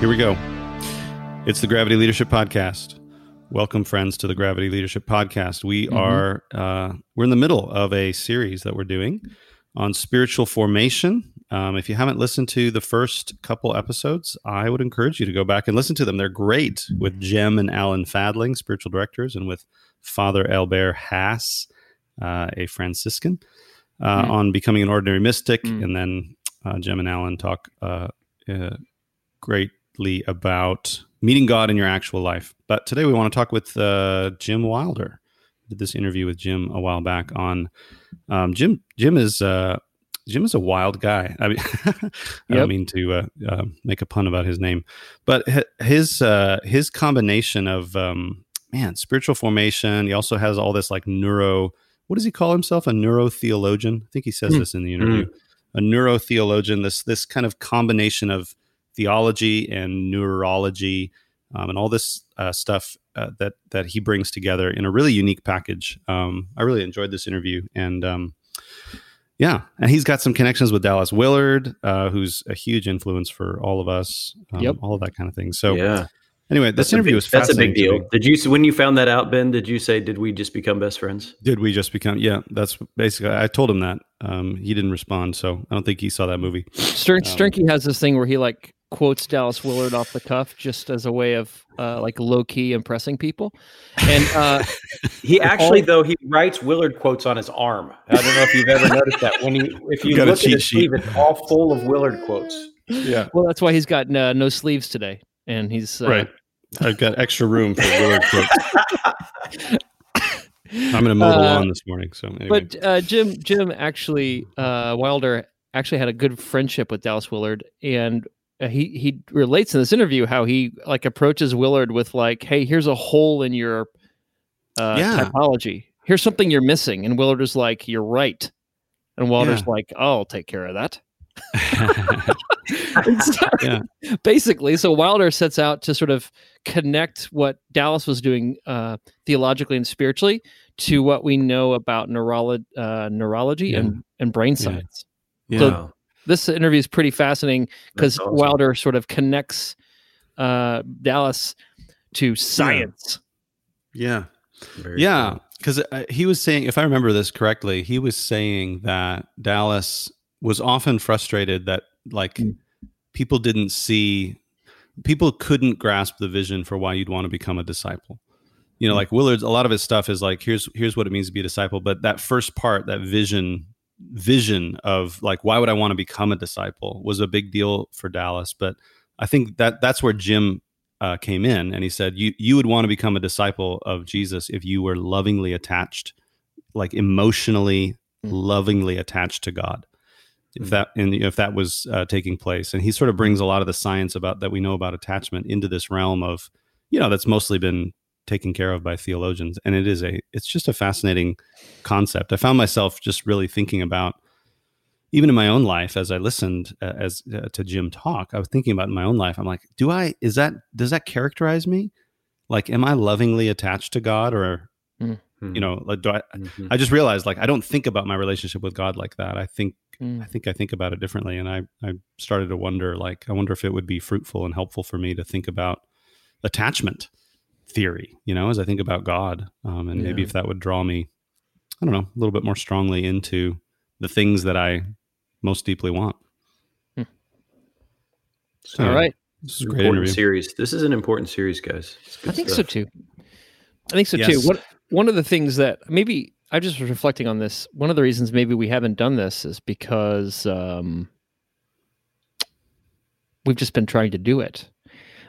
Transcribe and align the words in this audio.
Here 0.00 0.08
we 0.10 0.16
go. 0.18 0.36
It's 1.46 1.60
the 1.62 1.66
Gravity 1.66 1.96
Leadership 1.96 2.28
Podcast. 2.28 3.00
Welcome, 3.50 3.82
friends, 3.82 4.18
to 4.18 4.26
the 4.26 4.34
Gravity 4.34 4.68
Leadership 4.68 5.06
Podcast. 5.06 5.64
We 5.64 5.86
Mm-hmm. 5.86 5.96
are 5.96 6.42
uh, 6.54 6.92
we're 7.14 7.24
in 7.24 7.30
the 7.30 7.36
middle 7.36 7.70
of 7.70 7.92
a 7.94 8.12
series 8.12 8.62
that 8.62 8.76
we're 8.76 8.84
doing 8.84 9.22
on 9.74 9.94
spiritual 9.94 10.44
formation. 10.44 11.32
Um, 11.50 11.76
if 11.76 11.88
you 11.88 11.94
haven't 11.94 12.18
listened 12.18 12.48
to 12.50 12.70
the 12.70 12.80
first 12.82 13.40
couple 13.42 13.74
episodes, 13.74 14.36
I 14.44 14.68
would 14.68 14.80
encourage 14.82 15.18
you 15.18 15.26
to 15.26 15.32
go 15.32 15.44
back 15.44 15.66
and 15.66 15.74
listen 15.76 15.96
to 15.96 16.04
them. 16.04 16.18
They're 16.18 16.28
great 16.28 16.84
with 16.98 17.18
Gem 17.18 17.58
and 17.58 17.70
Alan 17.70 18.04
Fadling, 18.04 18.54
spiritual 18.54 18.90
directors, 18.90 19.34
and 19.34 19.46
with 19.48 19.64
Father 20.02 20.48
Albert 20.50 20.96
Haase, 21.10 21.68
uh, 22.20 22.48
a 22.56 22.66
Franciscan, 22.66 23.38
uh, 24.02 24.24
Mm. 24.24 24.30
on 24.30 24.52
becoming 24.52 24.82
an 24.82 24.88
ordinary 24.90 25.20
mystic. 25.20 25.62
Mm. 25.62 25.84
And 25.84 25.96
then 25.96 26.36
uh, 26.66 26.78
Gem 26.80 27.00
and 27.00 27.08
Alan 27.08 27.36
talk 27.38 27.68
uh, 27.80 28.08
about 30.26 31.02
meeting 31.22 31.46
God 31.46 31.70
in 31.70 31.76
your 31.76 31.86
actual 31.88 32.20
life. 32.20 32.54
But 32.68 32.86
today 32.86 33.04
we 33.04 33.12
want 33.12 33.32
to 33.32 33.36
talk 33.36 33.52
with 33.52 33.76
uh, 33.76 34.30
Jim 34.38 34.62
Wilder. 34.62 35.20
Did 35.68 35.78
this 35.78 35.94
interview 35.94 36.26
with 36.26 36.36
Jim 36.36 36.70
a 36.70 36.80
while 36.80 37.00
back 37.00 37.32
on 37.34 37.70
um, 38.28 38.54
Jim. 38.54 38.82
Jim 38.98 39.16
is 39.16 39.40
uh, 39.42 39.78
Jim 40.28 40.44
is 40.44 40.54
a 40.54 40.60
wild 40.60 41.00
guy. 41.00 41.34
I 41.40 41.48
mean, 41.48 41.56
I 41.84 41.92
Yep. 42.02 42.10
don't 42.50 42.68
mean 42.68 42.86
to 42.86 43.12
uh, 43.12 43.26
uh, 43.48 43.64
make 43.84 44.00
a 44.02 44.06
pun 44.06 44.26
about 44.26 44.44
his 44.46 44.58
name, 44.60 44.84
but 45.24 45.44
his 45.80 46.22
uh, 46.22 46.58
his 46.62 46.90
combination 46.90 47.66
of 47.66 47.96
um, 47.96 48.44
man 48.72 48.94
spiritual 48.96 49.34
formation. 49.34 50.06
He 50.06 50.12
also 50.12 50.36
has 50.36 50.56
all 50.58 50.72
this 50.72 50.90
like 50.90 51.06
neuro. 51.06 51.70
What 52.06 52.14
does 52.14 52.24
he 52.24 52.30
call 52.30 52.52
himself? 52.52 52.86
A 52.86 52.92
neurotheologian. 52.92 54.02
I 54.02 54.06
think 54.12 54.24
he 54.24 54.30
says 54.30 54.52
Hmm. 54.52 54.60
this 54.60 54.74
in 54.74 54.84
the 54.84 54.94
interview. 54.94 55.26
A 55.74 55.80
neurotheologian. 55.80 56.82
This 56.84 57.02
this 57.02 57.24
kind 57.26 57.44
of 57.46 57.58
combination 57.58 58.30
of 58.30 58.54
theology 58.96 59.70
and 59.70 60.10
neurology 60.10 61.12
um, 61.54 61.68
and 61.70 61.78
all 61.78 61.88
this 61.88 62.22
uh, 62.38 62.52
stuff 62.52 62.96
uh, 63.14 63.30
that 63.38 63.54
that 63.70 63.86
he 63.86 64.00
brings 64.00 64.30
together 64.30 64.68
in 64.70 64.84
a 64.84 64.90
really 64.90 65.12
unique 65.12 65.44
package. 65.44 65.98
Um, 66.08 66.48
I 66.56 66.62
really 66.62 66.82
enjoyed 66.82 67.10
this 67.10 67.26
interview, 67.26 67.62
and 67.74 68.04
um, 68.04 68.34
yeah, 69.38 69.62
and 69.78 69.90
he's 69.90 70.04
got 70.04 70.20
some 70.22 70.34
connections 70.34 70.72
with 70.72 70.82
Dallas 70.82 71.12
Willard, 71.12 71.74
uh, 71.82 72.10
who's 72.10 72.42
a 72.48 72.54
huge 72.54 72.88
influence 72.88 73.28
for 73.30 73.60
all 73.60 73.80
of 73.80 73.88
us. 73.88 74.34
Um, 74.52 74.60
Yep. 74.60 74.76
all 74.82 74.94
of 74.94 75.00
that 75.00 75.14
kind 75.14 75.28
of 75.28 75.34
thing. 75.34 75.52
So 75.52 75.74
yeah, 75.74 76.06
anyway, 76.50 76.68
this 76.72 76.76
That's 76.76 76.92
interview 76.94 77.10
big- 77.12 77.14
was 77.16 77.30
That's 77.30 77.50
a 77.50 77.54
big 77.56 77.74
deal. 77.74 78.00
Did 78.10 78.24
you 78.24 78.50
when 78.50 78.64
you 78.64 78.72
found 78.72 78.96
that 78.98 79.08
out, 79.08 79.30
Ben? 79.30 79.50
Did 79.50 79.68
you 79.68 79.78
say 79.78 80.00
did 80.00 80.18
we 80.18 80.32
just 80.32 80.52
become 80.54 80.78
best 80.80 80.98
friends? 80.98 81.34
Did 81.42 81.60
we 81.60 81.72
just 81.72 81.92
become? 81.92 82.18
Yeah, 82.18 82.40
that's 82.50 82.78
basically. 82.96 83.34
I 83.34 83.46
told 83.46 83.70
him 83.70 83.80
that. 83.80 83.98
Um, 84.22 84.56
he 84.56 84.72
didn't 84.72 84.90
respond, 84.92 85.36
so 85.36 85.64
I 85.70 85.74
don't 85.74 85.84
think 85.84 86.00
he 86.00 86.08
saw 86.08 86.24
that 86.26 86.38
movie. 86.38 86.64
Stern, 86.72 87.20
Um, 87.26 87.36
Sternke 87.36 87.68
has 87.68 87.84
this 87.84 88.00
thing 88.00 88.16
where 88.16 88.24
he 88.26 88.38
like 88.38 88.72
quotes 88.90 89.26
Dallas 89.26 89.64
Willard 89.64 89.94
off 89.94 90.12
the 90.12 90.20
cuff 90.20 90.56
just 90.56 90.90
as 90.90 91.06
a 91.06 91.12
way 91.12 91.34
of 91.34 91.64
uh, 91.78 92.00
like 92.00 92.20
low 92.20 92.44
key 92.44 92.72
impressing 92.72 93.18
people. 93.18 93.52
And 93.98 94.24
uh, 94.34 94.62
He 95.22 95.40
actually 95.40 95.80
though 95.80 96.02
he 96.02 96.14
writes 96.26 96.62
Willard 96.62 96.98
quotes 97.00 97.26
on 97.26 97.36
his 97.36 97.48
arm. 97.50 97.92
I 98.08 98.14
don't 98.16 98.24
know 98.24 98.42
if 98.42 98.54
you've 98.54 98.68
ever 98.68 98.88
noticed 98.94 99.20
that. 99.20 99.42
When 99.42 99.54
you 99.56 99.78
if 99.90 100.04
you 100.04 100.16
Got 100.16 100.28
look 100.28 100.38
at 100.38 100.42
cheat 100.42 100.52
his 100.52 100.62
sheet. 100.62 100.90
sleeve, 100.90 100.92
it's 100.94 101.16
all 101.16 101.34
full 101.48 101.72
of 101.72 101.84
Willard 101.84 102.20
quotes. 102.26 102.70
Yeah, 102.88 103.28
well, 103.34 103.44
that's 103.44 103.60
why 103.60 103.72
he's 103.72 103.86
got 103.86 104.14
uh, 104.14 104.32
no 104.32 104.48
sleeves 104.48 104.88
today, 104.88 105.20
and 105.48 105.72
he's 105.72 106.00
uh, 106.00 106.08
right. 106.08 106.28
I've 106.80 106.98
got 106.98 107.18
extra 107.18 107.46
room 107.48 107.74
for 107.74 107.82
Willard 107.82 108.22
quotes. 108.30 109.76
I'm 110.72 110.90
going 110.90 111.04
to 111.06 111.14
mow 111.14 111.30
the 111.30 111.36
Uh, 111.36 111.54
lawn 111.54 111.68
this 111.68 111.80
morning. 111.86 112.12
So 112.12 112.28
anyway. 112.28 112.60
But 112.60 112.84
uh, 112.84 113.00
Jim 113.00 113.34
Jim 113.42 113.72
actually 113.76 114.46
uh, 114.56 114.94
Wilder 114.98 115.46
actually 115.74 115.98
had 115.98 116.08
a 116.08 116.12
good 116.12 116.38
friendship 116.38 116.90
with 116.90 117.02
Dallas 117.02 117.30
Willard, 117.30 117.64
and 117.82 118.26
uh, 118.60 118.68
he 118.68 118.98
he 118.98 119.20
relates 119.32 119.74
in 119.74 119.80
this 119.80 119.92
interview 119.92 120.26
how 120.26 120.44
he 120.44 120.72
like 120.86 121.04
approaches 121.04 121.54
Willard 121.54 121.90
with 121.92 122.14
like, 122.14 122.42
"Hey, 122.42 122.64
here's 122.64 122.86
a 122.86 122.94
hole 122.94 123.42
in 123.42 123.52
your 123.52 123.86
uh, 124.78 124.96
Yeah. 124.98 125.30
typology. 125.30 125.84
Here's 126.04 126.22
something 126.22 126.50
you're 126.50 126.60
missing," 126.62 127.04
and 127.04 127.18
Willard 127.18 127.42
is 127.42 127.54
like, 127.56 127.86
"You're 127.88 128.02
right," 128.04 128.50
and 129.16 129.28
Wilder's 129.30 129.60
Yeah. 129.60 129.70
like, 129.70 129.92
"I'll 129.96 130.24
take 130.24 130.46
care 130.46 130.66
of 130.66 130.74
that." 130.74 131.00
So- 133.20 133.46
Yeah. 133.62 133.80
Basically, 134.24 134.76
so 134.76 134.90
Wilder 134.90 135.30
sets 135.30 135.58
out 135.58 135.82
to 135.82 135.94
sort 135.94 136.10
of 136.10 136.32
connect 136.64 137.24
what 137.26 137.58
Dallas 137.72 138.06
was 138.06 138.20
doing 138.20 138.56
uh, 138.66 138.96
theologically 139.26 139.76
and 139.76 139.86
spiritually 139.86 140.42
to 140.78 141.02
what 141.02 141.22
we 141.22 141.36
know 141.36 141.74
about 141.74 142.08
neurolo- 142.08 142.64
uh, 142.76 143.08
neurology 143.12 143.68
Yeah. 143.68 143.78
and, 143.80 144.04
and 144.18 144.32
brain 144.32 144.56
science. 144.56 145.04
yeah. 145.48 145.58
So- 145.58 145.92
This 146.26 146.48
interview 146.48 146.78
is 146.78 146.86
pretty 146.86 147.10
fascinating 147.10 147.68
because 147.94 148.18
awesome. 148.18 148.34
Wilder 148.34 148.74
sort 148.74 148.94
of 148.94 149.08
connects 149.08 149.76
uh, 150.38 150.82
Dallas 151.02 151.54
to 152.14 152.34
science. 152.36 153.20
yeah. 153.94 154.24
Very 154.78 155.02
Yeah, 155.02 155.30
cool. 155.30 155.40
because 155.58 155.82
he 156.10 156.24
was 156.26 156.40
saying, 156.40 156.64
if 156.64 156.78
I 156.78 156.82
remember 156.82 157.12
this 157.12 157.30
correctly, 157.30 157.82
he 157.82 157.98
was 157.98 158.16
saying 158.16 158.80
that 158.84 159.26
Dallas 159.40 160.10
was 160.40 160.60
often 160.60 160.98
frustrated 160.98 161.66
that 161.66 161.82
like 162.10 162.34
Mm. 162.36 162.56
people 163.12 163.38
didn't 163.38 163.70
see, 163.70 164.36
people 165.04 165.30
couldn't 165.32 165.78
grasp 165.78 166.14
the 166.20 166.28
vision 166.28 166.64
for 166.64 166.78
why 166.78 166.94
you'd 166.94 167.08
want 167.10 167.24
to 167.26 167.28
become 167.28 167.58
a 167.58 167.62
disciple. 167.64 168.18
you 168.78 168.86
know, 168.88 168.94
like 168.94 169.10
Willard's 169.12 169.42
a 169.42 169.48
lot 169.48 169.64
of 169.66 169.72
his 169.72 169.82
stuff 169.82 170.08
is 170.10 170.20
like 170.22 170.42
here's 170.42 170.68
here's 170.74 170.96
what 170.96 171.06
it 171.06 171.10
means 171.12 171.26
to 171.28 171.32
be 171.32 171.40
a 171.40 171.42
disciple, 171.42 171.80
but 171.80 172.02
that 172.02 172.20
first 172.20 172.54
part, 172.56 172.86
that 172.86 173.00
vision 173.00 173.66
vision 173.98 174.76
of 174.84 175.22
like 175.22 175.42
why 175.42 175.58
would 175.58 175.68
I 175.68 175.74
want 175.74 175.90
to 175.90 175.96
become 175.96 176.32
a 176.32 176.36
disciple 176.36 177.02
was 177.04 177.20
a 177.20 177.26
big 177.26 177.50
deal 177.50 177.88
for 177.92 178.08
Dallas, 178.08 178.52
but 178.52 178.76
I 179.18 179.26
think 179.26 179.56
that 179.56 179.80
that's 179.80 180.02
where 180.02 180.12
Jim 180.12 180.60
uh, 181.00 181.16
came 181.16 181.44
in 181.44 181.74
and 181.74 181.82
he 181.82 181.90
said 181.90 182.16
you 182.16 182.32
you 182.38 182.56
would 182.56 182.66
want 182.66 182.84
to 182.84 182.88
become 182.88 183.16
a 183.16 183.20
disciple 183.20 183.82
of 183.84 184.06
Jesus 184.06 184.48
if 184.48 184.64
you 184.64 184.82
were 184.82 184.96
lovingly 184.96 185.52
attached 185.52 186.14
like 186.74 186.94
emotionally 186.94 187.96
mm. 188.24 188.30
lovingly 188.32 188.96
attached 188.96 189.44
to 189.44 189.52
God 189.52 189.86
if 190.54 190.68
mm. 190.68 190.70
that 190.70 190.88
and 190.96 191.14
if 191.14 191.36
that 191.36 191.54
was 191.54 191.86
uh, 191.92 192.06
taking 192.06 192.38
place 192.38 192.72
and 192.72 192.82
he 192.82 192.90
sort 192.90 193.10
of 193.10 193.16
brings 193.16 193.40
a 193.40 193.44
lot 193.44 193.60
of 193.60 193.66
the 193.66 193.74
science 193.74 194.14
about 194.14 194.40
that 194.40 194.50
we 194.50 194.60
know 194.60 194.72
about 194.72 194.94
attachment 194.94 195.46
into 195.46 195.68
this 195.68 195.90
realm 195.90 196.22
of 196.22 196.50
you 196.88 196.98
know 196.98 197.10
that's 197.10 197.26
mostly 197.26 197.58
been 197.58 197.92
taken 198.26 198.52
care 198.52 198.72
of 198.72 198.82
by 198.82 198.96
theologians 198.96 199.58
and 199.64 199.74
it 199.74 199.86
is 199.86 200.02
a 200.02 200.20
it's 200.32 200.46
just 200.46 200.68
a 200.68 200.72
fascinating 200.72 201.36
concept 201.82 202.32
i 202.32 202.36
found 202.36 202.58
myself 202.58 203.00
just 203.00 203.26
really 203.26 203.48
thinking 203.48 203.80
about 203.80 204.14
even 205.12 205.28
in 205.28 205.34
my 205.34 205.48
own 205.48 205.64
life 205.64 205.96
as 205.96 206.10
i 206.10 206.16
listened 206.16 206.74
uh, 206.82 206.92
as 206.98 207.22
uh, 207.34 207.48
to 207.52 207.64
jim 207.64 207.90
talk 207.90 208.30
i 208.32 208.38
was 208.38 208.48
thinking 208.48 208.72
about 208.72 208.88
in 208.88 208.94
my 208.94 209.04
own 209.04 209.16
life 209.16 209.38
i'm 209.38 209.46
like 209.46 209.62
do 209.76 209.90
i 209.90 210.14
is 210.20 210.34
that 210.34 210.52
does 210.74 210.90
that 210.90 211.06
characterize 211.06 211.66
me 211.66 211.92
like 212.48 212.68
am 212.70 212.84
i 212.84 212.92
lovingly 212.92 213.48
attached 213.48 213.92
to 213.92 214.00
god 214.00 214.34
or 214.34 214.68
mm. 215.00 215.18
you 215.54 215.60
know 215.60 215.82
like 215.86 216.02
do 216.02 216.10
i 216.10 216.20
mm-hmm. 216.34 216.68
i 216.70 216.76
just 216.76 216.92
realized 216.92 217.26
like 217.26 217.38
i 217.38 217.46
don't 217.46 217.64
think 217.64 217.86
about 217.86 218.06
my 218.06 218.14
relationship 218.14 218.62
with 218.62 218.74
god 218.74 218.96
like 218.96 219.16
that 219.16 219.36
i 219.36 219.46
think 219.46 219.74
mm. 220.00 220.20
i 220.22 220.24
think 220.24 220.46
i 220.46 220.52
think 220.52 220.72
about 220.72 220.92
it 220.92 221.00
differently 221.00 221.38
and 221.38 221.48
i 221.48 221.62
i 221.84 221.92
started 222.18 222.48
to 222.48 222.56
wonder 222.56 222.96
like 222.96 223.24
i 223.28 223.32
wonder 223.32 223.52
if 223.52 223.64
it 223.64 223.72
would 223.72 223.86
be 223.86 224.00
fruitful 224.00 224.44
and 224.44 224.54
helpful 224.54 224.82
for 224.82 224.98
me 224.98 225.14
to 225.14 225.24
think 225.24 225.46
about 225.46 225.80
attachment 226.42 227.08
theory, 227.68 228.16
you 228.24 228.34
know, 228.34 228.50
as 228.50 228.58
I 228.58 228.64
think 228.64 228.80
about 228.80 229.04
God. 229.04 229.48
Um, 229.64 229.88
and 229.88 230.00
yeah. 230.00 230.08
maybe 230.08 230.22
if 230.22 230.32
that 230.32 230.46
would 230.46 230.60
draw 230.60 230.82
me, 230.82 231.08
I 231.82 231.86
don't 231.86 231.92
know, 231.92 232.00
a 232.00 232.18
little 232.18 232.32
bit 232.32 232.44
more 232.44 232.56
strongly 232.56 233.04
into 233.04 233.58
the 234.00 234.08
things 234.08 234.44
that 234.44 234.56
I 234.56 234.82
most 235.42 235.64
deeply 235.64 235.90
want. 235.90 236.16
Hmm. 236.96 237.02
So, 238.64 238.86
All 238.86 238.94
right. 238.94 239.14
This 239.42 239.56
is 239.56 239.62
a 239.62 239.66
great 239.66 239.80
important 239.80 240.06
interview. 240.06 240.14
series. 240.14 240.54
This 240.54 240.72
is 240.72 240.82
an 240.82 240.92
important 240.92 241.28
series, 241.28 241.60
guys. 241.60 241.96
I 242.26 242.32
think 242.32 242.48
stuff. 242.48 242.56
so 242.56 242.62
too. 242.62 242.86
I 243.92 243.94
think 243.94 244.08
so 244.08 244.16
yes. 244.16 244.28
too. 244.28 244.48
What 244.48 244.62
one 244.90 245.08
of 245.08 245.14
the 245.14 245.22
things 245.22 245.56
that 245.56 245.78
maybe 245.88 246.34
I 246.50 246.60
just 246.60 246.80
was 246.80 246.88
reflecting 246.88 247.26
on 247.26 247.38
this. 247.38 247.66
One 247.72 247.90
of 247.90 247.96
the 247.96 248.02
reasons 248.02 248.32
maybe 248.32 248.54
we 248.54 248.68
haven't 248.68 248.96
done 248.96 249.16
this 249.16 249.44
is 249.44 249.60
because 249.60 250.46
um, 250.46 251.08
we've 253.44 253.56
just 253.56 253.72
been 253.72 253.86
trying 253.86 254.12
to 254.12 254.18
do 254.18 254.40
it. 254.40 254.68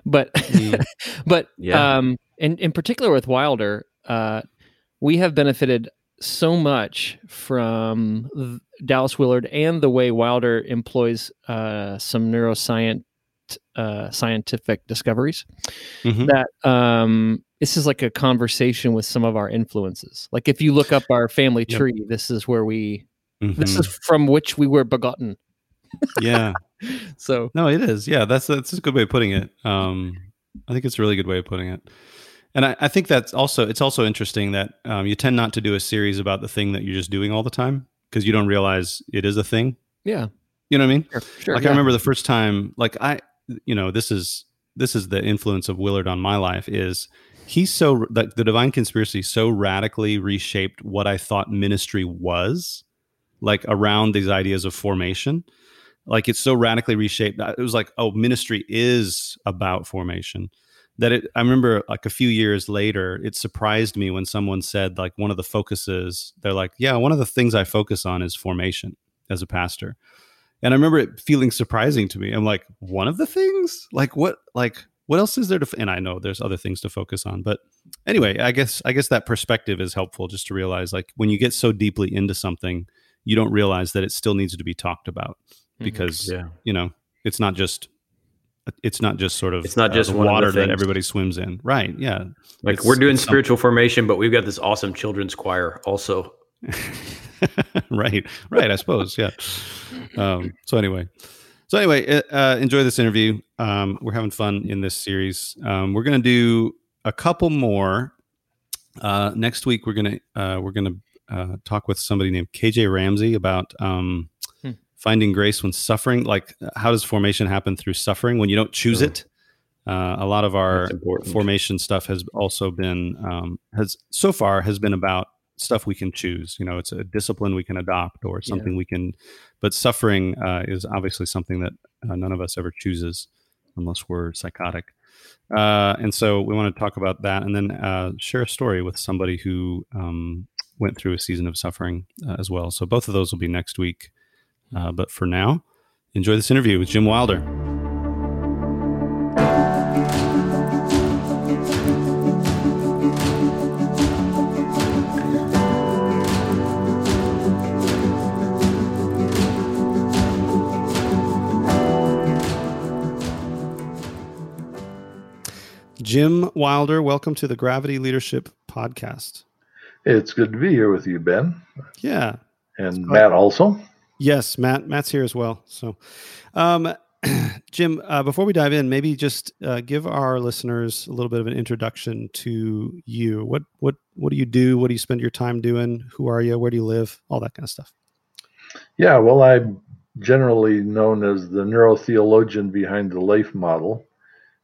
But 0.08 0.34
mm. 0.34 0.84
but 1.28 1.50
yeah. 1.58 1.98
um, 1.98 2.18
in 2.38 2.58
in 2.58 2.72
particular 2.72 3.12
with 3.12 3.28
Wilder, 3.28 3.86
uh, 4.08 4.42
we 5.00 5.18
have 5.18 5.36
benefited 5.36 5.90
so 6.20 6.58
much 6.58 7.20
from 7.28 8.60
Dallas 8.84 9.20
Willard 9.20 9.46
and 9.48 9.82
the 9.82 9.90
way 9.90 10.10
Wilder 10.10 10.62
employs 10.62 11.32
uh, 11.48 11.98
some 12.00 12.32
neuroscience 12.32 13.04
uh, 13.76 14.10
scientific 14.10 14.86
discoveries 14.88 15.46
mm-hmm. 16.04 16.26
that 16.26 16.48
um, 16.70 17.44
this 17.60 17.78
is 17.78 17.86
like 17.86 18.02
a 18.02 18.10
conversation 18.10 18.94
with 18.94 19.06
some 19.06 19.24
of 19.24 19.36
our 19.36 19.50
influences. 19.50 20.28
Like 20.32 20.48
if 20.48 20.62
you 20.62 20.74
look 20.74 20.92
up 20.92 21.04
our 21.10 21.28
family 21.28 21.66
tree, 21.66 21.94
yep. 21.96 22.08
this 22.08 22.32
is 22.32 22.48
where 22.48 22.66
we 22.66 23.06
mm-hmm. 23.44 23.60
this 23.60 23.78
is 23.78 23.88
from 24.04 24.28
which 24.28 24.58
we 24.58 24.68
were 24.68 24.84
begotten. 24.84 25.38
yeah. 26.22 26.54
so 27.18 27.52
no, 27.54 27.68
it 27.68 27.82
is. 27.82 28.08
Yeah, 28.08 28.26
that's 28.26 28.48
that's 28.48 28.74
a 28.74 28.82
good 28.82 28.94
way 28.94 29.04
of 29.04 29.10
putting 29.10 29.32
it. 29.32 29.50
Um, 29.64 30.18
I 30.68 30.74
think 30.74 30.86
it's 30.86 30.98
a 30.98 31.02
really 31.02 31.16
good 31.16 31.28
way 31.28 31.40
of 31.40 31.46
putting 31.46 31.70
it. 31.70 31.82
And 32.56 32.66
I, 32.66 32.76
I 32.80 32.88
think 32.88 33.08
that's 33.08 33.34
also 33.34 33.68
it's 33.68 33.82
also 33.82 34.06
interesting 34.06 34.52
that 34.54 34.74
um, 34.86 35.06
you 35.06 35.16
tend 35.16 35.36
not 35.36 35.54
to 35.54 35.62
do 35.62 35.76
a 35.76 35.80
series 35.80 36.20
about 36.20 36.42
the 36.42 36.48
thing 36.48 36.72
that 36.74 36.84
you're 36.84 36.96
just 36.96 37.12
doing 37.12 37.32
all 37.32 37.44
the 37.44 37.50
time 37.50 37.88
because 38.10 38.26
you 38.26 38.32
don't 38.32 38.48
realize 38.48 39.02
it 39.14 39.26
is 39.26 39.38
a 39.38 39.44
thing. 39.44 39.76
Yeah, 40.04 40.28
you 40.70 40.78
know 40.78 40.86
what 40.86 40.92
I 40.92 40.96
mean. 40.96 41.08
Sure. 41.12 41.22
sure 41.40 41.56
like 41.56 41.64
yeah. 41.64 41.70
I 41.70 41.72
remember 41.72 41.92
the 41.92 42.00
first 42.00 42.26
time, 42.26 42.74
like 42.78 42.98
I, 43.02 43.20
you 43.66 43.76
know, 43.76 43.92
this 43.92 44.12
is 44.12 44.46
this 44.76 44.96
is 44.96 45.10
the 45.10 45.24
influence 45.24 45.70
of 45.70 45.78
Willard 45.78 46.08
on 46.08 46.20
my 46.20 46.38
life 46.38 46.70
is 46.70 47.10
he's 47.46 47.74
so 47.74 48.06
like 48.10 48.36
the 48.36 48.44
divine 48.44 48.72
conspiracy 48.72 49.22
so 49.22 49.50
radically 49.50 50.18
reshaped 50.20 50.84
what 50.84 51.08
I 51.08 51.18
thought 51.18 51.52
ministry 51.52 52.04
was, 52.04 52.84
like 53.42 53.66
around 53.68 54.14
these 54.14 54.30
ideas 54.30 54.66
of 54.66 54.74
formation. 54.74 55.44
Like 56.08 56.28
it's 56.28 56.40
so 56.40 56.54
radically 56.54 56.96
reshaped. 56.96 57.40
It 57.40 57.62
was 57.62 57.74
like, 57.74 57.92
oh, 57.98 58.12
ministry 58.12 58.66
is 58.68 59.38
about 59.46 59.86
formation 59.86 60.50
that 61.00 61.12
it 61.12 61.28
i 61.36 61.40
remember 61.40 61.84
like 61.88 62.06
a 62.06 62.10
few 62.10 62.28
years 62.28 62.68
later 62.68 63.20
it 63.24 63.36
surprised 63.36 63.96
me 63.96 64.10
when 64.10 64.26
someone 64.26 64.62
said 64.62 64.98
like 64.98 65.14
one 65.18 65.30
of 65.30 65.38
the 65.38 65.44
focuses 65.44 66.34
they're 66.42 66.54
like 66.54 66.72
yeah 66.80 66.96
one 66.96 67.12
of 67.12 67.18
the 67.20 67.26
things 67.26 67.54
i 67.54 67.64
focus 67.64 68.06
on 68.06 68.22
is 68.22 68.36
formation 68.36 68.96
as 69.30 69.42
a 69.42 69.46
pastor 69.48 69.96
and 70.64 70.74
i 70.74 70.76
remember 70.76 70.98
it 70.98 71.20
feeling 71.20 71.52
surprising 71.52 72.08
to 72.08 72.18
me 72.20 72.32
i'm 72.32 72.46
like 72.46 72.66
one 72.80 73.08
of 73.08 73.18
the 73.18 73.28
things 73.28 73.88
like 73.94 74.16
what 74.16 74.38
like 74.56 74.86
what 75.06 75.20
else 75.20 75.38
is 75.38 75.50
there 75.50 75.60
to 75.60 75.68
f-? 75.68 75.76
and 75.78 75.92
i 75.92 76.00
know 76.00 76.18
there's 76.18 76.42
other 76.42 76.58
things 76.58 76.82
to 76.82 76.90
focus 76.90 77.28
on 77.28 77.44
but 77.44 77.60
anyway 78.08 78.36
i 78.40 78.52
guess 78.52 78.82
i 78.84 78.92
guess 78.92 79.10
that 79.10 79.28
perspective 79.28 79.80
is 79.80 79.94
helpful 79.94 80.28
just 80.28 80.48
to 80.48 80.56
realize 80.56 80.92
like 80.94 81.14
when 81.16 81.30
you 81.30 81.38
get 81.38 81.54
so 81.54 81.72
deeply 81.72 82.12
into 82.12 82.34
something 82.34 82.88
you 83.28 83.36
don't 83.36 83.52
realize 83.52 83.92
that 83.92 84.06
it 84.06 84.12
still 84.14 84.36
needs 84.36 84.56
to 84.56 84.64
be 84.64 84.74
talked 84.74 85.10
about. 85.10 85.38
Because 85.80 86.22
mm-hmm. 86.22 86.46
yeah. 86.46 86.52
you 86.64 86.74
know 86.74 86.92
it's 87.24 87.40
not 87.40 87.54
just 87.54 87.90
it's 88.84 89.02
not 89.02 89.18
just 89.18 89.38
sort 89.38 89.54
of 89.54 89.64
it's 89.64 89.78
not 89.78 89.94
just 89.94 90.12
uh, 90.12 90.18
water 90.18 90.52
that 90.52 90.70
everybody 90.70 91.02
swims 91.02 91.38
in. 91.38 91.60
Right 91.64 91.98
yeah. 91.98 92.26
Like 92.64 92.76
it's, 92.76 92.86
we're 92.86 92.96
doing 92.96 93.18
spiritual 93.18 93.58
formation 93.58 94.08
but 94.08 94.18
we've 94.18 94.32
got 94.32 94.46
this 94.46 94.60
awesome 94.60 94.94
children's 94.94 95.36
choir 95.36 95.82
also. 95.86 96.34
Right 97.92 98.26
right 98.50 98.72
i 98.72 98.76
suppose 98.76 99.16
yeah. 99.16 99.30
Um, 100.18 100.56
so 100.66 100.76
anyway 100.76 101.08
so 101.68 101.78
anyway 101.78 102.08
uh, 102.08 102.22
uh, 102.32 102.58
enjoy 102.60 102.84
this 102.84 102.98
interview. 102.98 103.40
Um, 103.60 104.00
we're 104.02 104.14
having 104.14 104.32
fun 104.32 104.66
in 104.68 104.82
this 104.82 104.96
series. 104.96 105.56
Um, 105.64 105.94
we're 105.94 106.02
going 106.02 106.20
to 106.20 106.24
do 106.24 106.74
a 107.06 107.14
couple 107.14 107.52
more. 107.52 108.14
Uh, 109.02 109.34
next 109.36 109.68
week 109.68 109.86
we're 109.86 109.94
going 109.94 110.20
to 110.36 110.42
uh, 110.42 110.60
we're 110.60 110.72
going 110.72 110.86
to 110.86 111.36
uh, 111.36 111.58
talk 111.64 111.88
with 111.88 112.00
somebody 112.00 112.32
named 112.32 112.52
kj 112.54 112.92
ramsey 112.92 113.36
about 113.36 113.72
um, 113.80 114.30
finding 115.08 115.32
grace 115.32 115.64
when 115.64 115.72
suffering 115.72 116.24
like 116.24 116.54
how 116.76 116.92
does 116.92 117.04
formation 117.04 117.48
happen 117.48 117.78
through 117.78 117.94
suffering 117.94 118.38
when 118.40 118.50
you 118.50 118.56
don't 118.56 118.74
choose 118.74 119.02
it? 119.02 119.26
Uh, 119.88 120.18
a 120.20 120.26
lot 120.26 120.44
of 120.44 120.54
our 120.54 120.90
formation 121.32 121.80
stuff 121.80 122.08
has 122.08 122.26
also 122.34 122.70
been 122.70 123.16
um, 123.24 123.58
has 123.74 123.96
so 124.10 124.34
far 124.34 124.62
has 124.62 124.80
been 124.80 124.94
about 124.94 125.28
stuff 125.56 125.88
we 125.88 125.96
can 125.96 126.12
choose 126.12 126.58
you 126.60 126.66
know 126.66 126.78
it's 126.78 126.92
a 126.92 127.04
discipline 127.06 127.56
we 127.56 127.64
can 127.64 127.78
adopt 127.78 128.26
or 128.26 128.42
something 128.42 128.74
yeah. 128.74 128.78
we 128.78 128.86
can 128.86 129.14
but 129.62 129.74
suffering 129.74 130.38
uh, 130.40 130.64
is 130.68 130.86
obviously 130.86 131.26
something 131.26 131.62
that 131.62 131.72
uh, 132.08 132.16
none 132.16 132.34
of 132.34 132.42
us 132.42 132.58
ever 132.58 132.72
chooses 132.78 133.28
unless 133.78 134.10
we're 134.10 134.34
psychotic. 134.34 134.86
Uh, 135.56 135.96
and 136.00 136.14
so 136.14 136.42
we 136.42 136.54
want 136.54 136.74
to 136.74 136.80
talk 136.80 136.98
about 136.98 137.22
that 137.22 137.44
and 137.44 137.56
then 137.56 137.72
uh, 137.72 138.12
share 138.18 138.42
a 138.42 138.48
story 138.48 138.82
with 138.82 138.98
somebody 138.98 139.38
who 139.38 139.86
um, 139.96 140.48
went 140.80 140.98
through 140.98 141.14
a 141.14 141.20
season 141.20 141.48
of 141.48 141.58
suffering 141.58 142.06
uh, 142.28 142.36
as 142.40 142.50
well. 142.50 142.70
So 142.72 142.86
both 142.86 143.08
of 143.08 143.14
those 143.14 143.32
will 143.32 143.40
be 143.40 143.48
next 143.48 143.80
week 143.80 144.12
uh, 144.76 144.92
but 144.92 145.12
for 145.12 145.26
now, 145.26 145.64
enjoy 146.14 146.36
this 146.36 146.52
interview 146.52 146.80
with 146.80 146.90
Jim 146.90 147.06
Wilder. 147.06 147.44
Jim 166.02 166.50
Wilder, 166.54 167.02
welcome 167.02 167.36
to 167.36 167.50
the 167.50 167.56
Gravity 167.58 168.00
Leadership 168.00 168.48
Podcast. 168.68 169.44
It's 170.06 170.32
good 170.32 170.54
to 170.54 170.58
be 170.58 170.70
here 170.70 170.90
with 170.90 171.06
you, 171.06 171.20
Ben. 171.20 171.62
Yeah. 171.98 172.38
And 172.78 173.06
Matt 173.06 173.34
also. 173.34 173.78
Yes, 174.20 174.58
Matt. 174.58 174.88
Matt's 174.88 175.12
here 175.12 175.24
as 175.24 175.36
well. 175.36 175.62
So, 175.66 175.98
um, 176.54 176.94
Jim, 177.72 178.02
uh, 178.06 178.24
before 178.24 178.46
we 178.46 178.54
dive 178.54 178.74
in, 178.74 178.90
maybe 178.90 179.16
just 179.16 179.52
uh, 179.64 179.82
give 179.82 180.08
our 180.08 180.40
listeners 180.40 181.08
a 181.08 181.12
little 181.12 181.30
bit 181.30 181.40
of 181.40 181.48
an 181.48 181.54
introduction 181.54 182.30
to 182.34 183.02
you. 183.06 183.44
What 183.46 183.64
what 183.80 183.96
what 184.16 184.32
do 184.32 184.38
you 184.38 184.46
do? 184.46 184.78
What 184.78 184.88
do 184.88 184.94
you 184.94 185.00
spend 185.00 185.22
your 185.22 185.30
time 185.30 185.62
doing? 185.62 186.04
Who 186.14 186.28
are 186.28 186.42
you? 186.42 186.58
Where 186.58 186.72
do 186.72 186.78
you 186.78 186.86
live? 186.86 187.22
All 187.30 187.40
that 187.40 187.54
kind 187.54 187.64
of 187.64 187.70
stuff. 187.70 187.94
Yeah, 188.98 189.18
well, 189.18 189.42
I'm 189.42 189.82
generally 190.20 190.82
known 190.82 191.24
as 191.24 191.50
the 191.50 191.64
neurotheologian 191.64 192.72
behind 192.72 193.12
the 193.12 193.22
life 193.22 193.54
model. 193.54 194.06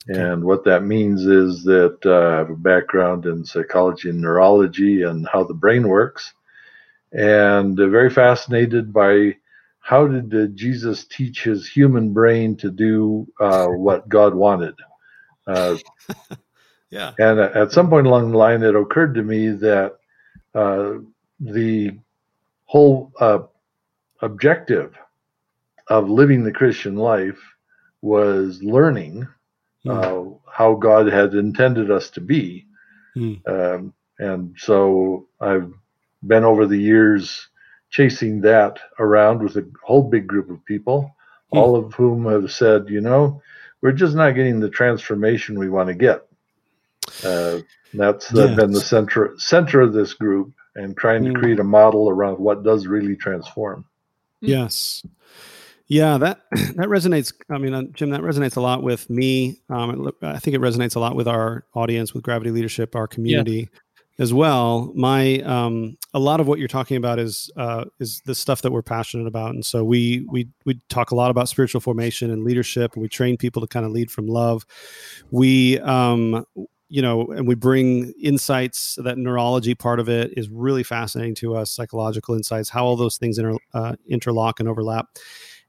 Okay. 0.09 0.19
And 0.19 0.43
what 0.43 0.65
that 0.65 0.83
means 0.83 1.25
is 1.25 1.63
that 1.63 1.97
uh, 2.05 2.35
I 2.35 2.37
have 2.39 2.49
a 2.49 2.55
background 2.55 3.25
in 3.25 3.45
psychology 3.45 4.09
and 4.09 4.19
neurology 4.19 5.03
and 5.03 5.27
how 5.31 5.43
the 5.45 5.53
brain 5.53 5.87
works, 5.87 6.33
and 7.13 7.79
uh, 7.79 7.87
very 7.87 8.09
fascinated 8.09 8.91
by 8.91 9.37
how 9.83 10.07
did 10.07 10.33
uh, 10.33 10.47
Jesus 10.55 11.05
teach 11.05 11.43
his 11.43 11.67
human 11.67 12.13
brain 12.13 12.57
to 12.57 12.71
do 12.71 13.27
uh, 13.39 13.67
what 13.67 14.09
God 14.09 14.33
wanted? 14.33 14.75
Uh, 15.47 15.77
Yeah. 16.93 17.13
And 17.17 17.39
at 17.39 17.71
some 17.71 17.89
point 17.89 18.05
along 18.05 18.29
the 18.29 18.37
line, 18.37 18.61
it 18.61 18.75
occurred 18.75 19.15
to 19.15 19.23
me 19.23 19.49
that 19.49 19.93
uh, 20.53 20.93
the 21.39 21.97
whole 22.65 23.11
uh, 23.19 23.39
objective 24.21 24.93
of 25.87 26.07
living 26.07 26.43
the 26.43 26.51
Christian 26.51 26.95
life 26.95 27.39
was 28.03 28.61
learning 28.61 29.27
uh, 29.89 30.23
how 30.51 30.75
God 30.75 31.07
had 31.07 31.33
intended 31.33 31.89
us 31.89 32.11
to 32.11 32.21
be. 32.21 32.67
Hmm. 33.15 33.33
Um, 33.47 33.93
and 34.19 34.55
so 34.59 35.27
I've 35.41 35.73
been 36.21 36.43
over 36.43 36.67
the 36.67 36.79
years 36.79 37.49
chasing 37.93 38.41
that 38.41 38.79
around 38.97 39.41
with 39.43 39.55
a 39.55 39.65
whole 39.83 40.01
big 40.03 40.25
group 40.27 40.49
of 40.49 40.63
people, 40.65 41.15
Hmm. 41.51 41.59
all 41.59 41.75
of 41.75 41.93
whom 41.93 42.25
have 42.25 42.51
said, 42.51 42.89
you 42.89 42.99
know, 42.99 43.39
we're 43.81 43.91
just 43.91 44.15
not 44.15 44.31
getting 44.31 44.59
the 44.59 44.69
transformation 44.69 45.59
we 45.59 45.69
want 45.69 45.87
to 45.89 45.93
get. 45.93 46.25
Uh, 47.23 47.59
that's 47.93 48.33
uh, 48.33 48.55
been 48.55 48.71
the 48.71 48.81
center 48.81 49.33
center 49.37 49.79
of 49.81 49.93
this 49.93 50.13
group, 50.15 50.51
and 50.75 50.97
trying 50.97 51.23
Hmm. 51.23 51.33
to 51.33 51.39
create 51.39 51.59
a 51.59 51.63
model 51.63 52.09
around 52.09 52.39
what 52.39 52.63
does 52.63 52.87
really 52.87 53.15
transform. 53.15 53.85
Yes. 54.41 55.05
Yeah, 55.87 56.17
that 56.17 56.41
that 56.51 56.87
resonates. 56.89 57.31
I 57.51 57.59
mean, 57.59 57.73
uh, 57.75 57.83
Jim, 57.93 58.09
that 58.09 58.21
resonates 58.21 58.57
a 58.57 58.61
lot 58.61 58.81
with 58.81 59.07
me. 59.09 59.61
Um, 59.69 60.11
I 60.23 60.39
think 60.39 60.55
it 60.55 60.61
resonates 60.61 60.95
a 60.95 60.99
lot 60.99 61.15
with 61.15 61.27
our 61.27 61.65
audience, 61.75 62.13
with 62.15 62.23
Gravity 62.23 62.49
Leadership, 62.49 62.95
our 62.95 63.07
community 63.07 63.69
as 64.19 64.33
well. 64.33 64.91
My 64.95 65.39
um, 65.39 65.97
a 66.13 66.19
lot 66.19 66.39
of 66.39 66.47
what 66.47 66.59
you're 66.59 66.67
talking 66.67 66.97
about 66.97 67.19
is 67.19 67.49
uh, 67.57 67.85
is 67.99 68.21
the 68.25 68.35
stuff 68.35 68.61
that 68.61 68.71
we're 68.71 68.81
passionate 68.83 69.27
about, 69.27 69.53
and 69.53 69.65
so 69.65 69.83
we 69.83 70.25
we 70.29 70.47
we 70.65 70.79
talk 70.89 71.11
a 71.11 71.15
lot 71.15 71.31
about 71.31 71.49
spiritual 71.49 71.81
formation 71.81 72.31
and 72.31 72.43
leadership, 72.43 72.93
and 72.93 73.01
we 73.01 73.09
train 73.09 73.37
people 73.37 73.61
to 73.61 73.67
kind 73.67 73.85
of 73.85 73.91
lead 73.91 74.11
from 74.11 74.27
love. 74.27 74.65
We 75.31 75.79
um, 75.79 76.45
you 76.89 77.01
know, 77.01 77.25
and 77.31 77.47
we 77.47 77.55
bring 77.55 78.13
insights. 78.21 78.99
That 79.03 79.17
neurology 79.17 79.73
part 79.73 79.99
of 79.99 80.09
it 80.09 80.37
is 80.37 80.47
really 80.49 80.83
fascinating 80.83 81.33
to 81.35 81.55
us. 81.55 81.71
Psychological 81.71 82.35
insights, 82.35 82.69
how 82.69 82.85
all 82.85 82.95
those 82.95 83.17
things 83.17 83.39
inter, 83.39 83.57
uh, 83.73 83.95
interlock 84.07 84.59
and 84.59 84.69
overlap. 84.69 85.07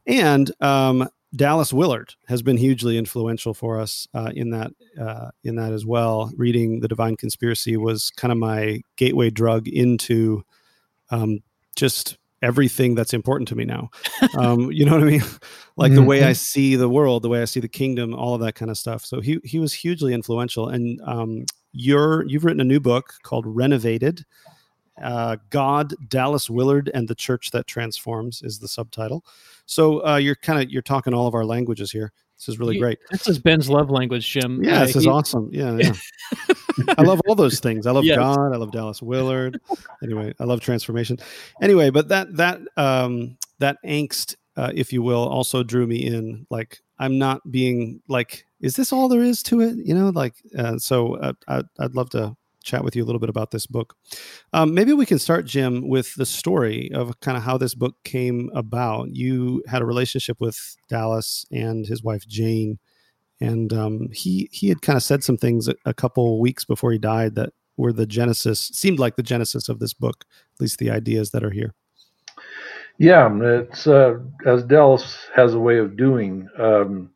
And 0.07 0.51
um, 0.61 1.09
Dallas 1.35 1.73
Willard 1.73 2.15
has 2.29 2.43
been 2.43 2.57
hugely 2.57 2.97
influential 2.97 3.55
for 3.55 3.81
us 3.81 4.07
uh, 4.15 4.31
in 4.35 4.51
that 4.51 4.71
uh, 5.01 5.31
in 5.43 5.57
that 5.57 5.73
as 5.73 5.85
well. 5.85 6.31
Reading 6.37 6.81
the 6.81 6.89
Divine 6.89 7.17
Conspiracy 7.17 7.77
was 7.77 8.11
kind 8.17 8.31
of 8.31 8.39
my 8.39 8.81
gateway 8.97 9.31
drug 9.31 9.67
into 9.67 10.45
um, 11.11 11.41
just 11.77 12.19
everything 12.43 12.95
that's 12.95 13.15
important 13.15 13.49
to 13.49 13.57
me 13.57 13.65
now. 13.65 13.91
Um, 14.39 14.73
you 14.73 14.85
know 14.85 14.95
what 14.95 15.03
I 15.03 15.07
mean? 15.07 15.23
like 15.77 15.93
the 15.93 16.03
way 16.03 16.25
I 16.25 16.33
see 16.33 16.75
the 16.75 16.89
world, 16.89 17.23
the 17.23 17.29
way 17.29 17.41
I 17.41 17.45
see 17.45 17.61
the 17.61 17.69
kingdom, 17.69 18.15
all 18.15 18.35
of 18.35 18.41
that 18.41 18.55
kind 18.55 18.71
of 18.71 18.77
stuff. 18.77 19.05
So 19.05 19.21
he 19.21 19.39
he 19.45 19.61
was 19.61 19.73
hugely 19.73 20.13
influential. 20.13 20.69
And 20.69 21.01
um, 21.05 21.45
you're 21.73 22.27
you've 22.27 22.45
written 22.45 22.61
a 22.61 22.65
new 22.65 22.81
book 22.81 23.15
called 23.23 23.45
Renovated. 23.47 24.25
Uh, 25.03 25.37
God, 25.51 25.95
Dallas 26.09 26.49
Willard, 26.49 26.91
and 26.95 27.09
the 27.09 27.15
Church 27.15 27.51
That 27.51 27.67
Transforms 27.67 28.43
is 28.43 28.59
the 28.59 28.69
subtitle. 28.69 29.25
So 29.67 30.05
uh, 30.07 30.17
you're 30.17 30.35
kind 30.37 30.63
of 30.63 30.71
you're 30.71 30.83
talking 30.83 31.13
all 31.15 31.27
of 31.27 31.35
our 31.35 31.45
languages 31.45 31.91
here. 31.91 32.13
This 32.37 32.49
is 32.49 32.59
really 32.59 32.75
You- 32.75 32.81
great. 32.81 32.99
This 33.11 33.27
is 33.29 33.39
Ben's 33.39 33.69
love 33.69 33.91
language, 33.91 34.29
Jim. 34.29 34.63
Yeah, 34.63 34.83
Uh, 34.83 34.87
this 34.87 34.97
is 34.97 35.05
he- 35.05 35.09
awesome. 35.11 35.49
Yeah, 35.53 35.77
yeah. 35.81 35.93
I 36.99 37.03
love 37.03 37.21
all 37.27 37.35
those 37.35 37.61
things. 37.61 37.87
I 37.87 37.93
love 37.93 38.05
Yes. 38.05 38.17
God. 38.19 38.53
I 38.53 38.57
love 38.57 38.73
Dallas 38.73 39.01
Willard. 39.03 39.61
Anyway, 40.03 40.35
I 40.41 40.45
love 40.45 40.61
transformation. 40.61 41.19
Anyway, 41.63 41.91
but 41.91 42.09
that 42.09 42.37
that 42.37 42.61
um 42.77 43.37
that 43.61 43.79
angst, 43.85 44.37
uh, 44.57 44.71
if 44.75 44.93
you 44.93 45.03
will, 45.03 45.27
also 45.29 45.63
drew 45.63 45.87
me 45.87 46.05
in. 46.07 46.47
Like 46.51 46.81
I'm 46.99 47.19
not 47.19 47.49
being 47.51 48.01
like, 48.09 48.47
is 48.61 48.75
this 48.75 48.93
all 48.93 49.09
there 49.09 49.23
is 49.23 49.43
to 49.45 49.61
it? 49.61 49.77
You 49.77 49.95
know, 49.95 50.11
like 50.11 50.35
uh, 50.59 50.79
so. 50.79 51.15
Uh, 51.17 51.33
I, 51.49 51.63
I'd 51.79 51.95
love 51.95 52.11
to 52.11 52.37
chat 52.65 52.83
with 52.83 52.97
you 52.97 53.05
a 53.05 53.07
little 53.07 53.21
bit 53.21 53.29
about 53.29 53.51
this 53.51 53.67
book. 53.67 53.97
Um, 54.53 54.75
maybe 54.75 54.93
we 54.93 55.07
can 55.07 55.19
start, 55.19 55.45
Jim, 55.45 55.89
with 55.89 56.15
the 56.15 56.27
story 56.27 56.91
of 56.93 57.21
kind 57.21 57.37
of 57.37 57.45
how 57.45 57.59
this 57.59 57.75
book 57.75 57.97
came 58.05 58.51
about. 58.55 59.15
You 59.15 59.63
had 59.69 59.83
a 59.83 59.87
relationship 59.87 60.41
with 60.41 60.77
Dallas 60.89 61.47
and 61.53 61.87
his 61.87 62.03
wife 62.03 62.27
Jane 62.27 62.79
and 63.41 63.73
um, 63.73 64.09
he 64.13 64.49
he 64.53 64.69
had 64.69 64.83
kind 64.83 64.97
of 64.97 65.03
said 65.03 65.25
some 65.25 65.37
things 65.37 65.69
a, 65.69 65.75
a 65.85 65.95
couple 65.95 66.41
weeks 66.41 66.65
before 66.65 66.93
he 66.93 66.99
died 66.99 67.35
that 67.35 67.53
were 67.77 67.93
the 67.93 68.07
genesis 68.07 68.71
seemed 68.73 68.99
like 68.99 69.17
the 69.17 69.23
genesis 69.23 69.69
of 69.69 69.81
this 69.81 69.93
book 69.93 70.25
at 70.55 70.61
least 70.61 70.79
the 70.79 70.91
ideas 70.91 71.31
that 71.31 71.43
are 71.43 71.51
here 71.51 71.75
Yeah, 72.99 73.29
it's 73.43 73.87
uh, 73.87 74.19
as 74.47 74.63
Dallas 74.63 75.27
has 75.35 75.55
a 75.55 75.59
way 75.59 75.79
of 75.79 75.97
doing. 75.97 76.49
Um, 76.59 77.11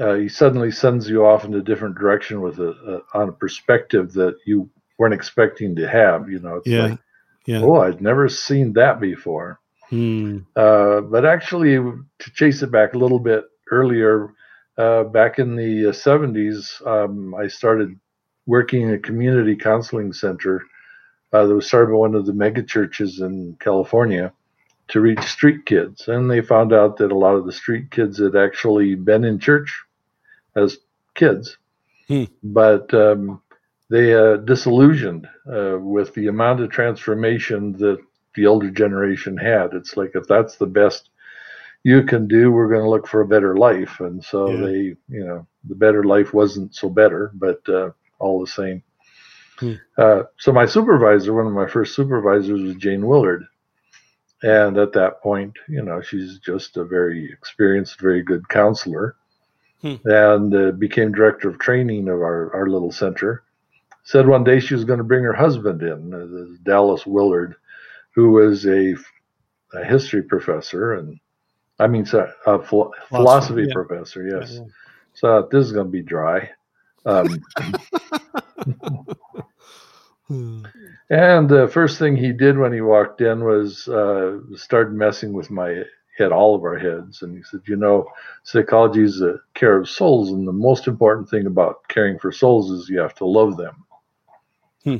uh, 0.00 0.14
he 0.14 0.28
suddenly 0.28 0.70
sends 0.70 1.08
you 1.08 1.24
off 1.24 1.44
in 1.44 1.54
a 1.54 1.62
different 1.62 1.96
direction 1.96 2.40
with 2.40 2.58
a, 2.58 2.70
a 3.14 3.18
on 3.18 3.28
a 3.28 3.32
perspective 3.32 4.12
that 4.12 4.36
you 4.44 4.68
weren't 4.98 5.14
expecting 5.14 5.76
to 5.76 5.88
have. 5.88 6.28
You 6.28 6.40
know, 6.40 6.56
it's 6.56 6.66
yeah 6.66 6.86
like, 6.86 6.98
yeah 7.46 7.60
oh, 7.62 7.76
I'd 7.76 8.00
never 8.00 8.28
seen 8.28 8.72
that 8.74 9.00
before. 9.00 9.60
Hmm. 9.88 10.38
Uh, 10.54 11.00
but 11.00 11.24
actually, 11.24 11.76
to 11.76 12.30
chase 12.34 12.62
it 12.62 12.72
back 12.72 12.94
a 12.94 12.98
little 12.98 13.20
bit 13.20 13.44
earlier, 13.70 14.34
uh, 14.76 15.04
back 15.04 15.38
in 15.38 15.56
the 15.56 15.88
uh, 15.88 15.92
70s, 15.92 16.84
um, 16.86 17.34
I 17.34 17.46
started 17.46 17.98
working 18.46 18.82
in 18.82 18.94
a 18.94 18.98
community 18.98 19.56
counseling 19.56 20.12
center 20.12 20.62
uh, 21.32 21.46
that 21.46 21.54
was 21.54 21.66
started 21.66 21.92
by 21.92 21.98
one 21.98 22.14
of 22.14 22.26
the 22.26 22.32
mega 22.32 22.62
churches 22.62 23.20
in 23.20 23.56
California 23.60 24.32
to 24.88 25.00
reach 25.00 25.22
street 25.22 25.66
kids. 25.66 26.08
And 26.08 26.30
they 26.30 26.40
found 26.40 26.72
out 26.72 26.96
that 26.98 27.12
a 27.12 27.18
lot 27.18 27.34
of 27.34 27.46
the 27.46 27.52
street 27.52 27.90
kids 27.90 28.18
had 28.18 28.36
actually 28.36 28.94
been 28.94 29.24
in 29.24 29.38
church 29.38 29.85
as 30.56 30.78
kids, 31.14 31.58
Hmm. 32.08 32.24
but 32.42 32.92
um, 32.94 33.42
they 33.90 34.14
uh, 34.14 34.38
disillusioned 34.38 35.28
uh, 35.52 35.78
with 35.80 36.14
the 36.14 36.28
amount 36.28 36.60
of 36.60 36.70
transformation 36.70 37.72
that 37.78 37.98
the 38.36 38.46
older 38.46 38.70
generation 38.70 39.36
had. 39.36 39.74
It's 39.74 39.96
like 39.96 40.12
if 40.14 40.26
that's 40.28 40.56
the 40.56 40.66
best 40.66 41.10
you 41.84 42.02
can 42.04 42.28
do, 42.28 42.50
we're 42.52 42.68
going 42.70 42.82
to 42.82 42.90
look 42.90 43.06
for 43.06 43.22
a 43.22 43.28
better 43.28 43.56
life. 43.56 44.00
And 44.00 44.22
so 44.24 44.56
Yeah. 44.56 44.58
they, 44.58 44.96
you 45.08 45.24
know, 45.26 45.46
the 45.68 45.74
better 45.76 46.04
life 46.04 46.34
wasn't 46.34 46.74
so 46.74 46.90
better, 46.90 47.32
but 47.34 47.60
uh, 47.68 47.90
all 48.18 48.40
the 48.40 48.46
same. 48.46 48.82
Hmm. 49.60 49.74
Uh, 49.98 50.24
so 50.38 50.52
my 50.52 50.66
supervisor, 50.66 51.34
one 51.34 51.46
of 51.46 51.52
my 51.52 51.68
first 51.68 51.94
supervisors, 51.94 52.62
was 52.62 52.76
Jane 52.76 53.06
Willard. 53.06 53.44
And 54.42 54.78
at 54.78 54.92
that 54.94 55.22
point, 55.22 55.54
you 55.68 55.82
know, 55.82 56.02
she's 56.02 56.38
just 56.40 56.76
a 56.76 56.84
very 56.84 57.30
experienced, 57.32 58.00
very 58.00 58.22
good 58.22 58.48
counselor, 58.48 59.16
Hmm. 59.86 60.08
and 60.08 60.54
uh, 60.54 60.70
became 60.72 61.12
director 61.12 61.48
of 61.48 61.58
training 61.58 62.08
of 62.08 62.16
our, 62.16 62.54
our 62.54 62.68
little 62.68 62.92
center. 62.92 63.44
Said 64.04 64.26
one 64.26 64.44
day 64.44 64.60
she 64.60 64.74
was 64.74 64.84
going 64.84 64.98
to 64.98 65.04
bring 65.04 65.24
her 65.24 65.32
husband 65.34 65.82
in, 65.82 66.14
uh, 66.14 66.58
Dallas 66.64 67.06
Willard, 67.06 67.56
who 68.14 68.30
was 68.32 68.66
a, 68.66 68.94
a 69.74 69.84
history 69.84 70.22
professor 70.22 70.94
and 70.94 71.18
I 71.78 71.86
mean, 71.88 72.06
sorry, 72.06 72.30
a 72.46 72.58
philo- 72.62 72.92
philosophy 73.08 73.66
yeah. 73.66 73.74
professor. 73.74 74.26
Yes. 74.26 74.54
Yeah, 74.54 74.64
So 75.14 75.48
this 75.50 75.66
is 75.66 75.72
going 75.72 75.86
to 75.86 75.92
be 75.92 76.02
dry. 76.02 76.50
Um, 77.04 77.42
and 81.10 81.48
the 81.48 81.68
first 81.72 81.98
thing 81.98 82.16
he 82.16 82.32
did 82.32 82.58
when 82.58 82.72
he 82.72 82.80
walked 82.80 83.20
in 83.20 83.44
was 83.44 83.86
uh, 83.88 84.38
started 84.56 84.94
messing 84.94 85.32
with 85.32 85.50
my 85.50 85.82
head, 86.18 86.32
all 86.32 86.54
of 86.54 86.62
our 86.62 86.78
heads. 86.78 87.22
And 87.22 87.36
he 87.36 87.42
said, 87.42 87.60
You 87.66 87.76
know, 87.76 88.06
psychology 88.44 89.02
is 89.04 89.18
the 89.18 89.40
care 89.54 89.76
of 89.78 89.88
souls. 89.88 90.30
And 90.30 90.46
the 90.46 90.52
most 90.52 90.86
important 90.88 91.28
thing 91.28 91.46
about 91.46 91.88
caring 91.88 92.18
for 92.18 92.32
souls 92.32 92.70
is 92.70 92.88
you 92.88 93.00
have 93.00 93.14
to 93.16 93.26
love 93.26 93.56
them. 93.56 93.84
Hmm. 94.84 94.96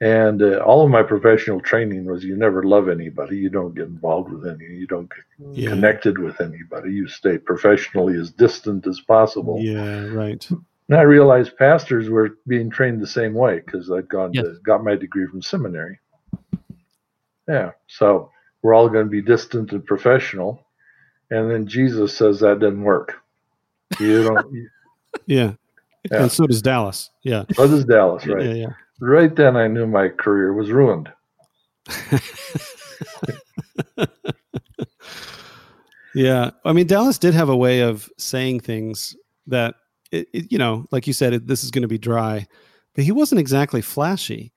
And 0.00 0.42
uh, 0.42 0.58
all 0.58 0.84
of 0.84 0.90
my 0.90 1.02
professional 1.02 1.60
training 1.60 2.04
was 2.04 2.22
you 2.22 2.36
never 2.36 2.62
love 2.64 2.88
anybody. 2.88 3.38
You 3.38 3.48
don't 3.48 3.74
get 3.74 3.86
involved 3.86 4.30
with 4.30 4.46
any. 4.46 4.64
You 4.66 4.86
don't 4.86 5.08
get 5.10 5.24
yeah 5.54 5.70
connected 5.70 6.18
with 6.18 6.40
anybody. 6.40 6.92
You 6.92 7.08
stay 7.08 7.38
professionally 7.38 8.18
as 8.18 8.30
distant 8.30 8.86
as 8.86 9.00
possible. 9.00 9.58
yeah 9.62 10.04
right 10.08 10.46
And 10.88 10.98
I 10.98 11.02
realized 11.02 11.56
pastors 11.56 12.10
were 12.10 12.36
being 12.46 12.70
trained 12.70 13.00
the 13.00 13.06
same 13.06 13.32
way 13.34 13.60
because 13.64 13.90
I'd 13.90 14.08
gone 14.08 14.32
Yes. 14.34 14.44
to 14.44 14.58
got 14.64 14.84
my 14.84 14.96
degree 14.96 15.26
from 15.26 15.40
seminary. 15.42 15.98
Yeah, 17.48 17.70
so 17.86 18.30
we're 18.66 18.74
all 18.74 18.88
going 18.88 19.06
to 19.06 19.10
be 19.10 19.22
distant 19.22 19.70
and 19.70 19.86
professional, 19.86 20.66
and 21.30 21.48
then 21.48 21.68
Jesus 21.68 22.16
says 22.16 22.40
that 22.40 22.58
doesn't 22.58 22.82
work. 22.82 23.22
You 24.00 24.24
don't. 24.24 24.52
you- 24.52 24.68
yeah. 25.26 25.52
Yeah. 26.10 26.22
and 26.22 26.30
so 26.32 26.46
does 26.46 26.62
dallas 26.62 27.10
yeah 27.24 27.44
what 27.56 27.70
is 27.70 27.84
Dallas, 27.84 28.24
right? 28.28 28.44
yeah 28.44 28.52
yeah 28.54 28.66
Right 29.00 29.34
then, 29.34 29.56
I 29.56 29.66
knew 29.68 29.86
my 29.86 30.08
career 30.08 30.52
was 30.54 30.70
ruined. 30.70 31.12
Yeah, 36.14 36.50
I 36.64 36.72
mean 36.72 36.86
Dallas 36.86 37.18
did 37.18 37.34
have 37.34 37.50
a 37.50 37.56
way 37.56 37.80
of 37.80 38.08
saying 38.16 38.60
things 38.60 39.14
that 39.48 39.74
it, 40.10 40.26
it, 40.32 40.50
you 40.50 40.56
know, 40.56 40.86
like 40.90 41.06
you 41.06 41.12
said, 41.12 41.34
it, 41.34 41.46
this 41.46 41.62
is 41.62 41.70
going 41.70 41.82
to 41.82 41.88
be 41.88 41.98
dry, 41.98 42.46
but 42.94 43.04
he 43.04 43.12
wasn't 43.12 43.38
exactly 43.38 43.82
flashy. 43.82 44.50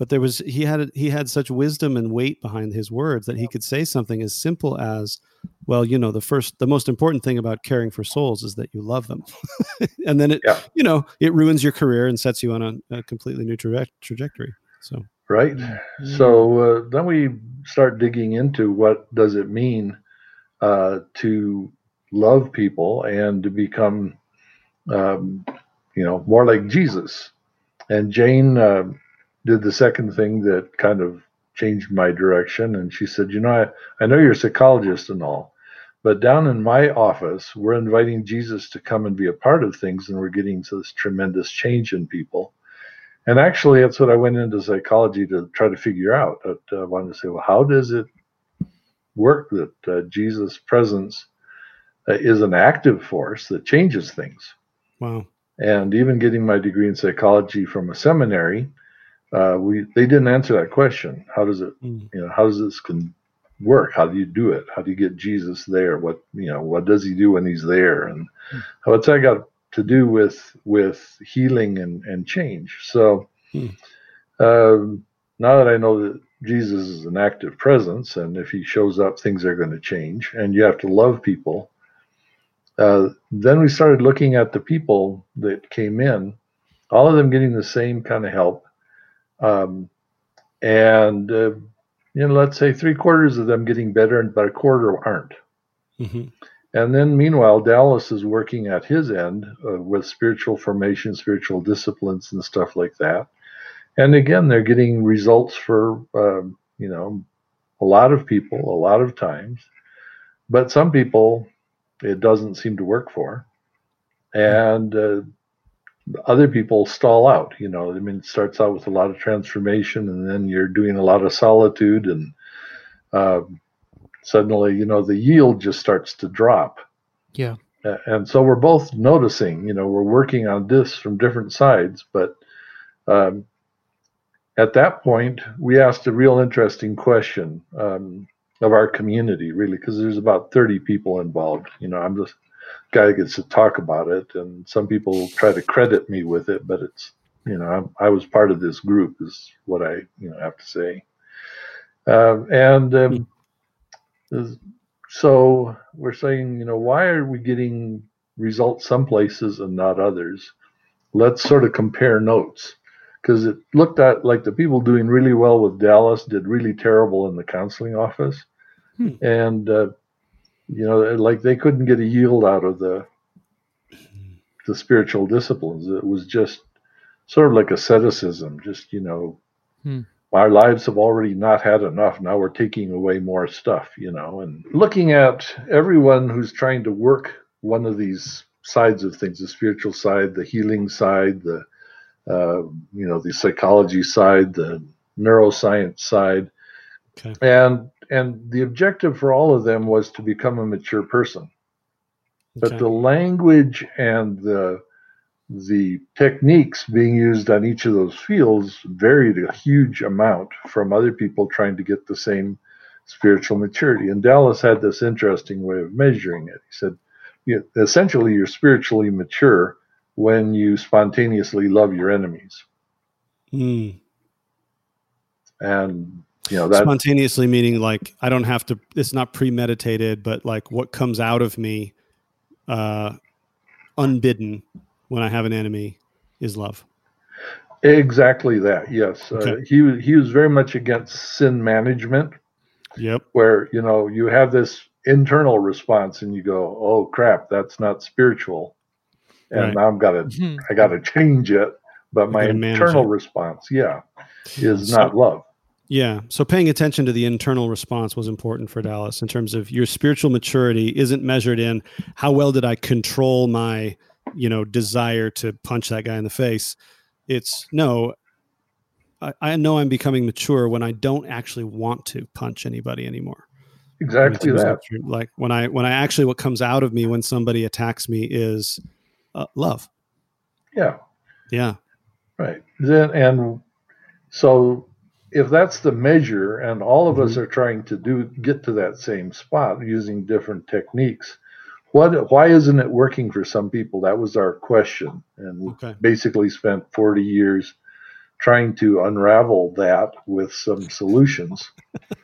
But 0.00 0.08
there 0.08 0.20
was 0.20 0.38
he 0.38 0.64
had 0.64 0.90
he 0.94 1.10
had 1.10 1.28
such 1.28 1.50
wisdom 1.50 1.98
and 1.98 2.10
weight 2.10 2.40
behind 2.40 2.72
his 2.72 2.90
words 2.90 3.26
that 3.26 3.36
he 3.36 3.46
could 3.46 3.62
say 3.62 3.84
something 3.84 4.22
as 4.22 4.34
simple 4.34 4.80
as, 4.80 5.18
well, 5.66 5.84
you 5.84 5.98
know, 5.98 6.10
the 6.10 6.22
first, 6.22 6.58
the 6.58 6.66
most 6.66 6.88
important 6.88 7.22
thing 7.22 7.36
about 7.36 7.64
caring 7.64 7.90
for 7.90 8.02
souls 8.02 8.42
is 8.42 8.54
that 8.54 8.72
you 8.72 8.80
love 8.80 9.08
them. 9.08 9.22
and 10.06 10.18
then 10.18 10.30
it, 10.30 10.40
yeah. 10.42 10.58
you 10.72 10.82
know, 10.82 11.04
it 11.20 11.34
ruins 11.34 11.62
your 11.62 11.72
career 11.72 12.06
and 12.06 12.18
sets 12.18 12.42
you 12.42 12.54
on 12.54 12.62
a, 12.62 12.96
a 12.96 13.02
completely 13.02 13.44
new 13.44 13.58
tra- 13.58 13.86
trajectory. 14.00 14.54
So, 14.80 15.04
right. 15.28 15.54
So 16.16 16.58
uh, 16.58 16.88
then 16.90 17.04
we 17.04 17.28
start 17.66 17.98
digging 17.98 18.32
into 18.32 18.72
what 18.72 19.14
does 19.14 19.34
it 19.34 19.50
mean 19.50 19.98
uh, 20.62 21.00
to 21.16 21.70
love 22.10 22.50
people 22.52 23.02
and 23.02 23.42
to 23.42 23.50
become, 23.50 24.16
um, 24.88 25.44
you 25.94 26.04
know, 26.04 26.24
more 26.26 26.46
like 26.46 26.68
Jesus. 26.68 27.32
And 27.90 28.10
Jane 28.10 28.56
uh, 28.56 28.84
did 29.46 29.62
the 29.62 29.72
second 29.72 30.14
thing 30.14 30.42
that 30.42 30.76
kind 30.76 31.00
of 31.00 31.22
changed 31.54 31.90
my 31.90 32.10
direction. 32.10 32.76
And 32.76 32.92
she 32.92 33.06
said, 33.06 33.30
You 33.30 33.40
know, 33.40 33.50
I, 33.50 34.04
I 34.04 34.06
know 34.06 34.18
you're 34.18 34.32
a 34.32 34.36
psychologist 34.36 35.10
and 35.10 35.22
all, 35.22 35.54
but 36.02 36.20
down 36.20 36.46
in 36.46 36.62
my 36.62 36.90
office, 36.90 37.54
we're 37.54 37.74
inviting 37.74 38.24
Jesus 38.24 38.70
to 38.70 38.80
come 38.80 39.06
and 39.06 39.16
be 39.16 39.26
a 39.26 39.32
part 39.32 39.62
of 39.62 39.76
things, 39.76 40.08
and 40.08 40.18
we're 40.18 40.28
getting 40.28 40.62
to 40.64 40.78
this 40.78 40.92
tremendous 40.92 41.50
change 41.50 41.92
in 41.92 42.06
people. 42.06 42.54
And 43.26 43.38
actually, 43.38 43.82
that's 43.82 44.00
what 44.00 44.10
I 44.10 44.16
went 44.16 44.38
into 44.38 44.62
psychology 44.62 45.26
to 45.26 45.50
try 45.54 45.68
to 45.68 45.76
figure 45.76 46.14
out. 46.14 46.38
I 46.46 46.74
uh, 46.74 46.86
wanted 46.86 47.12
to 47.12 47.18
say, 47.18 47.28
well, 47.28 47.44
how 47.46 47.64
does 47.64 47.90
it 47.90 48.06
work 49.14 49.50
that 49.50 49.72
uh, 49.86 50.00
Jesus' 50.08 50.58
presence 50.58 51.26
uh, 52.08 52.14
is 52.14 52.40
an 52.40 52.54
active 52.54 53.04
force 53.04 53.48
that 53.48 53.66
changes 53.66 54.10
things? 54.10 54.54
Wow. 55.00 55.26
And 55.58 55.92
even 55.94 56.18
getting 56.18 56.46
my 56.46 56.58
degree 56.58 56.88
in 56.88 56.96
psychology 56.96 57.66
from 57.66 57.90
a 57.90 57.94
seminary, 57.94 58.70
uh, 59.32 59.56
we 59.58 59.86
they 59.94 60.06
didn't 60.06 60.28
answer 60.28 60.54
that 60.54 60.70
question. 60.70 61.24
How 61.34 61.44
does 61.44 61.60
it, 61.60 61.80
mm. 61.82 62.08
you 62.12 62.20
know, 62.20 62.28
how 62.28 62.46
does 62.46 62.58
this 62.58 62.80
can 62.80 63.14
work? 63.60 63.92
How 63.94 64.06
do 64.06 64.18
you 64.18 64.26
do 64.26 64.52
it? 64.52 64.64
How 64.74 64.82
do 64.82 64.90
you 64.90 64.96
get 64.96 65.16
Jesus 65.16 65.64
there? 65.64 65.98
What 65.98 66.20
you 66.34 66.50
know, 66.52 66.62
what 66.62 66.84
does 66.84 67.04
he 67.04 67.14
do 67.14 67.32
when 67.32 67.46
he's 67.46 67.64
there? 67.64 68.08
And 68.08 68.26
mm. 68.52 68.62
what's 68.84 69.06
that 69.06 69.20
got 69.20 69.48
to 69.72 69.82
do 69.84 70.06
with 70.06 70.56
with 70.64 71.16
healing 71.24 71.78
and 71.78 72.04
and 72.04 72.26
change? 72.26 72.78
So 72.82 73.28
mm. 73.54 73.76
um, 74.40 75.04
now 75.38 75.58
that 75.58 75.68
I 75.68 75.76
know 75.76 76.00
that 76.02 76.20
Jesus 76.42 76.88
is 76.88 77.04
an 77.06 77.16
active 77.16 77.56
presence, 77.56 78.16
and 78.16 78.36
if 78.36 78.50
he 78.50 78.64
shows 78.64 78.98
up, 78.98 79.20
things 79.20 79.44
are 79.44 79.56
going 79.56 79.70
to 79.70 79.80
change, 79.80 80.32
and 80.34 80.54
you 80.54 80.64
have 80.64 80.78
to 80.78 80.88
love 80.88 81.22
people. 81.22 81.70
Uh, 82.78 83.10
then 83.30 83.60
we 83.60 83.68
started 83.68 84.00
looking 84.00 84.34
at 84.34 84.52
the 84.52 84.60
people 84.60 85.24
that 85.36 85.68
came 85.68 86.00
in, 86.00 86.32
all 86.90 87.06
of 87.06 87.14
them 87.14 87.28
getting 87.28 87.52
the 87.52 87.62
same 87.62 88.02
kind 88.02 88.24
of 88.24 88.32
help 88.32 88.64
um, 89.40 89.88
and 90.62 91.30
uh, 91.30 91.50
you 92.14 92.26
know, 92.26 92.34
let's 92.34 92.58
say 92.58 92.72
three 92.72 92.94
quarters 92.94 93.38
of 93.38 93.46
them 93.46 93.64
getting 93.64 93.92
better, 93.92 94.20
and 94.20 94.34
but 94.34 94.46
a 94.46 94.50
quarter 94.50 95.04
aren't. 95.06 95.34
Mm-hmm. 95.98 96.28
And 96.72 96.94
then, 96.94 97.16
meanwhile, 97.16 97.60
Dallas 97.60 98.12
is 98.12 98.24
working 98.24 98.68
at 98.68 98.84
his 98.84 99.10
end 99.10 99.44
uh, 99.64 99.80
with 99.80 100.06
spiritual 100.06 100.56
formation, 100.56 101.14
spiritual 101.14 101.60
disciplines, 101.60 102.32
and 102.32 102.44
stuff 102.44 102.76
like 102.76 102.96
that. 102.98 103.26
And 103.96 104.14
again, 104.14 104.48
they're 104.48 104.62
getting 104.62 105.02
results 105.02 105.54
for 105.56 106.04
um, 106.14 106.56
you 106.78 106.88
know 106.88 107.24
a 107.80 107.84
lot 107.84 108.12
of 108.12 108.26
people, 108.26 108.58
a 108.58 108.78
lot 108.80 109.00
of 109.00 109.16
times. 109.16 109.60
But 110.48 110.70
some 110.70 110.90
people, 110.90 111.46
it 112.02 112.20
doesn't 112.20 112.56
seem 112.56 112.76
to 112.76 112.84
work 112.84 113.10
for, 113.12 113.46
and 114.34 114.94
uh, 114.94 115.20
other 116.26 116.48
people 116.48 116.86
stall 116.86 117.26
out. 117.26 117.54
You 117.58 117.68
know, 117.68 117.92
I 117.94 117.98
mean, 117.98 118.16
it 118.16 118.26
starts 118.26 118.60
out 118.60 118.74
with 118.74 118.86
a 118.86 118.90
lot 118.90 119.10
of 119.10 119.18
transformation, 119.18 120.08
and 120.08 120.28
then 120.28 120.48
you're 120.48 120.68
doing 120.68 120.96
a 120.96 121.04
lot 121.04 121.24
of 121.24 121.32
solitude, 121.32 122.06
and 122.06 122.32
uh, 123.12 123.40
suddenly, 124.22 124.74
you 124.74 124.86
know, 124.86 125.02
the 125.02 125.16
yield 125.16 125.60
just 125.60 125.80
starts 125.80 126.14
to 126.14 126.28
drop. 126.28 126.78
Yeah. 127.34 127.56
And 128.06 128.28
so 128.28 128.42
we're 128.42 128.56
both 128.56 128.92
noticing. 128.92 129.66
You 129.66 129.74
know, 129.74 129.86
we're 129.86 130.02
working 130.02 130.46
on 130.46 130.66
this 130.66 130.94
from 130.94 131.16
different 131.16 131.52
sides, 131.52 132.04
but 132.12 132.36
um, 133.06 133.46
at 134.58 134.74
that 134.74 135.02
point, 135.02 135.40
we 135.58 135.80
asked 135.80 136.06
a 136.06 136.12
real 136.12 136.38
interesting 136.38 136.94
question 136.94 137.62
um, 137.78 138.26
of 138.60 138.72
our 138.72 138.86
community, 138.86 139.52
really, 139.52 139.78
because 139.78 139.98
there's 139.98 140.18
about 140.18 140.52
30 140.52 140.80
people 140.80 141.20
involved. 141.20 141.68
You 141.78 141.88
know, 141.88 141.96
I'm 141.96 142.16
just 142.16 142.34
guy 142.92 143.12
gets 143.12 143.34
to 143.36 143.42
talk 143.44 143.78
about 143.78 144.08
it, 144.08 144.34
and 144.34 144.68
some 144.68 144.86
people 144.86 145.28
try 145.28 145.52
to 145.52 145.62
credit 145.62 146.08
me 146.10 146.24
with 146.24 146.48
it, 146.48 146.66
but 146.66 146.80
it's 146.80 147.12
you 147.46 147.58
know 147.58 147.92
I, 148.00 148.06
I 148.06 148.08
was 148.08 148.26
part 148.26 148.50
of 148.50 148.60
this 148.60 148.80
group 148.80 149.16
is 149.20 149.50
what 149.64 149.82
I 149.82 149.96
you 150.18 150.30
know 150.30 150.38
have 150.40 150.56
to 150.56 150.66
say, 150.66 151.04
uh, 152.06 152.44
and 152.46 152.94
um, 152.94 153.26
so 155.08 155.76
we're 155.94 156.12
saying 156.12 156.58
you 156.58 156.64
know 156.64 156.78
why 156.78 157.06
are 157.06 157.24
we 157.24 157.38
getting 157.38 158.02
results 158.36 158.86
some 158.86 159.06
places 159.06 159.60
and 159.60 159.76
not 159.76 160.00
others? 160.00 160.52
Let's 161.12 161.42
sort 161.42 161.64
of 161.64 161.72
compare 161.72 162.20
notes 162.20 162.76
because 163.20 163.44
it 163.44 163.56
looked 163.74 163.98
at 163.98 164.24
like 164.24 164.44
the 164.44 164.52
people 164.52 164.80
doing 164.80 165.06
really 165.06 165.34
well 165.34 165.60
with 165.60 165.80
Dallas 165.80 166.24
did 166.24 166.46
really 166.48 166.72
terrible 166.72 167.28
in 167.28 167.36
the 167.36 167.44
counseling 167.44 167.94
office. 167.94 168.44
Hmm. 168.96 169.14
And 169.22 169.68
uh, 169.68 169.88
you 170.72 170.84
know, 170.86 171.14
like 171.14 171.42
they 171.42 171.56
couldn't 171.56 171.86
get 171.86 172.00
a 172.00 172.04
yield 172.04 172.44
out 172.44 172.64
of 172.64 172.78
the 172.78 173.06
the 174.66 174.74
spiritual 174.74 175.26
disciplines. 175.26 175.88
It 175.88 176.04
was 176.04 176.26
just 176.26 176.60
sort 177.26 177.48
of 177.48 177.54
like 177.54 177.70
asceticism, 177.70 178.60
just 178.62 178.92
you 178.92 179.00
know, 179.00 179.38
hmm. 179.82 180.00
our 180.32 180.50
lives 180.50 180.86
have 180.86 180.98
already 180.98 181.34
not 181.34 181.62
had 181.62 181.82
enough. 181.82 182.20
Now 182.20 182.38
we're 182.38 182.50
taking 182.50 182.92
away 182.92 183.18
more 183.18 183.48
stuff, 183.48 183.88
you 183.98 184.12
know, 184.12 184.40
and 184.40 184.64
looking 184.72 185.12
at 185.12 185.52
everyone 185.70 186.28
who's 186.28 186.52
trying 186.52 186.84
to 186.84 186.92
work 186.92 187.34
one 187.62 187.84
of 187.86 187.98
these 187.98 188.44
sides 188.62 189.02
of 189.02 189.16
things, 189.16 189.40
the 189.40 189.48
spiritual 189.48 189.92
side, 189.92 190.34
the 190.34 190.44
healing 190.44 190.88
side, 190.88 191.42
the 191.42 191.64
uh, 192.28 192.62
you 192.92 193.08
know, 193.08 193.18
the 193.18 193.32
psychology 193.32 194.02
side, 194.02 194.54
the 194.54 194.82
neuroscience 195.18 196.00
side. 196.00 196.50
Okay. 197.18 197.34
And 197.40 197.90
and 198.10 198.50
the 198.50 198.62
objective 198.62 199.18
for 199.18 199.32
all 199.32 199.54
of 199.54 199.64
them 199.64 199.86
was 199.86 200.10
to 200.12 200.22
become 200.22 200.58
a 200.58 200.66
mature 200.66 201.02
person. 201.02 201.42
Okay. 201.42 201.50
But 202.56 202.78
the 202.78 202.88
language 202.88 203.86
and 203.96 204.38
the 204.40 204.82
the 205.50 205.98
techniques 206.16 206.84
being 206.84 207.16
used 207.16 207.50
on 207.50 207.64
each 207.64 207.84
of 207.84 207.92
those 207.92 208.14
fields 208.14 208.78
varied 208.84 209.36
a 209.36 209.52
huge 209.52 210.00
amount 210.00 210.48
from 210.68 210.92
other 210.92 211.12
people 211.12 211.48
trying 211.48 211.76
to 211.76 211.82
get 211.82 212.06
the 212.06 212.14
same 212.14 212.56
spiritual 213.06 213.58
maturity. 213.58 214.08
And 214.08 214.22
Dallas 214.22 214.60
had 214.60 214.80
this 214.80 215.02
interesting 215.02 215.62
way 215.64 215.80
of 215.80 215.92
measuring 215.92 216.46
it. 216.46 216.60
He 216.68 216.72
said, 216.72 216.96
you 217.46 217.64
know, 217.74 217.82
essentially, 217.82 218.32
you're 218.32 218.46
spiritually 218.46 219.10
mature 219.10 219.76
when 220.14 220.54
you 220.54 220.76
spontaneously 220.76 221.68
love 221.68 221.94
your 221.94 222.10
enemies. 222.10 222.62
Mm. 223.52 223.98
And 225.60 226.22
you 226.50 226.56
know 226.56 226.68
that 226.68 226.82
spontaneously 226.82 227.46
meaning 227.46 227.80
like 227.80 228.14
i 228.22 228.28
don't 228.28 228.44
have 228.44 228.64
to 228.66 228.78
it's 228.96 229.12
not 229.12 229.32
premeditated 229.32 230.22
but 230.22 230.44
like 230.44 230.70
what 230.70 230.92
comes 230.92 231.20
out 231.20 231.42
of 231.42 231.56
me 231.56 231.92
uh 232.68 233.12
unbidden 233.96 234.62
when 235.08 235.22
i 235.22 235.28
have 235.28 235.44
an 235.44 235.52
enemy 235.52 235.98
is 236.40 236.56
love. 236.56 236.84
Exactly 237.82 238.58
that 238.58 238.90
yes. 238.92 239.30
Uh, 239.30 239.36
okay. 239.36 239.52
uh, 239.52 239.56
he 239.66 240.00
he 240.00 240.16
was 240.16 240.30
very 240.30 240.50
much 240.50 240.74
against 240.74 241.36
sin 241.36 241.62
management. 241.62 242.32
Yep. 242.96 243.22
Where 243.32 243.68
you 243.72 243.80
know 243.80 244.08
you 244.08 244.26
have 244.26 244.52
this 244.52 244.82
internal 245.06 245.58
response 245.58 246.20
and 246.20 246.34
you 246.34 246.42
go 246.42 246.76
oh 246.78 247.06
crap 247.06 247.48
that's 247.48 247.80
not 247.80 248.02
spiritual. 248.02 248.76
And 249.50 249.60
right. 249.60 249.74
now 249.74 249.88
i'm 249.88 249.98
gotta 249.98 250.24
mm-hmm. 250.24 250.56
i 250.68 250.74
gotta 250.74 251.00
change 251.00 251.50
it 251.50 251.70
but 252.12 252.30
my 252.30 252.48
internal 252.48 253.06
response 253.06 253.66
yeah 253.68 254.02
is 254.58 254.90
so, 254.90 254.96
not 254.96 255.16
love 255.16 255.42
yeah. 255.90 256.20
So 256.28 256.44
paying 256.44 256.68
attention 256.68 257.04
to 257.06 257.12
the 257.12 257.24
internal 257.24 257.68
response 257.68 258.14
was 258.14 258.28
important 258.28 258.70
for 258.70 258.80
Dallas 258.80 259.22
in 259.22 259.26
terms 259.26 259.54
of 259.54 259.72
your 259.72 259.86
spiritual 259.86 260.30
maturity 260.30 260.90
isn't 260.90 261.20
measured 261.20 261.58
in 261.58 261.82
how 262.14 262.30
well 262.30 262.52
did 262.52 262.64
I 262.64 262.76
control 262.76 263.48
my, 263.48 263.96
you 264.32 264.48
know, 264.48 264.64
desire 264.64 265.30
to 265.30 265.52
punch 265.64 265.88
that 265.88 266.04
guy 266.04 266.16
in 266.16 266.22
the 266.22 266.30
face. 266.30 266.76
It's 267.26 267.66
no, 267.72 268.14
I, 269.20 269.32
I 269.42 269.56
know 269.56 269.78
I'm 269.78 269.88
becoming 269.88 270.24
mature 270.24 270.68
when 270.68 270.84
I 270.84 270.92
don't 270.92 271.26
actually 271.26 271.64
want 271.64 272.06
to 272.06 272.24
punch 272.34 272.66
anybody 272.66 273.04
anymore. 273.04 273.48
Exactly 274.00 274.52
that. 274.52 274.78
Like 275.02 275.30
when 275.38 275.50
I 275.50 275.66
when 275.66 275.86
I 275.86 275.90
actually 275.90 276.24
what 276.24 276.38
comes 276.38 276.62
out 276.62 276.84
of 276.84 276.92
me 276.92 277.06
when 277.06 277.20
somebody 277.20 277.64
attacks 277.64 278.08
me 278.08 278.28
is 278.30 278.78
uh, 279.34 279.46
love. 279.56 279.88
Yeah. 280.72 280.98
Yeah. 281.50 281.74
Right. 282.38 282.62
Then 282.78 283.10
and 283.10 283.60
so 284.30 284.86
if 285.32 285.48
that's 285.48 285.80
the 285.80 285.92
measure 285.92 286.58
and 286.58 286.82
all 286.82 287.08
of 287.08 287.16
mm-hmm. 287.16 287.24
us 287.24 287.36
are 287.36 287.46
trying 287.46 287.82
to 287.84 287.96
do 287.96 288.24
get 288.42 288.62
to 288.64 288.72
that 288.72 288.96
same 288.96 289.32
spot 289.32 289.80
using 289.84 290.26
different 290.26 290.66
techniques 290.66 291.38
what 291.92 292.30
why 292.30 292.48
isn't 292.48 292.80
it 292.80 292.90
working 292.90 293.30
for 293.30 293.44
some 293.44 293.70
people 293.70 294.00
that 294.00 294.18
was 294.18 294.36
our 294.36 294.54
question 294.54 295.22
and 295.38 295.60
we 295.60 295.68
okay. 295.72 295.94
basically 296.00 296.50
spent 296.50 296.84
40 296.92 297.22
years 297.22 297.74
trying 298.40 298.74
to 298.74 299.02
unravel 299.04 299.74
that 299.76 300.12
with 300.26 300.52
some 300.52 300.82
solutions 300.90 301.70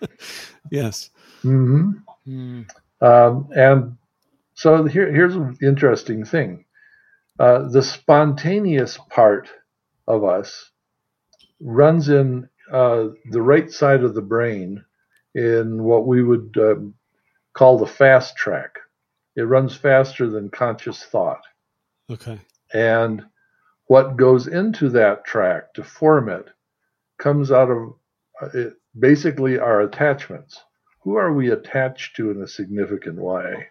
yes 0.70 1.10
mm-hmm. 1.44 1.90
mm. 2.26 2.66
Um, 2.98 3.48
and 3.54 3.98
so 4.54 4.84
here, 4.84 5.12
here's 5.12 5.36
an 5.36 5.58
interesting 5.62 6.24
thing 6.24 6.64
uh, 7.38 7.68
the 7.68 7.82
spontaneous 7.82 8.98
part 9.10 9.50
of 10.08 10.24
us 10.24 10.70
runs 11.60 12.08
in 12.08 12.48
uh, 12.72 13.08
the 13.30 13.42
right 13.42 13.70
side 13.70 14.02
of 14.02 14.14
the 14.14 14.22
brain 14.22 14.84
in 15.34 15.82
what 15.82 16.06
we 16.06 16.22
would 16.22 16.54
um, 16.58 16.94
call 17.52 17.78
the 17.78 17.86
fast 17.86 18.36
track. 18.36 18.78
It 19.36 19.42
runs 19.42 19.76
faster 19.76 20.28
than 20.28 20.48
conscious 20.48 21.02
thought. 21.04 21.42
Okay. 22.10 22.40
And 22.72 23.24
what 23.86 24.16
goes 24.16 24.46
into 24.46 24.88
that 24.90 25.24
track 25.24 25.74
to 25.74 25.84
form 25.84 26.28
it 26.28 26.48
comes 27.18 27.52
out 27.52 27.70
of 27.70 27.94
uh, 28.42 28.48
it, 28.54 28.74
basically 28.98 29.58
our 29.58 29.82
attachments. 29.82 30.60
Who 31.02 31.16
are 31.16 31.32
we 31.32 31.50
attached 31.50 32.16
to 32.16 32.30
in 32.30 32.42
a 32.42 32.48
significant 32.48 33.16
way? 33.16 33.68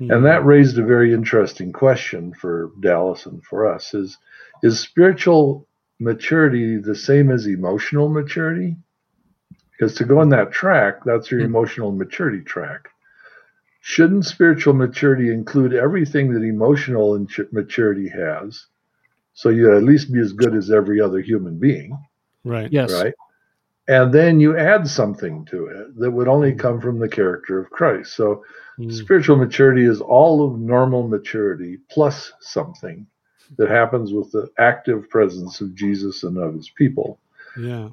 Mm-hmm. 0.00 0.10
And 0.10 0.24
that 0.26 0.44
raised 0.44 0.78
a 0.78 0.84
very 0.84 1.12
interesting 1.14 1.72
question 1.72 2.34
for 2.34 2.70
Dallas 2.80 3.26
and 3.26 3.42
for 3.42 3.72
us 3.72 3.94
is 3.94 4.18
is 4.62 4.80
spiritual 4.80 5.66
maturity 5.98 6.76
the 6.76 6.94
same 6.94 7.30
as 7.30 7.46
emotional 7.46 8.08
maturity? 8.08 8.76
Because 9.72 9.94
to 9.94 10.04
go 10.04 10.20
on 10.20 10.28
that 10.30 10.52
track, 10.52 11.04
that's 11.04 11.30
your 11.30 11.40
mm-hmm. 11.40 11.54
emotional 11.54 11.92
maturity 11.92 12.42
track. 12.42 12.88
Shouldn't 13.80 14.26
spiritual 14.26 14.74
maturity 14.74 15.32
include 15.32 15.72
everything 15.72 16.32
that 16.34 16.42
emotional 16.42 17.24
maturity 17.52 18.08
has? 18.08 18.66
So 19.34 19.50
you 19.50 19.76
at 19.76 19.84
least 19.84 20.12
be 20.12 20.20
as 20.20 20.32
good 20.32 20.54
as 20.54 20.70
every 20.70 21.00
other 21.00 21.20
human 21.20 21.58
being. 21.58 21.96
Right. 22.44 22.70
Yes. 22.72 22.92
Right. 22.92 23.14
And 23.86 24.12
then 24.12 24.40
you 24.40 24.58
add 24.58 24.86
something 24.86 25.46
to 25.46 25.66
it 25.66 25.98
that 25.98 26.10
would 26.10 26.28
only 26.28 26.52
come 26.52 26.80
from 26.80 26.98
the 26.98 27.08
character 27.08 27.58
of 27.58 27.70
Christ. 27.70 28.14
So 28.14 28.44
mm. 28.78 28.92
spiritual 28.92 29.36
maturity 29.36 29.84
is 29.84 30.00
all 30.00 30.46
of 30.46 30.58
normal 30.58 31.08
maturity 31.08 31.78
plus 31.88 32.32
something 32.40 33.06
that 33.56 33.68
happens 33.68 34.12
with 34.12 34.30
the 34.32 34.50
active 34.58 35.08
presence 35.08 35.60
of 35.60 35.74
Jesus 35.74 36.22
and 36.22 36.36
of 36.38 36.54
his 36.54 36.68
people. 36.68 37.18
Yeah. 37.58 37.88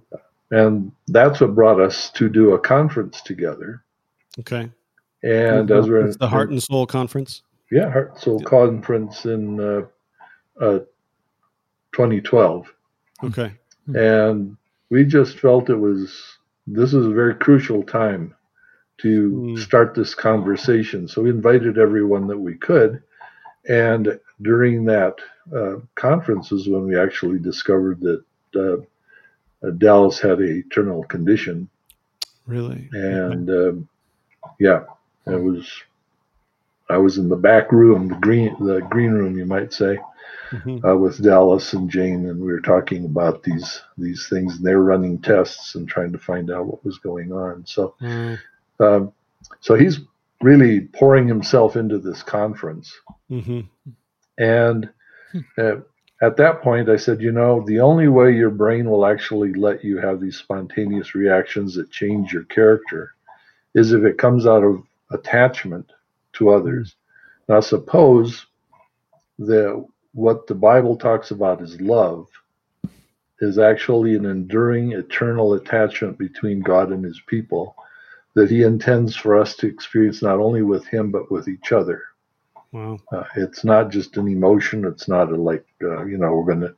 And 0.51 0.91
that's 1.07 1.41
what 1.41 1.55
brought 1.55 1.79
us 1.79 2.11
to 2.11 2.29
do 2.29 2.53
a 2.53 2.59
conference 2.59 3.21
together. 3.21 3.83
Okay. 4.39 4.69
And 5.23 5.71
as 5.71 5.89
we're 5.89 6.05
it's 6.05 6.17
the 6.17 6.27
Heart 6.27 6.51
and 6.51 6.61
Soul 6.61 6.85
Conference. 6.85 7.41
Yeah, 7.71 7.89
Heart 7.89 8.11
and 8.11 8.19
Soul 8.19 8.39
Conference 8.41 9.25
in 9.25 9.59
uh, 9.59 9.81
uh, 10.61 10.79
2012. 11.93 12.71
Okay. 13.23 13.53
And 13.87 14.57
we 14.89 15.03
just 15.03 15.39
felt 15.39 15.69
it 15.69 15.75
was 15.75 16.37
this 16.67 16.93
is 16.93 17.05
a 17.05 17.11
very 17.11 17.35
crucial 17.35 17.83
time 17.83 18.35
to 18.97 19.31
mm. 19.31 19.59
start 19.59 19.93
this 19.93 20.15
conversation. 20.15 21.07
So 21.07 21.21
we 21.21 21.29
invited 21.29 21.77
everyone 21.77 22.27
that 22.27 22.39
we 22.39 22.55
could. 22.55 23.01
And 23.67 24.19
during 24.41 24.86
that 24.86 25.15
uh, 25.56 25.75
conference 25.95 26.51
is 26.51 26.67
when 26.67 26.86
we 26.88 26.99
actually 26.99 27.39
discovered 27.39 27.99
that 28.01 28.23
uh, 28.56 29.69
Dallas 29.78 30.19
had 30.19 30.41
a 30.41 30.62
terminal 30.63 31.04
condition. 31.04 31.69
Really? 32.45 32.89
And 32.93 33.49
um, 33.49 33.89
yeah, 34.60 34.84
it 35.25 35.41
was. 35.41 35.69
I 36.88 36.97
was 36.97 37.17
in 37.17 37.30
the 37.30 37.36
back 37.36 37.71
room, 37.71 38.10
the 38.10 38.15
green, 38.15 38.56
the 38.60 38.80
green 38.91 39.12
room, 39.12 39.36
you 39.39 39.47
might 39.47 39.73
say, 39.73 39.97
mm-hmm. 40.51 40.86
uh, 40.86 40.95
with 40.95 41.23
Dallas 41.23 41.73
and 41.73 41.89
Jane, 41.89 42.30
and 42.30 42.39
we 42.39 42.45
were 42.45 42.62
talking 42.62 43.06
about 43.06 43.41
these 43.41 43.82
these 43.97 44.28
things, 44.30 44.58
and 44.58 44.65
they're 44.65 44.84
running 44.84 45.19
tests 45.19 45.73
and 45.73 45.89
trying 45.89 46.12
to 46.12 46.19
find 46.19 46.51
out 46.51 46.67
what 46.67 46.86
was 46.86 46.99
going 46.99 47.32
on. 47.32 47.65
So, 47.65 47.95
mm. 47.99 48.38
um, 48.80 49.12
so 49.62 49.73
he's 49.73 49.99
really 50.45 50.81
pouring 50.81 51.27
himself 51.27 51.75
into 51.75 51.97
this 51.97 52.21
conference, 52.21 52.93
mm-hmm. 53.31 53.62
and 54.38 54.89
hmm. 55.31 55.39
uh, 55.58 55.75
at 56.21 56.38
that 56.38 56.62
point, 56.62 56.88
I 56.88 56.97
said, 56.97 57.19
you 57.19 57.31
know, 57.31 57.63
the 57.65 57.79
only 57.79 58.08
way 58.08 58.36
your 58.36 58.51
brain 58.51 58.88
will 58.89 59.08
actually 59.08 59.53
let 59.53 59.84
you 59.84 59.97
have 59.97 60.21
these 60.21 60.38
spontaneous 60.38 61.15
reactions 61.15 61.73
that 61.75 61.91
change 61.91 62.31
your 62.31 62.45
character 62.45 63.15
is 63.73 63.91
if 63.91 64.03
it 64.03 64.19
comes 64.19 64.45
out 64.45 64.63
of 64.63 64.84
attachment 65.12 65.91
to 66.34 66.51
others. 66.51 66.95
Now, 67.49 67.60
suppose 67.60 68.45
that 69.39 69.84
what 70.13 70.47
the 70.47 70.55
Bible 70.55 70.95
talks 70.95 71.31
about 71.31 71.62
is 71.62 71.81
love 71.81 72.27
is 73.41 73.58
actually 73.58 74.15
an 74.15 74.25
enduring, 74.25 74.93
eternal 74.93 75.53
attachment 75.53 76.17
between 76.17 76.62
God 76.62 76.91
and 76.91 77.03
his 77.03 77.19
people 77.27 77.75
that 78.35 78.51
he 78.51 78.63
intends 78.63 79.15
for 79.15 79.37
us 79.37 79.55
to 79.55 79.67
experience 79.67 80.21
not 80.21 80.39
only 80.39 80.61
with 80.61 80.85
him, 80.85 81.11
but 81.11 81.31
with 81.31 81.47
each 81.47 81.71
other. 81.71 82.03
Wow. 82.71 82.99
Uh, 83.11 83.23
it's 83.37 83.63
not 83.63 83.89
just 83.89 84.17
an 84.17 84.27
emotion. 84.27 84.85
It's 84.85 85.07
not 85.07 85.31
a, 85.31 85.35
like, 85.35 85.65
uh, 85.81 86.03
you 86.05 86.17
know, 86.17 86.33
we're 86.33 86.53
going 86.53 86.67
to 86.67 86.75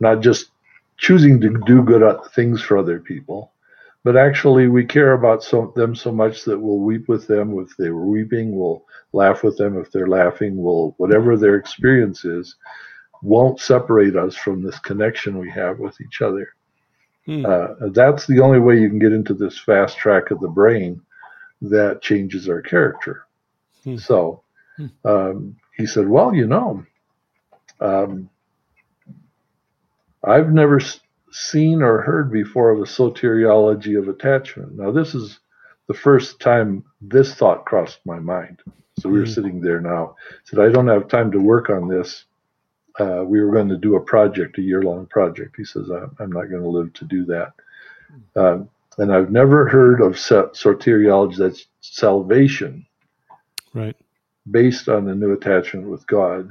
not 0.00 0.20
just 0.20 0.50
choosing 0.98 1.40
to 1.40 1.58
do 1.66 1.82
good 1.82 2.04
things 2.34 2.60
for 2.60 2.76
other 2.76 3.00
people, 3.00 3.52
but 4.04 4.16
actually 4.16 4.68
we 4.68 4.84
care 4.84 5.14
about 5.14 5.42
so, 5.42 5.72
them 5.74 5.94
so 5.94 6.12
much 6.12 6.44
that 6.44 6.58
we'll 6.58 6.80
weep 6.80 7.08
with 7.08 7.26
them 7.26 7.58
if 7.58 7.74
they 7.76 7.88
were 7.88 8.06
weeping, 8.06 8.54
we'll 8.54 8.84
laugh 9.12 9.42
with 9.42 9.56
them 9.56 9.78
if 9.78 9.90
they're 9.90 10.08
laughing, 10.08 10.56
we'll, 10.56 10.94
whatever 10.98 11.36
their 11.36 11.56
experience 11.56 12.24
is, 12.24 12.56
won't 13.22 13.60
separate 13.60 14.16
us 14.16 14.36
from 14.36 14.62
this 14.62 14.78
connection 14.80 15.38
we 15.38 15.50
have 15.50 15.78
with 15.78 15.98
each 16.00 16.20
other. 16.20 16.48
Hmm. 17.26 17.46
Uh, 17.46 17.68
that's 17.90 18.26
the 18.26 18.40
only 18.40 18.58
way 18.58 18.78
you 18.80 18.88
can 18.88 18.98
get 18.98 19.12
into 19.12 19.34
this 19.34 19.58
fast 19.58 19.96
track 19.96 20.30
of 20.30 20.40
the 20.40 20.48
brain 20.48 21.00
that 21.62 22.02
changes 22.02 22.48
our 22.48 22.60
character. 22.60 23.26
Hmm. 23.84 23.96
So 23.96 24.42
hmm. 24.76 24.86
um, 25.04 25.56
he 25.76 25.86
said, 25.86 26.08
Well, 26.08 26.34
you 26.34 26.46
know, 26.46 26.84
um, 27.80 28.28
I've 30.24 30.52
never 30.52 30.80
seen 31.30 31.82
or 31.82 32.02
heard 32.02 32.32
before 32.32 32.70
of 32.70 32.80
a 32.80 32.84
soteriology 32.84 33.98
of 33.98 34.08
attachment. 34.08 34.76
Now, 34.76 34.90
this 34.90 35.14
is 35.14 35.38
the 35.88 35.94
first 35.94 36.40
time 36.40 36.84
this 37.00 37.34
thought 37.34 37.64
crossed 37.64 38.00
my 38.04 38.18
mind. 38.18 38.60
So 38.98 39.08
we 39.08 39.18
were 39.18 39.24
hmm. 39.24 39.32
sitting 39.32 39.60
there 39.60 39.80
now. 39.80 40.16
Said, 40.44 40.60
I 40.60 40.68
don't 40.68 40.88
have 40.88 41.08
time 41.08 41.30
to 41.32 41.38
work 41.38 41.70
on 41.70 41.88
this 41.88 42.24
uh, 43.00 43.24
we 43.26 43.40
were 43.40 43.52
going 43.52 43.68
to 43.68 43.76
do 43.76 43.96
a 43.96 44.00
project, 44.00 44.58
a 44.58 44.62
year 44.62 44.82
long 44.82 45.06
project. 45.06 45.56
He 45.56 45.64
says, 45.64 45.88
I'm 45.90 46.32
not 46.32 46.50
going 46.50 46.62
to 46.62 46.68
live 46.68 46.92
to 46.94 47.04
do 47.04 47.24
that. 47.26 47.52
Um, 48.36 48.68
and 48.98 49.12
I've 49.12 49.30
never 49.30 49.68
heard 49.68 50.00
of 50.00 50.12
soteriology 50.12 51.36
that's 51.36 51.66
salvation 51.80 52.86
right 53.74 53.96
based 54.50 54.88
on 54.88 55.04
the 55.04 55.14
new 55.14 55.32
attachment 55.32 55.88
with 55.88 56.06
god 56.06 56.50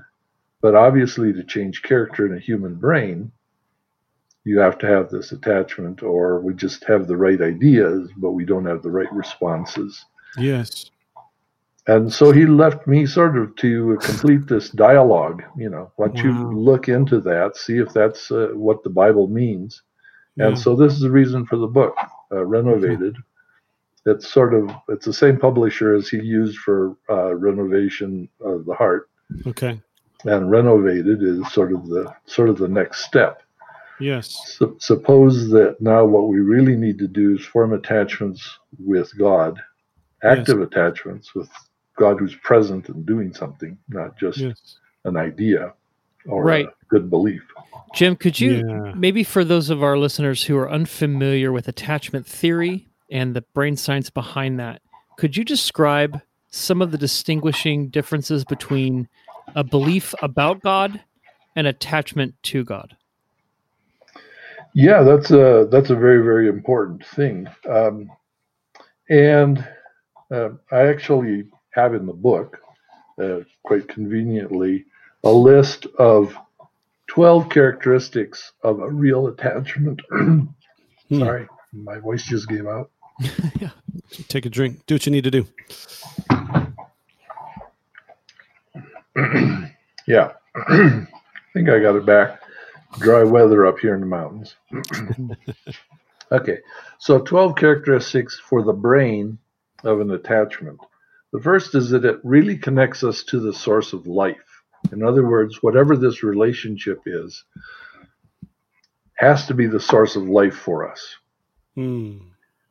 but 0.62 0.76
obviously 0.76 1.34
to 1.34 1.44
change 1.44 1.82
character 1.84 2.26
in 2.26 2.38
a 2.38 2.40
human 2.40 2.76
brain 2.76 3.32
you 4.44 4.60
have 4.60 4.78
to 4.80 4.88
have 4.88 5.10
this 5.10 5.32
attachment 5.32 6.02
or 6.02 6.40
we 6.40 6.54
just 6.54 6.84
have 6.86 7.08
the 7.08 7.16
right 7.18 7.42
ideas 7.42 8.10
but 8.18 8.32
we 8.32 8.46
don't 8.46 8.66
have 8.66 8.82
the 8.82 8.92
right 8.92 9.12
responses 9.14 10.06
yes 10.38 10.90
and 11.88 12.14
so 12.14 12.32
he 12.32 12.46
left 12.46 12.86
me 12.86 13.06
sort 13.06 13.38
of 13.38 13.56
to 13.58 13.98
complete 14.02 14.48
this 14.48 14.70
dialogue. 14.70 15.44
You 15.58 15.70
know, 15.70 15.92
why 15.96 16.08
don't 16.08 16.18
wow. 16.18 16.24
you 16.24 16.58
look 16.58 16.88
into 16.88 17.20
that, 17.22 17.58
see 17.58 17.78
if 17.78 17.92
that's 17.92 18.32
uh, 18.32 18.50
what 18.54 18.84
the 18.84 18.90
Bible 18.90 19.28
means. 19.28 19.82
Yeah. 20.36 20.48
And 20.48 20.60
so 20.60 20.76
this 20.76 20.94
is 20.94 21.00
the 21.00 21.12
reason 21.12 21.46
for 21.46 21.58
the 21.58 21.68
book, 21.68 21.96
uh, 22.32 22.46
Renovated. 22.46 23.16
Okay. 23.16 23.24
It's 24.06 24.32
sort 24.32 24.54
of 24.54 24.70
it's 24.90 25.06
the 25.06 25.14
same 25.14 25.38
publisher 25.38 25.94
as 25.94 26.10
he 26.10 26.18
used 26.18 26.58
for 26.60 26.96
uh, 27.10 27.36
Renovation 27.36 28.30
of 28.40 28.66
the 28.66 28.74
Heart. 28.74 29.10
Okay. 29.48 29.80
And 30.26 30.52
Renovated 30.52 31.24
is 31.24 31.52
sort 31.52 31.74
of 31.74 31.88
the 31.88 32.14
sort 32.26 32.50
of 32.50 32.58
the 32.58 32.68
next 32.68 33.06
step. 33.06 33.42
Yes. 34.00 34.56
So, 34.58 34.76
suppose 34.80 35.50
that 35.50 35.78
now 35.80 36.06
what 36.06 36.28
we 36.28 36.40
really 36.40 36.76
need 36.76 36.98
to 37.00 37.08
do 37.08 37.36
is 37.36 37.46
form 37.46 37.74
attachments 37.74 38.58
with 38.80 39.16
God, 39.18 39.60
active 40.24 40.60
yes. 40.60 40.68
attachments 40.68 41.36
with 41.36 41.50
God 42.02 42.20
who's 42.20 42.34
present 42.34 42.90
and 42.90 43.06
doing 43.06 43.32
something, 43.32 43.78
not 43.90 44.18
just 44.18 44.40
yes. 44.40 44.78
an 45.06 45.18
idea 45.18 45.72
or 46.26 46.44
right. 46.44 46.66
a 46.66 46.86
good 46.88 47.12
belief. 47.12 47.44
Jim, 47.94 48.16
could 48.16 48.40
you 48.40 48.64
yeah. 48.68 48.94
maybe 48.96 49.24
for 49.24 49.44
those 49.44 49.70
of 49.70 49.84
our 49.84 50.00
listeners 50.00 50.44
who 50.46 50.58
are 50.58 50.70
unfamiliar 50.70 51.52
with 51.52 51.68
attachment 51.68 52.26
theory 52.26 52.88
and 53.12 53.36
the 53.36 53.42
brain 53.54 53.78
science 53.78 54.10
behind 54.10 54.60
that, 54.60 54.82
could 55.16 55.38
you 55.38 55.44
describe 55.44 56.20
some 56.50 56.82
of 56.82 56.90
the 56.90 56.98
distinguishing 56.98 57.90
differences 57.90 58.44
between 58.46 59.08
a 59.54 59.64
belief 59.64 60.16
about 60.24 60.60
God 60.62 61.00
and 61.56 61.68
attachment 61.68 62.34
to 62.44 62.64
God? 62.64 62.98
Yeah, 64.74 65.04
that's 65.04 65.30
a 65.30 65.68
that's 65.70 65.92
a 65.92 65.96
very 65.96 66.24
very 66.24 66.48
important 66.48 67.06
thing, 67.06 67.48
um, 67.70 68.10
and 69.10 69.68
uh, 70.32 70.50
I 70.72 70.88
actually 70.88 71.44
have 71.72 71.94
in 71.94 72.06
the 72.06 72.14
book, 72.14 72.60
uh, 73.22 73.40
quite 73.64 73.88
conveniently, 73.88 74.86
a 75.24 75.32
list 75.32 75.86
of 75.98 76.36
12 77.08 77.50
characteristics 77.50 78.54
of 78.64 78.80
a 78.80 78.90
real 78.90 79.28
attachment. 79.28 80.02
hmm. 80.10 80.46
Sorry, 81.12 81.48
my 81.74 81.98
voice 81.98 82.24
just 82.24 82.48
gave 82.48 82.68
out. 82.68 82.90
yeah. 83.60 83.72
Take 84.28 84.46
a 84.46 84.50
drink. 84.50 84.86
Do 84.86 84.96
what 84.96 85.06
you 85.06 85.12
need 85.12 85.26
to 85.26 85.32
do. 85.32 85.46
yeah. 90.08 90.32
I 90.56 91.08
think 91.54 91.70
I 91.70 91.80
got 91.80 91.96
it 91.96 92.06
back. 92.06 92.42
Dry 93.00 93.24
weather 93.24 93.66
up 93.66 93.80
here 93.80 93.94
in 93.94 94.02
the 94.02 94.06
mountains. 94.06 94.56
okay. 96.32 96.60
So 96.98 97.20
12 97.20 97.56
characteristics 97.56 98.40
for 98.40 98.64
the 98.64 98.74
brain 98.74 99.38
of 99.84 100.02
an 100.02 100.12
attachment. 100.12 100.80
The 101.34 101.42
first 101.42 101.76
is 101.76 101.90
that 101.92 102.06
it 102.06 102.20
really 102.24 102.58
connects 102.58 103.04
us 103.04 103.24
to 103.26 103.40
the 103.40 103.54
source 103.54 103.94
of 103.94 104.08
life. 104.08 104.64
In 104.92 105.04
other 105.04 105.28
words, 105.28 105.62
whatever 105.62 105.96
this 105.96 106.24
relationship 106.24 107.02
is, 107.06 107.44
has 109.16 109.46
to 109.48 109.54
be 109.54 109.68
the 109.68 109.80
source 109.80 110.16
of 110.16 110.24
life 110.24 110.56
for 110.56 110.90
us. 110.90 111.16
Hmm. 111.76 112.18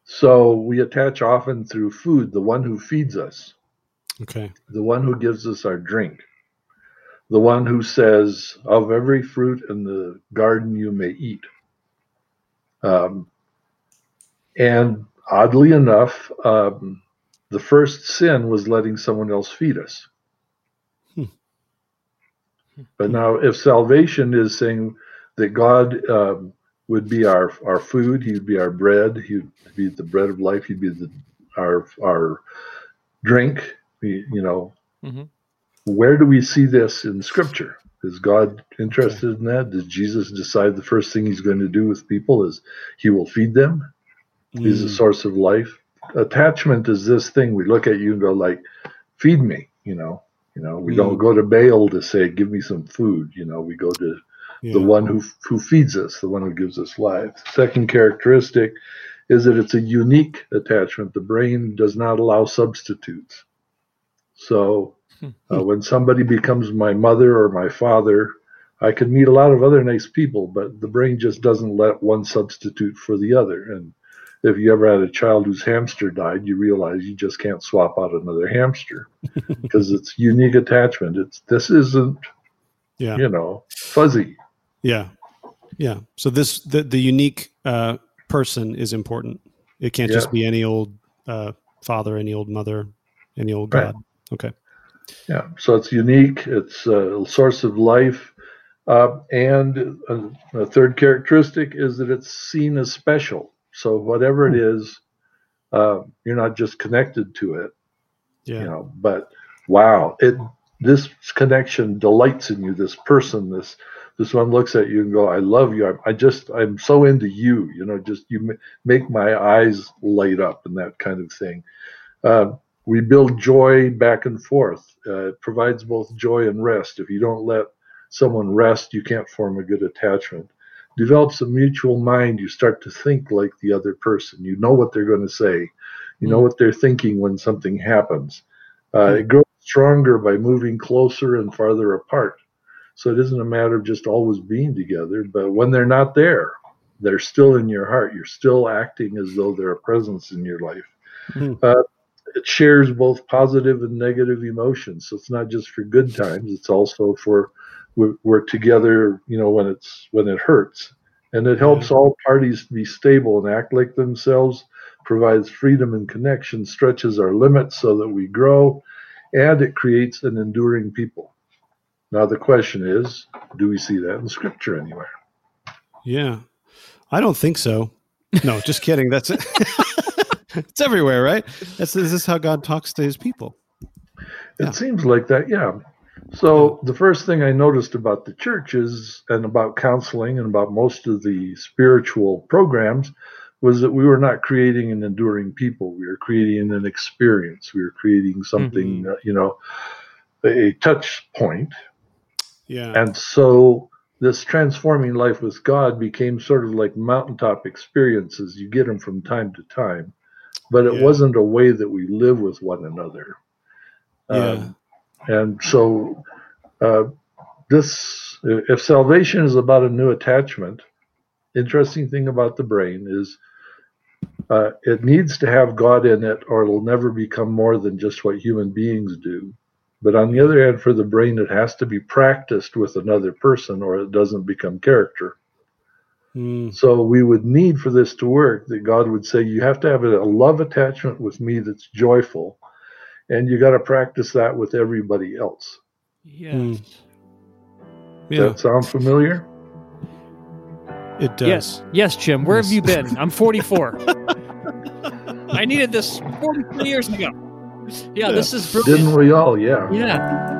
So 0.04 0.54
we 0.54 0.80
attach 0.80 1.22
often 1.22 1.64
through 1.64 1.92
food, 1.92 2.32
the 2.32 2.40
one 2.40 2.64
who 2.64 2.78
feeds 2.78 3.16
us, 3.16 3.54
Okay. 4.20 4.52
the 4.68 4.82
one 4.82 5.04
who 5.04 5.16
gives 5.16 5.46
us 5.46 5.64
our 5.64 5.78
drink, 5.78 6.20
the 7.30 7.38
one 7.38 7.64
who 7.64 7.80
says, 7.82 8.58
Of 8.64 8.90
every 8.90 9.22
fruit 9.22 9.62
in 9.70 9.84
the 9.84 10.20
garden 10.34 10.74
you 10.76 10.90
may 10.90 11.10
eat. 11.10 11.40
Um, 12.82 13.30
and 14.58 15.06
oddly 15.30 15.70
enough, 15.72 16.30
um, 16.44 17.00
the 17.50 17.60
first 17.60 18.06
sin 18.06 18.48
was 18.48 18.68
letting 18.68 18.96
someone 18.96 19.30
else 19.32 19.50
feed 19.50 19.78
us. 19.78 20.08
Hmm. 21.14 21.24
But 22.98 23.10
now, 23.10 23.36
if 23.36 23.56
salvation 23.56 24.34
is 24.34 24.58
saying 24.58 24.96
that 25.36 25.50
God 25.50 26.08
um, 26.08 26.52
would 26.88 27.08
be 27.08 27.24
our, 27.26 27.52
our 27.66 27.80
food, 27.80 28.22
He 28.22 28.32
would 28.32 28.46
be 28.46 28.58
our 28.58 28.70
bread, 28.70 29.18
He 29.18 29.36
would 29.36 29.52
be 29.76 29.88
the 29.88 30.02
bread 30.04 30.30
of 30.30 30.40
life, 30.40 30.64
He'd 30.66 30.80
be 30.80 30.90
the, 30.90 31.10
our, 31.58 31.86
our 32.02 32.40
drink, 33.24 33.76
we- 34.02 34.26
you 34.32 34.42
know, 34.42 34.72
Mhm. 35.04 35.28
where 35.86 36.16
do 36.18 36.26
we 36.26 36.42
see 36.42 36.66
this 36.66 37.04
in 37.04 37.22
Scripture? 37.22 37.76
Is 38.04 38.18
God 38.20 38.64
interested 38.78 39.38
in 39.38 39.44
that? 39.46 39.70
Does 39.70 39.86
Jesus 39.86 40.32
decide 40.32 40.76
the 40.76 40.82
first 40.82 41.12
thing 41.12 41.26
He's 41.26 41.42
going 41.42 41.58
to 41.60 41.68
do 41.68 41.88
with 41.88 42.08
people 42.08 42.44
is 42.44 42.62
He 42.98 43.10
will 43.10 43.26
feed 43.26 43.54
them? 43.54 43.92
He's 44.52 44.82
the 44.82 44.88
Mm. 44.88 44.96
source 44.96 45.24
of 45.26 45.34
life. 45.36 45.79
Attachment 46.16 46.88
is 46.88 47.06
this 47.06 47.30
thing 47.30 47.54
we 47.54 47.64
look 47.66 47.86
at 47.86 47.98
you 48.00 48.12
and 48.12 48.20
go 48.20 48.32
like, 48.32 48.60
feed 49.18 49.40
me, 49.42 49.68
you 49.84 49.94
know. 49.94 50.22
You 50.56 50.62
know, 50.62 50.78
we 50.78 50.94
don't 50.94 51.16
Mm. 51.16 51.18
go 51.18 51.34
to 51.34 51.42
Baal 51.42 51.88
to 51.90 52.02
say, 52.02 52.28
give 52.30 52.50
me 52.50 52.60
some 52.60 52.84
food. 52.86 53.32
You 53.36 53.46
know, 53.46 53.60
we 53.62 53.76
go 53.76 53.90
to 53.90 54.16
Yeah. 54.62 54.72
the 54.74 54.80
one 54.80 55.06
who 55.06 55.22
who 55.44 55.58
feeds 55.60 55.96
us, 55.96 56.20
the 56.20 56.28
one 56.28 56.42
who 56.42 56.54
gives 56.54 56.78
us 56.78 56.98
life. 56.98 57.32
Second 57.52 57.88
characteristic 57.88 58.74
is 59.30 59.44
that 59.44 59.58
it's 59.58 59.74
a 59.74 59.80
unique 59.80 60.46
attachment. 60.52 61.14
The 61.14 61.20
brain 61.20 61.76
does 61.76 61.96
not 61.96 62.20
allow 62.20 62.46
substitutes. 62.46 63.44
So 64.34 64.96
uh, 65.52 65.62
when 65.64 65.82
somebody 65.82 66.24
becomes 66.24 66.72
my 66.72 66.94
mother 66.94 67.38
or 67.38 67.50
my 67.50 67.68
father, 67.68 68.34
I 68.80 68.92
can 68.92 69.12
meet 69.12 69.28
a 69.28 69.32
lot 69.32 69.52
of 69.52 69.62
other 69.62 69.84
nice 69.84 70.08
people, 70.08 70.48
but 70.48 70.80
the 70.80 70.88
brain 70.88 71.18
just 71.18 71.42
doesn't 71.42 71.76
let 71.76 72.02
one 72.02 72.24
substitute 72.24 72.96
for 72.96 73.18
the 73.18 73.34
other. 73.34 73.72
And 73.72 73.94
if 74.42 74.56
you 74.56 74.72
ever 74.72 74.90
had 74.90 75.00
a 75.08 75.10
child 75.10 75.46
whose 75.46 75.62
hamster 75.62 76.10
died, 76.10 76.46
you 76.46 76.56
realize 76.56 77.04
you 77.04 77.14
just 77.14 77.38
can't 77.38 77.62
swap 77.62 77.98
out 77.98 78.12
another 78.12 78.46
hamster 78.48 79.08
because 79.62 79.90
it's 79.90 80.18
unique 80.18 80.54
attachment. 80.54 81.16
It's 81.16 81.40
this 81.48 81.70
isn't, 81.70 82.18
Yeah. 82.98 83.16
you 83.16 83.28
know, 83.28 83.64
fuzzy. 83.78 84.36
Yeah. 84.82 85.08
Yeah. 85.76 86.00
So 86.16 86.30
this 86.30 86.60
the 86.60 86.82
the 86.82 86.98
unique 87.00 87.52
uh, 87.64 87.98
person 88.28 88.74
is 88.74 88.92
important. 88.92 89.40
It 89.78 89.92
can't 89.92 90.10
just 90.12 90.30
be 90.32 90.44
any 90.44 90.64
old 90.64 90.92
uh, 91.26 91.52
father, 91.82 92.16
any 92.16 92.34
old 92.34 92.48
mother, 92.48 92.86
any 93.36 93.52
old 93.52 93.72
Right. 93.74 93.92
god. 93.92 93.94
Okay. 94.32 94.52
Yeah, 95.28 95.48
so 95.58 95.74
it's 95.74 95.90
unique. 95.90 96.46
It's 96.46 96.86
a 96.86 97.24
source 97.26 97.64
of 97.64 97.76
life, 97.76 98.32
uh, 98.86 99.18
and 99.32 99.98
a, 100.08 100.30
a 100.54 100.66
third 100.66 100.96
characteristic 100.96 101.72
is 101.74 101.96
that 101.98 102.10
it's 102.10 102.30
seen 102.30 102.78
as 102.78 102.92
special. 102.92 103.52
So 103.72 103.96
whatever 103.96 104.48
it 104.48 104.56
is, 104.56 105.00
uh, 105.72 106.00
you're 106.24 106.36
not 106.36 106.56
just 106.56 106.78
connected 106.78 107.34
to 107.36 107.54
it, 107.56 107.70
Yeah. 108.44 108.60
you 108.60 108.64
know. 108.66 108.92
But 108.96 109.30
wow, 109.68 110.16
it 110.20 110.36
this 110.80 111.08
connection 111.34 111.98
delights 111.98 112.50
in 112.50 112.62
you. 112.62 112.74
This 112.74 112.96
person, 112.96 113.50
this 113.50 113.76
this 114.18 114.34
one 114.34 114.50
looks 114.50 114.74
at 114.76 114.88
you 114.88 115.02
and 115.02 115.12
go, 115.12 115.28
"I 115.28 115.38
love 115.38 115.74
you. 115.74 115.86
I, 115.88 116.10
I 116.10 116.12
just 116.12 116.50
I'm 116.50 116.78
so 116.78 117.04
into 117.04 117.28
you." 117.28 117.70
You 117.74 117.86
know, 117.86 117.98
just 117.98 118.26
you 118.30 118.40
ma- 118.40 118.54
make 118.84 119.10
my 119.10 119.36
eyes 119.36 119.90
light 120.02 120.40
up 120.40 120.66
and 120.66 120.76
that 120.78 120.98
kind 120.98 121.20
of 121.24 121.32
thing. 121.32 121.62
Uh, 122.24 122.52
we 122.86 123.00
build 123.00 123.38
joy 123.38 123.90
back 123.90 124.26
and 124.26 124.42
forth. 124.42 124.84
Uh, 125.06 125.28
it 125.28 125.40
provides 125.40 125.84
both 125.84 126.14
joy 126.16 126.48
and 126.48 126.62
rest. 126.64 126.98
If 126.98 127.10
you 127.10 127.20
don't 127.20 127.46
let 127.46 127.66
someone 128.10 128.54
rest, 128.54 128.92
you 128.94 129.02
can't 129.02 129.28
form 129.28 129.58
a 129.58 129.62
good 129.62 129.82
attachment. 129.82 130.50
Develops 130.96 131.40
a 131.40 131.46
mutual 131.46 131.98
mind. 131.98 132.40
You 132.40 132.48
start 132.48 132.82
to 132.82 132.90
think 132.90 133.30
like 133.30 133.52
the 133.62 133.72
other 133.72 133.94
person. 133.94 134.44
You 134.44 134.56
know 134.58 134.72
what 134.74 134.92
they're 134.92 135.04
going 135.04 135.26
to 135.26 135.28
say. 135.32 135.70
You 136.20 136.28
know 136.28 136.40
Mm. 136.40 136.42
what 136.42 136.58
they're 136.58 136.72
thinking 136.72 137.18
when 137.20 137.38
something 137.38 137.78
happens. 137.78 138.42
Uh, 138.94 139.14
it 139.20 139.28
grows 139.28 139.44
stronger 139.60 140.18
by 140.18 140.36
moving 140.36 140.78
closer 140.78 141.36
and 141.36 141.54
farther 141.54 141.94
apart. 141.94 142.36
So 142.94 143.10
it 143.10 143.18
isn't 143.18 143.40
a 143.40 143.44
matter 143.44 143.76
of 143.76 143.84
just 143.84 144.06
always 144.06 144.40
being 144.40 144.74
together, 144.74 145.24
but 145.24 145.52
when 145.52 145.70
they're 145.70 145.86
not 145.86 146.14
there, 146.14 146.52
they're 147.00 147.18
still 147.18 147.56
in 147.56 147.68
your 147.68 147.86
heart. 147.86 148.14
You're 148.14 148.24
still 148.26 148.68
acting 148.68 149.16
as 149.18 149.34
though 149.34 149.54
they're 149.54 149.72
a 149.72 149.76
presence 149.80 150.32
in 150.32 150.44
your 150.44 150.60
life. 150.60 150.84
Hmm. 151.32 151.54
Uh, 151.62 151.82
it 152.34 152.46
shares 152.46 152.90
both 152.92 153.26
positive 153.26 153.82
and 153.82 153.98
negative 153.98 154.44
emotions. 154.44 155.08
So 155.08 155.16
it's 155.16 155.30
not 155.30 155.48
just 155.48 155.70
for 155.70 155.82
good 155.82 156.14
times; 156.14 156.52
it's 156.52 156.68
also 156.70 157.14
for 157.16 157.52
we're, 157.96 158.14
we're 158.22 158.40
together. 158.44 159.20
You 159.26 159.38
know, 159.38 159.50
when 159.50 159.66
it's 159.66 160.08
when 160.10 160.28
it 160.28 160.38
hurts, 160.40 160.92
and 161.32 161.46
it 161.46 161.58
helps 161.58 161.86
mm-hmm. 161.86 161.94
all 161.94 162.16
parties 162.26 162.66
to 162.66 162.74
be 162.74 162.84
stable 162.84 163.44
and 163.44 163.54
act 163.54 163.72
like 163.72 163.94
themselves. 163.94 164.64
Provides 165.06 165.48
freedom 165.48 165.94
and 165.94 166.08
connection, 166.08 166.64
stretches 166.64 167.18
our 167.18 167.34
limits 167.34 167.80
so 167.80 167.96
that 167.96 168.08
we 168.08 168.26
grow, 168.28 168.80
and 169.32 169.60
it 169.60 169.74
creates 169.74 170.22
an 170.22 170.36
enduring 170.36 170.92
people. 170.92 171.34
Now 172.12 172.26
the 172.26 172.36
question 172.36 172.86
is, 172.86 173.26
do 173.56 173.68
we 173.68 173.78
see 173.78 173.98
that 173.98 174.16
in 174.16 174.28
Scripture 174.28 174.78
anywhere? 174.78 175.08
Yeah. 176.04 176.40
I 177.10 177.20
don't 177.20 177.36
think 177.36 177.58
so. 177.58 177.90
No, 178.44 178.60
just 178.60 178.82
kidding. 178.82 179.08
That's 179.08 179.30
it. 179.30 179.44
it's 180.54 180.80
everywhere, 180.80 181.22
right? 181.22 181.44
That's 181.78 181.92
this 181.92 182.12
is 182.12 182.26
how 182.26 182.38
God 182.38 182.62
talks 182.62 182.92
to 182.94 183.02
his 183.02 183.16
people. 183.16 183.56
It 184.20 184.28
Yeah. 184.60 184.70
seems 184.70 185.04
like 185.04 185.26
that, 185.28 185.48
yeah. 185.48 185.78
So 186.32 186.80
the 186.84 186.94
first 186.94 187.26
thing 187.26 187.42
I 187.42 187.52
noticed 187.52 187.94
about 187.94 188.24
the 188.24 188.34
churches 188.34 189.22
and 189.28 189.44
about 189.44 189.76
counseling 189.76 190.38
and 190.38 190.46
about 190.46 190.72
most 190.72 191.06
of 191.06 191.22
the 191.22 191.54
spiritual 191.56 192.46
programs, 192.48 193.12
was 193.62 193.80
that 193.82 193.90
we 193.90 194.06
were 194.06 194.18
not 194.18 194.42
creating 194.42 194.90
an 194.90 195.02
enduring 195.02 195.52
people. 195.52 195.92
We 195.94 196.06
were 196.06 196.16
creating 196.16 196.72
an 196.72 196.86
experience. 196.86 197.74
We 197.74 197.82
were 197.82 197.90
creating 197.90 198.42
something, 198.42 199.06
uh, 199.06 199.16
you 199.22 199.34
know, 199.34 199.58
a 200.44 200.72
touch 200.80 201.28
point. 201.36 201.72
Yeah. 202.66 202.92
And 202.94 203.14
so 203.16 203.90
this 204.20 204.44
transforming 204.44 205.14
life 205.14 205.42
with 205.42 205.62
God 205.62 205.98
became 206.00 206.40
sort 206.40 206.64
of 206.64 206.74
like 206.74 206.96
mountaintop 206.96 207.66
experiences. 207.66 208.56
You 208.56 208.70
get 208.70 208.86
them 208.86 208.98
from 208.98 209.22
time 209.22 209.52
to 209.54 209.62
time, 209.64 210.12
but 210.70 210.86
it 210.86 210.94
Yeah. 210.94 211.02
wasn't 211.02 211.36
a 211.36 211.42
way 211.42 211.72
that 211.72 211.88
we 211.88 212.06
live 212.08 212.40
with 212.40 212.62
one 212.62 212.84
another. 212.86 213.36
Yeah. 214.30 214.72
And 215.28 215.62
so, 215.62 216.24
uh, 216.80 217.04
this, 217.70 218.38
if 218.44 218.82
salvation 218.82 219.44
is 219.44 219.56
about 219.56 219.84
a 219.84 219.88
new 219.90 220.10
attachment, 220.10 220.82
interesting 221.56 222.08
thing 222.08 222.28
about 222.28 222.56
the 222.56 222.64
brain 222.64 223.06
is 223.08 223.38
uh, 224.50 224.70
it 224.82 225.04
needs 225.04 225.38
to 225.38 225.50
have 225.50 225.76
God 225.76 226.06
in 226.06 226.24
it, 226.24 226.40
or 226.48 226.64
it'll 226.64 226.82
never 226.82 227.10
become 227.10 227.52
more 227.52 227.78
than 227.78 227.98
just 227.98 228.24
what 228.24 228.38
human 228.38 228.70
beings 228.70 229.16
do. 229.22 229.54
But 230.02 230.16
on 230.16 230.32
the 230.32 230.40
other 230.40 230.64
hand, 230.64 230.80
for 230.80 230.92
the 230.92 231.04
brain, 231.04 231.38
it 231.38 231.50
has 231.50 231.76
to 231.76 231.86
be 231.86 232.00
practiced 232.00 232.76
with 232.76 232.96
another 232.96 233.32
person, 233.32 233.82
or 233.82 233.98
it 233.98 234.12
doesn't 234.12 234.46
become 234.46 234.80
character. 234.80 235.36
Mm, 236.36 236.74
So 236.74 237.02
we 237.02 237.22
would 237.24 237.44
need 237.44 237.80
for 237.80 237.90
this 237.90 238.14
to 238.16 238.26
work 238.26 238.66
that 238.68 238.80
God 238.84 239.08
would 239.08 239.26
say, 239.26 239.42
you 239.42 239.62
have 239.62 239.80
to 239.80 239.88
have 239.88 240.04
a 240.04 240.24
love 240.24 240.60
attachment 240.60 241.20
with 241.20 241.40
me 241.40 241.60
that's 241.60 241.88
joyful, 241.94 242.58
and 243.30 243.48
you 243.48 243.58
got 243.58 243.70
to 243.70 243.78
practice 243.78 244.32
that 244.32 244.54
with 244.54 244.74
everybody 244.74 245.36
else. 245.36 245.80
Yes. 246.24 246.52
Does 246.52 247.02
yeah. 248.28 248.42
that 248.48 248.58
sound 248.58 248.86
familiar? 248.86 249.46
It 251.20 251.36
does. 251.36 251.48
Yes. 251.48 251.82
Yes, 251.92 252.16
Jim. 252.16 252.44
Where 252.44 252.56
have 252.56 252.70
you 252.70 252.82
been? 252.82 253.16
I'm 253.16 253.30
44. 253.30 253.98
I 255.50 255.64
needed 255.64 255.92
this 255.92 256.18
43 256.18 256.88
years 256.88 257.08
ago. 257.08 257.30
Yeah, 258.14 258.30
this 258.30 258.52
is 258.52 258.70
brilliant. 258.70 259.00
Didn't 259.00 259.16
we 259.16 259.32
all? 259.32 259.58
Yeah. 259.58 259.90
Yeah. 259.90 260.59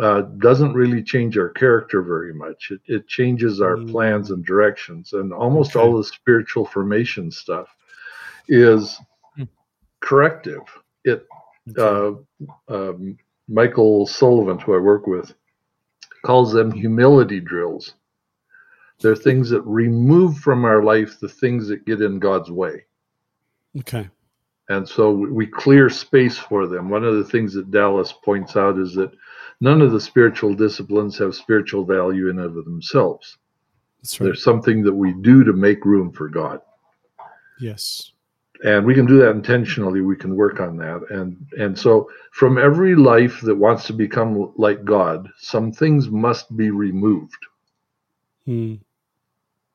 uh, 0.00 0.22
doesn't 0.38 0.74
really 0.74 1.02
change 1.02 1.36
our 1.36 1.48
character 1.48 2.02
very 2.02 2.32
much. 2.32 2.70
It, 2.70 2.80
it 2.86 3.08
changes 3.08 3.60
our 3.60 3.76
mm. 3.76 3.90
plans 3.90 4.30
and 4.30 4.44
directions, 4.44 5.12
and 5.12 5.32
almost 5.32 5.76
okay. 5.76 5.84
all 5.84 5.96
the 5.96 6.04
spiritual 6.04 6.64
formation 6.64 7.30
stuff 7.30 7.68
is 8.48 8.98
mm. 9.38 9.48
corrective. 10.00 10.62
It 11.04 11.26
uh, 11.78 12.12
um, 12.68 13.18
Michael 13.48 14.06
Sullivan, 14.06 14.58
who 14.58 14.74
I 14.74 14.78
work 14.78 15.06
with, 15.06 15.34
calls 16.24 16.52
them 16.52 16.70
humility 16.70 17.40
drills. 17.40 17.94
They're 19.00 19.16
things 19.16 19.50
that 19.50 19.62
remove 19.62 20.38
from 20.38 20.64
our 20.64 20.82
life 20.82 21.18
the 21.20 21.28
things 21.28 21.68
that 21.68 21.86
get 21.86 22.02
in 22.02 22.18
God's 22.18 22.50
way. 22.50 22.84
Okay. 23.78 24.08
And 24.70 24.88
so 24.88 25.10
we 25.10 25.48
clear 25.48 25.90
space 25.90 26.38
for 26.38 26.68
them. 26.68 26.88
One 26.88 27.04
of 27.04 27.16
the 27.16 27.24
things 27.24 27.52
that 27.54 27.72
Dallas 27.72 28.12
points 28.12 28.56
out 28.56 28.78
is 28.78 28.94
that 28.94 29.10
none 29.60 29.82
of 29.82 29.90
the 29.90 30.00
spiritual 30.00 30.54
disciplines 30.54 31.18
have 31.18 31.34
spiritual 31.34 31.84
value 31.84 32.28
in 32.28 32.38
and 32.38 32.56
of 32.56 32.64
themselves. 32.64 33.36
That's 34.00 34.20
right. 34.20 34.26
There's 34.26 34.44
something 34.44 34.84
that 34.84 34.94
we 34.94 35.12
do 35.12 35.42
to 35.42 35.52
make 35.52 35.84
room 35.84 36.12
for 36.12 36.28
God. 36.28 36.60
Yes. 37.58 38.12
And 38.62 38.86
we 38.86 38.94
can 38.94 39.06
do 39.06 39.18
that 39.18 39.30
intentionally. 39.30 40.02
We 40.02 40.14
can 40.14 40.36
work 40.36 40.60
on 40.60 40.76
that. 40.76 41.02
And 41.10 41.36
and 41.58 41.76
so 41.76 42.08
from 42.30 42.56
every 42.56 42.94
life 42.94 43.40
that 43.40 43.56
wants 43.56 43.88
to 43.88 43.92
become 43.92 44.52
like 44.56 44.84
God, 44.84 45.28
some 45.38 45.72
things 45.72 46.08
must 46.08 46.56
be 46.56 46.70
removed. 46.70 47.44
Hmm. 48.44 48.74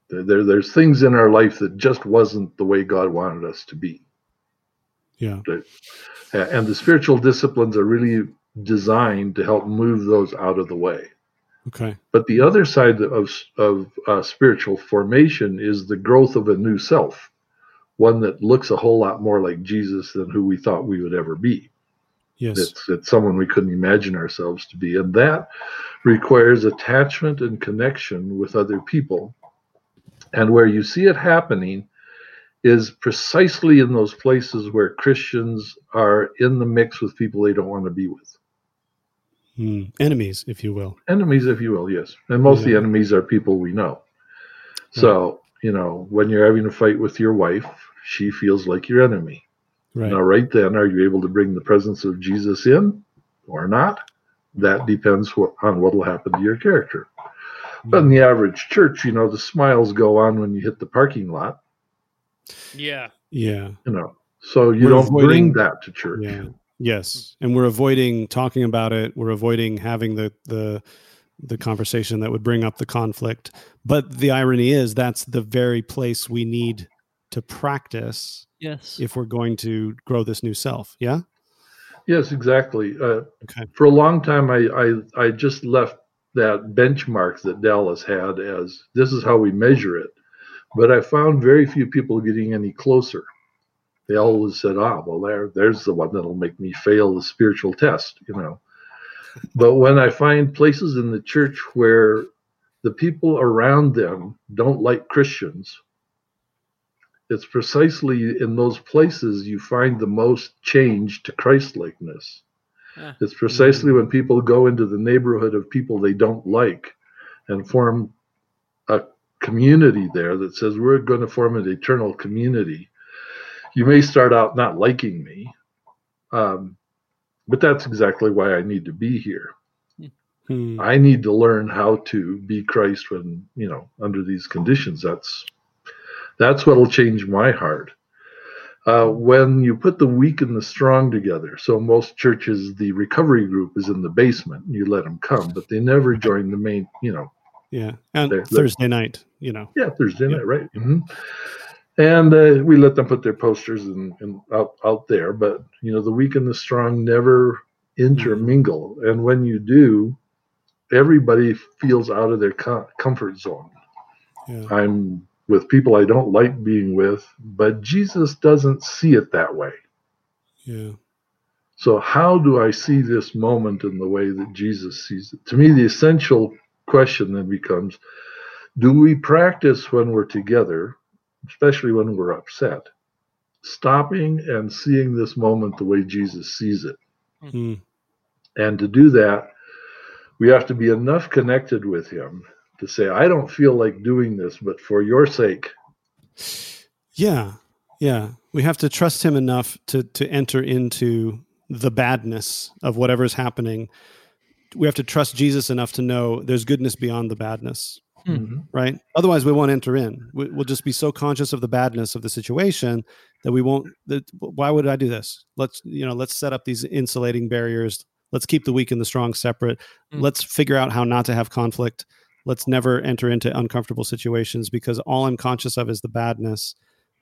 There, 0.09 0.45
there's 0.45 0.71
things 0.71 1.03
in 1.03 1.15
our 1.15 1.31
life 1.31 1.59
that 1.59 1.75
just 1.75 2.05
wasn't 2.05 2.55
the 2.55 2.63
way 2.63 2.85
God 2.85 3.09
wanted 3.09 3.43
us 3.43 3.65
to 3.65 3.75
be. 3.75 4.04
Yeah. 5.17 5.41
And 6.33 6.67
the 6.67 6.75
spiritual 6.75 7.17
disciplines 7.17 7.77
are 7.77 7.85
really 7.85 8.27
designed 8.63 9.35
to 9.35 9.43
help 9.43 9.65
move 9.65 10.05
those 10.05 10.33
out 10.33 10.59
of 10.59 10.67
the 10.67 10.75
way. 10.75 11.09
Okay. 11.67 11.95
But 12.11 12.27
the 12.27 12.41
other 12.41 12.63
side 12.65 13.01
of 13.01 13.29
of 13.57 13.91
uh, 14.07 14.21
spiritual 14.21 14.77
formation 14.77 15.59
is 15.59 15.87
the 15.87 15.97
growth 15.97 16.35
of 16.35 16.47
a 16.49 16.57
new 16.57 16.77
self, 16.77 17.31
one 17.97 18.19
that 18.21 18.43
looks 18.43 18.69
a 18.69 18.75
whole 18.75 18.99
lot 18.99 19.21
more 19.21 19.41
like 19.41 19.63
Jesus 19.63 20.13
than 20.13 20.29
who 20.29 20.45
we 20.45 20.57
thought 20.57 20.85
we 20.85 21.01
would 21.01 21.13
ever 21.13 21.35
be. 21.35 21.69
Yes. 22.37 22.59
It's, 22.59 22.89
it's 22.89 23.09
someone 23.09 23.37
we 23.37 23.47
couldn't 23.47 23.73
imagine 23.73 24.15
ourselves 24.15 24.67
to 24.67 24.77
be, 24.77 24.97
and 24.97 25.13
that 25.13 25.47
requires 26.03 26.65
attachment 26.65 27.41
and 27.41 27.59
connection 27.61 28.37
with 28.37 28.55
other 28.55 28.81
people 28.81 29.33
and 30.33 30.51
where 30.51 30.67
you 30.67 30.83
see 30.83 31.05
it 31.05 31.15
happening 31.15 31.87
is 32.65 32.89
precisely 32.89 33.79
in 33.79 33.93
those 33.93 34.15
places 34.15 34.71
where 34.71 34.95
Christians 34.95 35.77
are 35.93 36.31
in 36.39 36.57
the 36.57 36.65
mix 36.65 36.99
with 36.99 37.15
people 37.15 37.43
they 37.43 37.53
don't 37.53 37.67
want 37.67 37.85
to 37.85 37.91
be 37.91 38.07
with. 38.07 38.37
Hmm. 39.55 39.83
Enemies, 39.99 40.43
if 40.47 40.63
you 40.63 40.73
will. 40.73 40.97
Enemies, 41.07 41.45
if 41.45 41.61
you 41.61 41.73
will, 41.73 41.91
yes. 41.91 42.15
And 42.27 42.41
most 42.41 42.57
yeah. 42.57 42.63
of 42.63 42.71
the 42.71 42.77
enemies 42.77 43.13
are 43.13 43.21
people 43.21 43.59
we 43.59 43.71
know. 43.71 44.01
So, 44.89 45.41
you 45.61 45.71
know, 45.71 46.07
when 46.09 46.27
you're 46.27 46.45
having 46.45 46.65
a 46.65 46.71
fight 46.71 46.97
with 46.97 47.19
your 47.19 47.33
wife, 47.33 47.67
she 48.03 48.31
feels 48.31 48.65
like 48.65 48.89
your 48.89 49.03
enemy. 49.03 49.43
Right. 49.93 50.11
Now, 50.11 50.21
right 50.21 50.49
then, 50.51 50.75
are 50.75 50.87
you 50.87 51.05
able 51.05 51.21
to 51.21 51.27
bring 51.27 51.53
the 51.53 51.61
presence 51.61 52.03
of 52.03 52.19
Jesus 52.19 52.65
in 52.65 53.03
or 53.45 53.67
not? 53.67 54.09
That 54.55 54.87
depends 54.87 55.31
on 55.61 55.81
what 55.81 55.93
will 55.93 56.03
happen 56.03 56.31
to 56.31 56.41
your 56.41 56.57
character. 56.57 57.07
But 57.85 57.99
in 57.99 58.09
the 58.09 58.21
average 58.21 58.69
church, 58.71 59.05
you 59.05 59.11
know, 59.11 59.29
the 59.29 59.37
smiles 59.37 59.93
go 59.93 60.17
on 60.17 60.39
when 60.39 60.55
you 60.55 60.61
hit 60.61 60.79
the 60.79 60.87
parking 60.87 61.27
lot. 61.31 61.59
Yeah. 62.75 63.09
Yeah. 63.31 63.71
You 63.85 63.91
know, 63.91 64.15
so 64.41 64.71
you 64.71 64.85
we're 64.85 64.91
don't 64.91 65.07
avoiding, 65.07 65.27
bring 65.27 65.53
that 65.53 65.81
to 65.83 65.91
church. 65.91 66.21
Yeah. 66.23 66.45
Yes. 66.79 67.35
And 67.41 67.55
we're 67.55 67.65
avoiding 67.65 68.27
talking 68.27 68.63
about 68.63 68.93
it. 68.93 69.15
We're 69.15 69.29
avoiding 69.29 69.77
having 69.77 70.15
the, 70.15 70.33
the, 70.45 70.83
the 71.39 71.57
conversation 71.57 72.19
that 72.19 72.31
would 72.31 72.43
bring 72.43 72.63
up 72.63 72.77
the 72.77 72.85
conflict. 72.85 73.51
But 73.85 74.19
the 74.19 74.31
irony 74.31 74.71
is 74.71 74.93
that's 74.93 75.25
the 75.25 75.41
very 75.41 75.81
place 75.81 76.29
we 76.29 76.45
need 76.45 76.87
to 77.31 77.41
practice. 77.41 78.45
Yes. 78.59 78.99
If 78.99 79.15
we're 79.15 79.25
going 79.25 79.57
to 79.57 79.95
grow 80.05 80.23
this 80.23 80.43
new 80.43 80.53
self. 80.53 80.95
Yeah. 80.99 81.21
Yes, 82.07 82.31
exactly. 82.31 82.95
Uh, 83.01 83.21
okay. 83.43 83.65
For 83.73 83.85
a 83.85 83.89
long 83.89 84.21
time, 84.21 84.51
I, 84.51 84.67
I 84.67 85.25
I 85.25 85.31
just 85.31 85.65
left 85.65 85.97
that 86.35 86.75
benchmark 86.75 87.41
that 87.41 87.61
Dallas 87.61 88.03
had 88.03 88.39
as 88.39 88.79
this 88.93 89.11
is 89.11 89.23
how 89.23 89.37
we 89.37 89.51
measure 89.51 89.97
it. 89.97 90.11
But 90.75 90.91
I 90.91 91.01
found 91.01 91.41
very 91.41 91.65
few 91.65 91.87
people 91.87 92.19
getting 92.19 92.53
any 92.53 92.71
closer. 92.71 93.23
They 94.07 94.15
always 94.15 94.61
said, 94.61 94.77
ah, 94.77 95.01
well, 95.05 95.19
there, 95.19 95.51
there's 95.55 95.83
the 95.83 95.93
one 95.93 96.13
that'll 96.13 96.35
make 96.35 96.59
me 96.59 96.73
fail 96.73 97.15
the 97.15 97.23
spiritual 97.23 97.73
test, 97.73 98.19
you 98.27 98.35
know. 98.35 98.59
but 99.55 99.75
when 99.75 99.97
I 99.97 100.09
find 100.09 100.53
places 100.53 100.97
in 100.97 101.11
the 101.11 101.21
church 101.21 101.59
where 101.73 102.25
the 102.83 102.91
people 102.91 103.39
around 103.39 103.95
them 103.95 104.37
don't 104.53 104.81
like 104.81 105.07
Christians, 105.07 105.79
it's 107.29 107.45
precisely 107.45 108.39
in 108.39 108.55
those 108.55 108.77
places 108.77 109.47
you 109.47 109.59
find 109.59 109.99
the 109.99 110.07
most 110.07 110.61
change 110.61 111.23
to 111.23 111.31
Christlikeness. 111.31 112.43
It's 113.19 113.33
precisely 113.33 113.91
when 113.91 114.07
people 114.07 114.41
go 114.41 114.67
into 114.67 114.85
the 114.85 114.97
neighborhood 114.97 115.55
of 115.55 115.69
people 115.69 115.99
they 115.99 116.13
don't 116.13 116.45
like 116.47 116.93
and 117.47 117.67
form 117.67 118.13
community 119.45 120.09
there 120.13 120.35
that 120.37 120.55
says 120.55 120.79
we're 120.79 120.97
going 120.97 121.21
to 121.21 121.27
form 121.27 121.55
an 121.55 121.69
eternal 121.69 122.13
community. 122.13 122.89
You 123.75 123.85
may 123.85 124.01
start 124.01 124.33
out 124.33 124.55
not 124.55 124.79
liking 124.79 125.23
me, 125.23 125.53
um, 126.31 126.77
but 127.47 127.61
that's 127.61 127.85
exactly 127.85 128.31
why 128.31 128.55
I 128.55 128.63
need 128.63 128.85
to 128.85 128.93
be 128.93 129.19
here. 129.19 129.51
Hmm. 130.47 130.79
I 130.79 130.97
need 130.97 131.23
to 131.23 131.31
learn 131.31 131.67
how 131.69 131.97
to 132.07 132.37
be 132.39 132.63
Christ 132.63 133.11
when 133.11 133.45
you 133.55 133.69
know 133.69 133.89
under 134.01 134.23
these 134.23 134.47
conditions. 134.47 135.01
That's 135.01 135.45
that's 136.39 136.65
what'll 136.65 136.89
change 136.89 137.25
my 137.25 137.51
heart 137.51 137.91
uh, 138.85 139.07
when 139.07 139.63
you 139.63 139.75
put 139.75 139.97
the 139.99 140.07
weak 140.07 140.41
and 140.41 140.55
the 140.55 140.61
strong 140.61 141.09
together. 141.09 141.57
So 141.57 141.79
most 141.79 142.17
churches, 142.17 142.75
the 142.75 142.91
recovery 142.91 143.47
group 143.47 143.73
is 143.75 143.89
in 143.89 144.01
the 144.01 144.09
basement. 144.09 144.65
You 144.69 144.85
let 144.85 145.03
them 145.03 145.19
come, 145.19 145.49
but 145.49 145.67
they 145.69 145.79
never 145.79 146.15
join 146.15 146.49
the 146.51 146.57
main. 146.57 146.87
You 147.03 147.13
know. 147.13 147.31
Yeah, 147.75 147.91
and 148.13 148.31
they're, 148.31 148.45
Thursday 148.45 148.83
they're, 148.83 148.87
night. 148.87 149.25
You 149.39 149.51
know. 149.51 149.69
Yeah, 149.75 149.89
Thursday 149.89 150.29
yeah. 150.29 150.37
night, 150.37 150.45
right? 150.45 150.73
Mm-hmm. 150.73 150.99
And 151.97 152.33
uh, 152.33 152.63
we 152.63 152.77
let 152.77 152.95
them 152.95 153.05
put 153.05 153.21
their 153.21 153.33
posters 153.33 153.83
and, 153.83 154.13
and 154.21 154.39
out 154.53 154.75
out 154.85 155.09
there, 155.09 155.33
but 155.33 155.61
you 155.81 155.91
know 155.91 156.01
the 156.01 156.11
weak 156.11 156.35
and 156.35 156.47
the 156.47 156.53
strong 156.53 157.03
never 157.03 157.59
intermingle. 157.97 158.95
And 159.03 159.25
when 159.25 159.43
you 159.43 159.59
do, 159.59 160.17
everybody 160.93 161.53
feels 161.81 162.09
out 162.09 162.31
of 162.31 162.39
their 162.39 162.53
co- 162.53 162.87
comfort 162.97 163.39
zone. 163.39 163.69
Yeah. 164.47 164.67
I'm 164.71 165.27
with 165.49 165.67
people 165.67 165.97
I 165.97 166.05
don't 166.05 166.31
like 166.31 166.63
being 166.63 166.95
with, 166.95 167.27
but 167.39 167.81
Jesus 167.81 168.35
doesn't 168.35 168.83
see 168.83 169.15
it 169.15 169.33
that 169.33 169.53
way. 169.53 169.71
Yeah. 170.63 170.91
So, 171.75 171.99
how 171.99 172.37
do 172.37 172.61
I 172.61 172.71
see 172.71 173.01
this 173.01 173.35
moment 173.35 173.83
in 173.83 173.97
the 173.97 174.07
way 174.07 174.29
that 174.29 174.53
Jesus 174.53 175.09
sees 175.09 175.33
it? 175.33 175.45
To 175.47 175.57
me, 175.57 175.73
the 175.73 175.83
essential 175.83 176.53
question 176.87 177.33
then 177.33 177.49
becomes 177.49 177.97
do 178.77 178.91
we 178.91 179.15
practice 179.15 179.91
when 179.91 180.11
we're 180.11 180.25
together, 180.25 180.95
especially 181.47 181.93
when 181.93 182.15
we're 182.15 182.33
upset, 182.33 182.87
stopping 183.63 184.39
and 184.39 184.71
seeing 184.71 185.15
this 185.15 185.37
moment 185.37 185.77
the 185.77 185.85
way 185.85 186.03
Jesus 186.03 186.57
sees 186.57 186.83
it? 186.83 186.97
Mm. 187.41 187.81
And 188.57 188.79
to 188.79 188.87
do 188.87 189.09
that, 189.11 189.51
we 190.39 190.49
have 190.49 190.65
to 190.65 190.73
be 190.73 190.89
enough 190.89 191.29
connected 191.29 191.85
with 191.85 192.09
Him 192.09 192.43
to 192.79 192.87
say, 192.87 193.07
I 193.07 193.27
don't 193.27 193.49
feel 193.49 193.73
like 193.73 194.03
doing 194.03 194.35
this, 194.35 194.57
but 194.57 194.81
for 194.81 195.01
your 195.01 195.25
sake. 195.25 195.71
Yeah. 197.13 197.53
Yeah. 197.99 198.31
We 198.51 198.63
have 198.63 198.77
to 198.79 198.89
trust 198.89 199.23
him 199.23 199.35
enough 199.35 199.77
to 199.87 200.03
to 200.03 200.27
enter 200.27 200.61
into 200.61 201.39
the 201.69 201.91
badness 201.91 202.71
of 202.83 202.97
whatever's 202.97 203.33
happening. 203.33 203.89
We 204.75 204.87
have 204.87 204.95
to 204.95 205.03
trust 205.03 205.35
Jesus 205.35 205.69
enough 205.69 205.91
to 205.93 206.01
know 206.01 206.41
there's 206.41 206.65
goodness 206.65 206.95
beyond 206.95 207.31
the 207.31 207.35
badness. 207.35 207.99
Mm-hmm. 208.27 208.61
Right. 208.73 208.97
Otherwise, 209.15 209.45
we 209.45 209.51
won't 209.51 209.71
enter 209.71 209.95
in. 209.95 210.19
We, 210.33 210.49
will 210.49 210.63
just 210.63 210.83
be 210.83 210.91
so 210.91 211.11
conscious 211.11 211.53
of 211.53 211.61
the 211.61 211.67
badness 211.67 212.15
of 212.15 212.23
the 212.23 212.29
situation 212.29 213.03
that 213.43 213.51
we 213.51 213.61
won't. 213.61 213.87
That, 214.07 214.27
why 214.39 214.71
would 214.71 214.87
I 214.87 214.95
do 214.95 215.07
this? 215.07 215.45
Let's 215.57 215.79
you 215.83 216.05
know. 216.05 216.13
Let's 216.13 216.35
set 216.35 216.51
up 216.51 216.65
these 216.65 216.83
insulating 216.85 217.47
barriers. 217.47 218.03
Let's 218.31 218.47
keep 218.47 218.65
the 218.65 218.73
weak 218.73 218.89
and 218.89 218.99
the 218.99 219.05
strong 219.05 219.35
separate. 219.35 219.79
Mm. 220.11 220.21
Let's 220.21 220.43
figure 220.43 220.75
out 220.75 220.91
how 220.91 221.03
not 221.03 221.25
to 221.25 221.35
have 221.35 221.51
conflict. 221.51 222.05
Let's 222.45 222.67
never 222.67 222.99
enter 223.01 223.29
into 223.29 223.55
uncomfortable 223.57 224.03
situations 224.03 224.69
because 224.69 224.99
all 224.99 225.25
I'm 225.25 225.37
conscious 225.37 225.77
of 225.77 225.89
is 225.89 226.01
the 226.01 226.09
badness. 226.09 226.75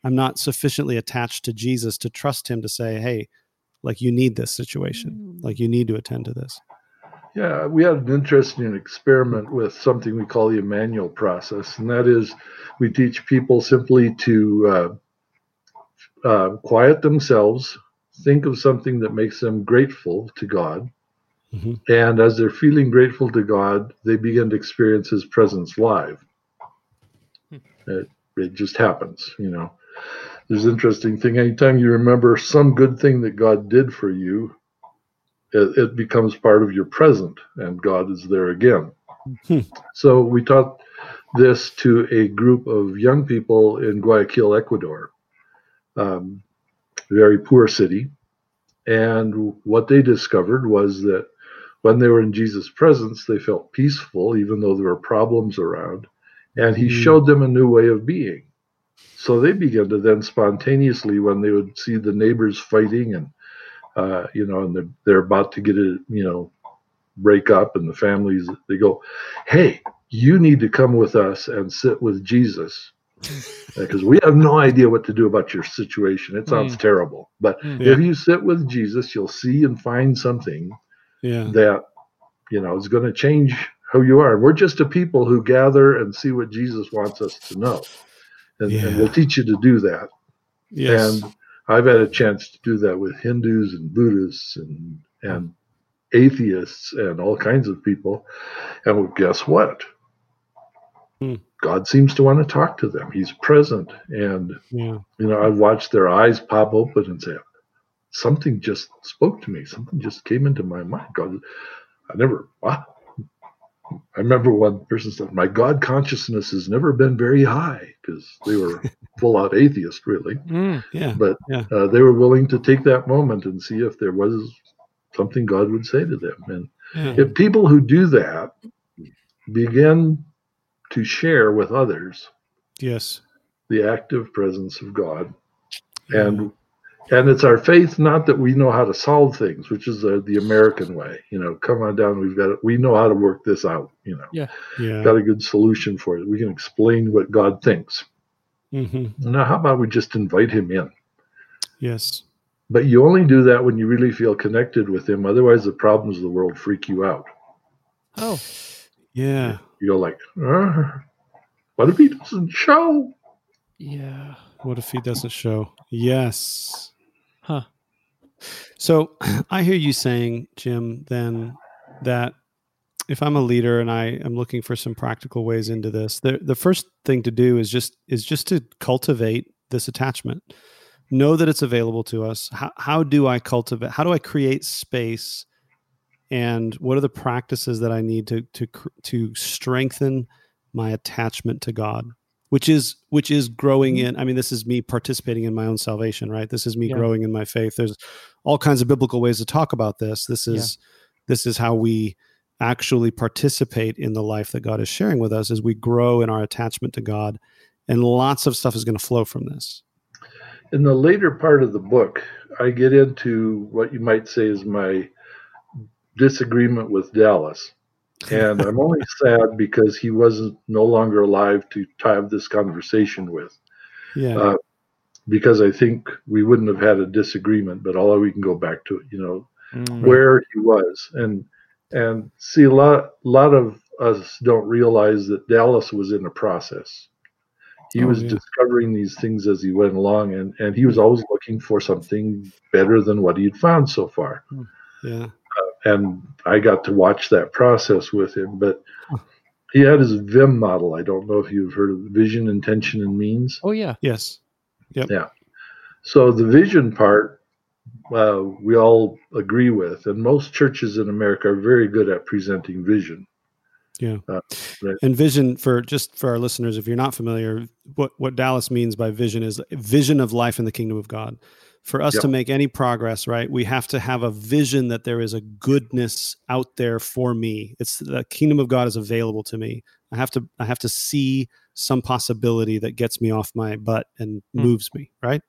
I'm 0.04 0.16
not 0.16 0.40
sufficiently 0.40 0.98
attached 0.98 1.46
to 1.46 1.54
Jesus 1.54 1.98
to 2.00 2.10
trust 2.10 2.50
him 2.50 2.62
to 2.62 2.70
say, 2.70 3.00
hey, 3.00 3.28
like 3.84 4.02
you 4.02 4.12
need 4.12 4.36
this 4.36 4.56
situation, 4.56 5.40
like 5.42 5.60
you 5.60 5.68
need 5.68 5.88
to 5.90 5.96
attend 5.96 6.26
to 6.26 6.34
this. 6.34 6.60
Yeah, 7.36 7.66
we 7.68 7.84
had 7.84 7.96
an 7.98 8.10
interesting 8.14 8.76
experiment 8.76 9.52
with 9.52 9.74
something 9.74 10.16
we 10.16 10.26
call 10.26 10.50
the 10.50 10.60
Immanuel 10.60 11.10
process, 11.10 11.80
and 11.80 11.90
that 11.90 12.08
is 12.08 12.34
we 12.80 12.92
teach 12.92 13.26
people 13.26 13.62
simply 13.62 14.16
to 14.16 14.98
uh, 16.26 16.28
uh, 16.28 16.50
quiet 16.58 17.02
themselves, 17.02 17.78
think 18.24 18.46
of 18.46 18.60
something 18.60 19.00
that 19.00 19.14
makes 19.14 19.40
them 19.40 19.64
grateful 19.64 20.30
to 20.38 20.46
God, 20.48 20.90
Mhm. 21.54 21.80
and 21.90 22.20
as 22.20 22.38
they're 22.38 22.50
feeling 22.50 22.92
grateful 22.92 23.32
to 23.32 23.44
God, 23.44 23.94
they 24.06 24.18
begin 24.18 24.50
to 24.52 24.56
experience 24.56 25.10
His 25.10 25.26
presence 25.26 25.78
live. 25.78 26.24
It, 27.88 28.10
it 28.38 28.54
just 28.54 28.78
happens, 28.78 29.36
you 29.40 29.50
know. 29.50 29.72
There's 30.50 30.66
an 30.66 30.72
interesting 30.74 31.18
thing. 31.20 31.38
Anytime 31.38 31.78
you 31.80 31.92
remember 31.92 32.38
some 32.38 32.76
good 32.76 33.00
thing 33.00 33.22
that 33.22 33.36
God 33.36 33.70
did 33.70 33.94
for 33.94 34.10
you, 34.10 34.56
it, 35.54 35.78
it 35.78 35.96
becomes 35.96 36.36
part 36.36 36.64
of 36.64 36.74
your 36.74 36.86
present, 36.86 37.40
and 37.58 37.82
God 37.82 38.12
is 38.12 38.28
there 38.30 38.50
again. 38.50 38.92
Hmm. 39.48 39.60
So 39.94 40.22
we 40.22 40.44
taught 40.44 40.82
this 41.36 41.72
to 41.72 42.08
a 42.12 42.28
group 42.30 42.68
of 42.68 42.98
young 43.00 43.26
people 43.26 43.78
in 43.80 44.02
Guayaquil, 44.02 44.56
Ecuador, 44.56 45.12
um, 45.98 46.44
very 47.10 47.40
poor 47.40 47.68
city. 47.68 48.12
And 48.88 49.56
what 49.64 49.88
they 49.88 50.02
discovered 50.02 50.68
was 50.68 51.02
that 51.04 51.28
when 51.84 52.00
they 52.00 52.08
were 52.08 52.22
in 52.22 52.34
Jesus' 52.34 52.70
presence, 52.70 53.26
they 53.26 53.40
felt 53.40 53.72
peaceful, 53.74 54.38
even 54.38 54.60
though 54.60 54.76
there 54.76 54.86
were 54.86 54.96
problems 54.98 55.60
around. 55.60 56.08
And 56.58 56.76
he 56.78 56.90
Hmm. 56.90 56.90
showed 56.90 57.26
them 57.26 57.44
a 57.44 57.48
new 57.48 57.68
way 57.70 57.88
of 57.88 58.06
being. 58.06 58.44
So 59.18 59.40
they 59.40 59.54
began 59.54 59.90
to 59.90 60.00
then 60.00 60.22
spontaneously, 60.22 61.20
when 61.20 61.42
they 61.42 61.52
would 61.52 61.78
see 61.78 61.98
the 61.98 62.14
neighbors 62.14 62.60
fighting 62.60 63.16
and, 63.16 63.30
uh, 63.96 64.28
you 64.34 64.46
know, 64.46 64.62
and 64.62 64.76
they're, 64.76 64.90
they're 65.06 65.20
about 65.20 65.52
to 65.54 65.62
get 65.62 65.78
a, 65.78 65.98
you 66.10 66.24
know, 66.24 66.52
break 67.18 67.50
up 67.50 67.76
and 67.76 67.88
the 67.88 67.94
families, 67.94 68.50
they 68.68 68.78
go, 68.78 69.02
hey, 69.48 69.82
you 70.10 70.40
need 70.40 70.60
to 70.60 70.70
come 70.70 70.96
with 70.96 71.16
us 71.16 71.48
and 71.48 71.72
sit 71.72 72.02
with 72.02 72.24
Jesus. 72.24 72.92
Uh, 73.76 73.82
because 73.82 74.04
we 74.04 74.20
have 74.22 74.36
no 74.36 74.60
idea 74.60 74.88
what 74.88 75.04
to 75.04 75.12
do 75.12 75.26
about 75.26 75.52
your 75.52 75.64
situation. 75.64 76.38
It 76.38 76.48
sounds 76.48 76.74
hmm. 76.74 76.78
terrible. 76.78 77.32
But 77.42 77.60
hmm. 77.60 77.82
Yeah. 77.82 77.94
if 77.94 78.00
you 78.00 78.14
sit 78.14 78.44
with 78.44 78.70
Jesus, 78.70 79.16
you'll 79.16 79.28
see 79.28 79.64
and 79.64 79.82
find 79.82 80.16
something 80.16 80.70
Yeah. 81.24 81.46
that 81.54 81.86
you 82.52 82.62
know 82.62 82.78
is 82.78 82.88
going 82.88 83.06
to 83.06 83.12
change 83.12 83.56
who 83.92 84.04
you 84.04 84.20
are. 84.20 84.38
We're 84.38 84.54
just 84.54 84.80
a 84.80 84.86
people 84.86 85.26
who 85.26 85.42
gather 85.42 85.98
and 85.98 86.14
see 86.14 86.32
what 86.32 86.52
Jesus 86.52 86.92
wants 86.92 87.20
us 87.20 87.40
to 87.50 87.58
know, 87.58 87.82
and, 88.60 88.72
and 88.72 88.98
we'll 88.98 89.10
teach 89.10 89.38
you 89.38 89.44
to 89.46 89.58
do 89.60 89.80
that. 89.80 90.10
Yes. 90.70 91.24
And 91.24 91.34
I've 91.68 91.86
had 91.86 92.02
a 92.02 92.10
chance 92.10 92.50
to 92.50 92.60
do 92.64 92.78
that 92.80 92.98
with 92.98 93.20
Hindus 93.20 93.74
and 93.74 93.94
Buddhists 93.94 94.58
and 94.58 95.00
and 95.22 95.54
atheists 96.14 96.94
and 96.94 97.20
all 97.20 97.38
kinds 97.38 97.68
of 97.68 97.84
people. 97.84 98.26
And 98.86 98.98
well, 98.98 99.14
guess 99.16 99.48
what? 99.48 99.84
Hmm. 101.20 101.36
God 101.62 101.88
seems 101.88 102.14
to 102.16 102.24
want 102.24 102.40
to 102.40 102.54
talk 102.54 102.78
to 102.80 102.90
them. 102.90 103.12
He's 103.12 103.32
present, 103.32 103.92
and 104.10 104.52
yeah. 104.72 104.98
you 105.18 105.28
know 105.28 105.42
I've 105.42 105.58
watched 105.58 105.92
their 105.92 106.10
eyes 106.10 106.40
pop 106.40 106.74
open 106.74 107.06
and 107.06 107.22
say, 107.22 107.36
"Something 108.12 108.60
just 108.60 108.90
spoke 109.04 109.42
to 109.44 109.52
me. 109.52 109.64
Something 109.64 110.02
just 110.02 110.26
came 110.26 110.46
into 110.46 110.64
my 110.64 110.84
mind." 110.84 111.08
God, 111.14 111.40
I 112.12 112.18
never. 112.18 112.50
Wow. 112.62 112.86
I 114.16 114.20
remember 114.20 114.52
one 114.52 114.86
person 114.86 115.12
said, 115.12 115.34
"My 115.34 115.48
God 115.48 115.82
consciousness 115.82 116.52
has 116.52 116.70
never 116.70 116.94
been 116.94 117.18
very 117.18 117.44
high," 117.44 117.94
because 118.02 118.26
they 118.46 118.56
were 118.56 118.82
full 119.20 119.38
out 119.38 119.56
atheist, 119.56 120.06
really. 120.08 120.36
Mm. 120.36 120.84
Yeah. 120.94 121.14
But 121.18 121.38
Yeah. 121.50 121.66
uh, 121.72 121.88
they 121.88 122.02
were 122.02 122.14
willing 122.14 122.48
to 122.48 122.60
take 122.60 122.84
that 122.84 123.08
moment 123.08 123.46
and 123.46 123.62
see 123.62 123.80
if 123.80 123.98
there 124.00 124.12
was 124.12 124.52
something 125.16 125.46
God 125.46 125.70
would 125.72 125.86
say 125.86 126.04
to 126.06 126.18
them. 126.18 126.44
And 126.48 126.70
Yeah. 126.96 127.16
if 127.26 127.34
people 127.34 127.68
who 127.68 127.80
do 127.82 128.08
that 128.08 128.56
begin 129.52 130.24
to 130.92 131.04
share 131.04 131.52
with 131.52 131.72
others 131.72 132.30
Yes. 132.80 133.22
the 133.70 133.84
active 133.84 134.32
presence 134.34 134.82
of 134.82 134.94
God, 134.94 135.34
and 136.10 136.52
and 137.12 137.30
it's 137.30 137.44
our 137.44 137.58
faith, 137.58 138.00
not 138.00 138.26
that 138.28 138.38
we 138.40 138.54
know 138.54 138.72
how 138.72 138.86
to 138.86 138.94
solve 138.94 139.38
things, 139.38 139.70
which 139.70 139.88
is 139.88 140.04
uh, 140.06 140.20
the 140.26 140.38
American 140.38 140.96
way. 140.96 141.20
You 141.32 141.40
know, 141.40 141.56
come 141.56 141.82
on 141.82 141.96
down, 141.96 142.20
we've 142.20 142.36
got 142.38 142.50
it. 142.50 142.60
We 142.64 142.78
know 142.78 142.96
how 142.96 143.08
to 143.08 143.14
work 143.14 143.44
this 143.44 143.66
out. 143.66 143.92
You 144.04 144.18
know, 144.18 144.26
Yeah. 144.32 144.48
Yeah. 144.80 145.04
got 145.04 145.18
a 145.18 145.22
good 145.22 145.42
solution 145.44 145.98
for 145.98 146.18
it. 146.18 146.28
We 146.28 146.40
can 146.40 146.50
explain 146.50 147.12
what 147.12 147.30
God 147.32 147.62
thinks. 147.64 148.06
mm-hmm. 148.74 149.08
Now, 149.32 149.46
how 149.46 149.56
about 149.56 149.80
we 149.80 149.88
just 149.88 150.16
invite 150.16 150.50
Him 150.52 150.72
in? 150.72 150.90
Yes. 151.80 152.24
But 152.70 152.86
you 152.86 153.06
only 153.06 153.26
do 153.26 153.44
that 153.44 153.64
when 153.64 153.78
you 153.78 153.88
really 153.88 154.12
feel 154.12 154.34
connected 154.36 154.90
with 154.90 155.08
Him. 155.08 155.26
Otherwise, 155.26 155.64
the 155.66 155.74
problems 155.74 156.18
of 156.18 156.24
the 156.24 156.30
world 156.30 156.58
freak 156.58 156.88
you 156.88 157.06
out. 157.06 157.26
Oh. 158.18 158.40
Yeah. 159.14 159.58
You 159.80 159.90
go 159.90 159.98
like, 160.00 160.18
"Uh, 160.42 160.84
what 161.76 161.90
if 161.90 161.98
He 161.98 162.08
doesn't 162.08 162.50
show? 162.50 163.14
Yeah. 163.78 164.36
What 164.62 164.78
if 164.78 164.92
he 164.92 165.02
doesn't 165.02 165.32
show? 165.32 165.74
Yes. 165.90 166.93
Huh. 167.44 167.64
So 168.80 169.18
I 169.52 169.64
hear 169.64 169.76
you 169.76 169.94
saying, 169.94 170.48
Jim, 170.56 171.06
then 171.10 171.56
that 172.02 172.34
if 173.10 173.22
I'm 173.22 173.36
a 173.36 173.42
leader 173.42 173.80
and 173.82 173.92
I 173.92 174.06
am 174.24 174.36
looking 174.36 174.62
for 174.62 174.76
some 174.76 174.96
practical 174.96 175.46
ways 175.46 175.70
into 175.70 175.92
this, 175.92 176.20
the 176.22 176.40
the 176.42 176.56
first 176.56 176.86
thing 177.06 177.22
to 177.24 177.32
do 177.32 177.58
is 177.58 177.70
just 177.70 177.98
is 178.08 178.26
just 178.26 178.48
to 178.48 178.64
cultivate 178.80 179.48
this 179.72 179.88
attachment. 179.88 180.42
Know 181.12 181.36
that 181.36 181.50
it's 181.50 181.62
available 181.62 182.04
to 182.06 182.24
us. 182.24 182.50
How 182.54 182.72
how 182.78 183.04
do 183.04 183.28
I 183.28 183.40
cultivate? 183.40 183.92
How 183.92 184.04
do 184.04 184.14
I 184.14 184.20
create 184.20 184.64
space? 184.64 185.46
And 186.32 186.74
what 186.76 186.98
are 186.98 187.02
the 187.02 187.10
practices 187.10 187.82
that 187.82 187.92
I 187.92 188.02
need 188.02 188.28
to 188.28 188.42
to 188.54 188.68
to 189.04 189.36
strengthen 189.36 190.28
my 190.74 190.92
attachment 190.92 191.62
to 191.64 191.74
God? 191.74 192.06
Which 192.54 192.70
is 192.70 192.98
which 193.10 193.32
is 193.32 193.50
growing 193.50 193.96
mm-hmm. 193.96 194.10
in. 194.10 194.16
I 194.16 194.26
mean, 194.26 194.36
this 194.36 194.52
is 194.52 194.64
me 194.64 194.80
participating 194.80 195.46
in 195.46 195.56
my 195.56 195.66
own 195.66 195.80
salvation, 195.80 196.30
right? 196.30 196.48
This 196.48 196.68
is 196.68 196.78
me 196.78 196.86
Yeah. 196.90 196.98
growing 196.98 197.24
in 197.24 197.32
my 197.32 197.46
faith. 197.46 197.74
There's 197.76 197.98
all 198.44 198.60
kinds 198.60 198.80
of 198.80 198.88
biblical 198.88 199.22
ways 199.22 199.40
to 199.40 199.46
talk 199.46 199.74
about 199.74 199.98
this. 199.98 200.28
This 200.28 200.46
Yeah. 200.46 200.58
is 200.58 200.78
this 201.28 201.48
is 201.48 201.58
how 201.58 201.74
we 201.74 202.16
actually 202.60 203.10
participate 203.10 203.98
in 203.98 204.14
the 204.14 204.22
life 204.22 204.52
that 204.52 204.60
God 204.60 204.80
is 204.80 204.88
sharing 204.88 205.18
with 205.18 205.34
us 205.34 205.50
as 205.50 205.64
we 205.64 205.74
grow 205.74 206.22
in 206.22 206.30
our 206.30 206.44
attachment 206.44 206.94
to 206.94 207.02
God. 207.02 207.40
And 207.88 208.04
lots 208.04 208.46
of 208.46 208.56
stuff 208.56 208.76
is 208.76 208.86
going 208.86 209.00
to 209.00 209.04
flow 209.04 209.26
from 209.26 209.46
this. 209.46 209.82
In 210.74 210.84
the 210.84 210.94
later 210.94 211.32
part 211.32 211.64
of 211.64 211.74
the 211.74 211.80
book, 211.80 212.24
I 212.60 212.70
get 212.70 212.94
into 212.94 213.68
what 213.72 213.92
you 213.92 214.00
might 214.00 214.28
say 214.28 214.46
is 214.46 214.64
my 214.64 215.10
disagreement 216.18 216.92
with 216.92 217.12
Dallas. 217.14 217.72
And 218.32 218.62
I'm 218.62 218.80
only 218.80 219.02
sad 219.24 219.58
because 219.58 219.98
he 219.98 220.10
wasn't 220.12 220.58
no 220.68 220.84
longer 220.84 221.22
alive 221.22 221.68
to 221.70 221.86
have 222.04 222.30
this 222.30 222.48
conversation 222.48 223.32
with. 223.32 223.58
Yeah. 224.16 224.38
Uh, 224.38 224.56
because 225.30 225.62
I 225.62 225.72
think 225.72 226.10
we 226.28 226.44
wouldn't 226.44 226.68
have 226.68 226.82
had 226.82 227.00
a 227.00 227.06
disagreement, 227.06 227.82
but 227.82 227.96
although 227.96 228.20
we 228.20 228.32
can 228.32 228.42
go 228.42 228.56
back 228.56 228.84
to 228.86 228.98
it, 228.98 229.04
you 229.10 229.22
know, 229.22 229.48
mm-hmm. 229.74 230.06
where 230.06 230.44
he 230.54 230.60
was. 230.60 231.10
And 231.14 231.46
and 231.94 232.32
see 232.38 232.64
a 232.64 232.74
lot 232.74 233.12
lot 233.24 233.54
of 233.54 233.80
us 234.00 234.38
don't 234.44 234.68
realize 234.68 235.28
that 235.28 235.48
Dallas 235.48 235.94
was 235.94 236.12
in 236.12 236.26
a 236.26 236.30
process. 236.30 237.08
He 237.94 238.04
oh, 238.04 238.08
was 238.08 238.24
yeah. 238.24 238.30
discovering 238.30 238.94
these 238.94 239.16
things 239.20 239.48
as 239.48 239.62
he 239.62 239.72
went 239.72 239.94
along, 239.94 240.34
and, 240.34 240.54
and 240.58 240.76
he 240.76 240.88
was 240.88 240.98
always 240.98 241.24
looking 241.30 241.60
for 241.60 241.80
something 241.80 242.52
better 242.72 243.04
than 243.04 243.22
what 243.22 243.38
he'd 243.38 243.56
found 243.58 243.88
so 243.88 244.08
far. 244.08 244.44
Hmm. 244.50 244.64
Yeah. 245.04 245.28
And 245.86 246.22
I 246.46 246.60
got 246.60 246.84
to 246.86 246.94
watch 246.94 247.30
that 247.30 247.52
process 247.52 248.12
with 248.12 248.36
him. 248.36 248.58
But 248.58 248.84
he 249.74 249.82
had 249.82 250.00
his 250.00 250.14
VIM 250.14 250.60
model. 250.60 250.96
I 250.96 251.02
don't 251.02 251.28
know 251.28 251.40
if 251.40 251.52
you've 251.52 251.74
heard 251.74 251.92
of 251.92 252.00
vision, 252.12 252.48
intention, 252.48 253.02
and 253.02 253.18
means. 253.18 253.60
Oh, 253.64 253.72
yeah. 253.72 253.96
Yes. 254.02 254.40
Yep. 254.94 255.08
Yeah. 255.10 255.28
So 256.04 256.32
the 256.32 256.46
vision 256.46 256.94
part, 256.94 257.42
uh, 258.14 258.44
we 258.62 258.76
all 258.76 259.18
agree 259.36 259.72
with, 259.72 260.06
and 260.06 260.22
most 260.22 260.54
churches 260.54 260.98
in 260.98 261.10
America 261.10 261.48
are 261.50 261.56
very 261.56 261.88
good 261.88 262.10
at 262.10 262.26
presenting 262.26 262.86
vision. 262.86 263.26
Yeah. 264.00 264.18
Uh, 264.28 264.42
right. 264.82 264.96
And 265.02 265.16
vision 265.16 265.56
for 265.56 265.82
just 265.82 266.16
for 266.16 266.30
our 266.30 266.40
listeners, 266.40 266.78
if 266.78 266.88
you're 266.88 266.96
not 266.96 267.16
familiar, 267.16 267.68
what, 267.96 268.12
what 268.18 268.36
Dallas 268.36 268.70
means 268.70 268.96
by 268.96 269.12
vision 269.12 269.44
is 269.44 269.62
vision 269.72 270.20
of 270.20 270.34
life 270.34 270.60
in 270.60 270.66
the 270.66 270.72
kingdom 270.72 270.98
of 270.98 271.08
God. 271.08 271.38
For 271.84 272.02
us 272.02 272.14
yep. 272.14 272.22
to 272.22 272.28
make 272.30 272.50
any 272.50 272.68
progress, 272.68 273.28
right, 273.28 273.52
we 273.52 273.66
have 273.66 273.88
to 273.88 274.00
have 274.00 274.24
a 274.24 274.32
vision 274.32 274.88
that 274.88 275.04
there 275.04 275.20
is 275.20 275.34
a 275.34 275.42
goodness 275.42 276.38
out 276.48 276.78
there 276.78 276.98
for 276.98 277.34
me. 277.34 277.76
It's 277.78 278.00
the 278.00 278.24
kingdom 278.30 278.58
of 278.60 278.70
God 278.70 278.88
is 278.88 278.96
available 278.96 279.44
to 279.44 279.58
me. 279.58 279.84
I 280.14 280.16
have 280.16 280.32
to 280.32 280.48
I 280.60 280.66
have 280.66 280.80
to 280.80 280.90
see 280.90 281.50
some 281.74 282.02
possibility 282.02 282.80
that 282.80 282.96
gets 282.96 283.20
me 283.20 283.32
off 283.32 283.52
my 283.54 283.76
butt 283.76 284.08
and 284.18 284.42
mm. 284.56 284.64
moves 284.64 284.90
me, 284.94 285.12
right? 285.22 285.42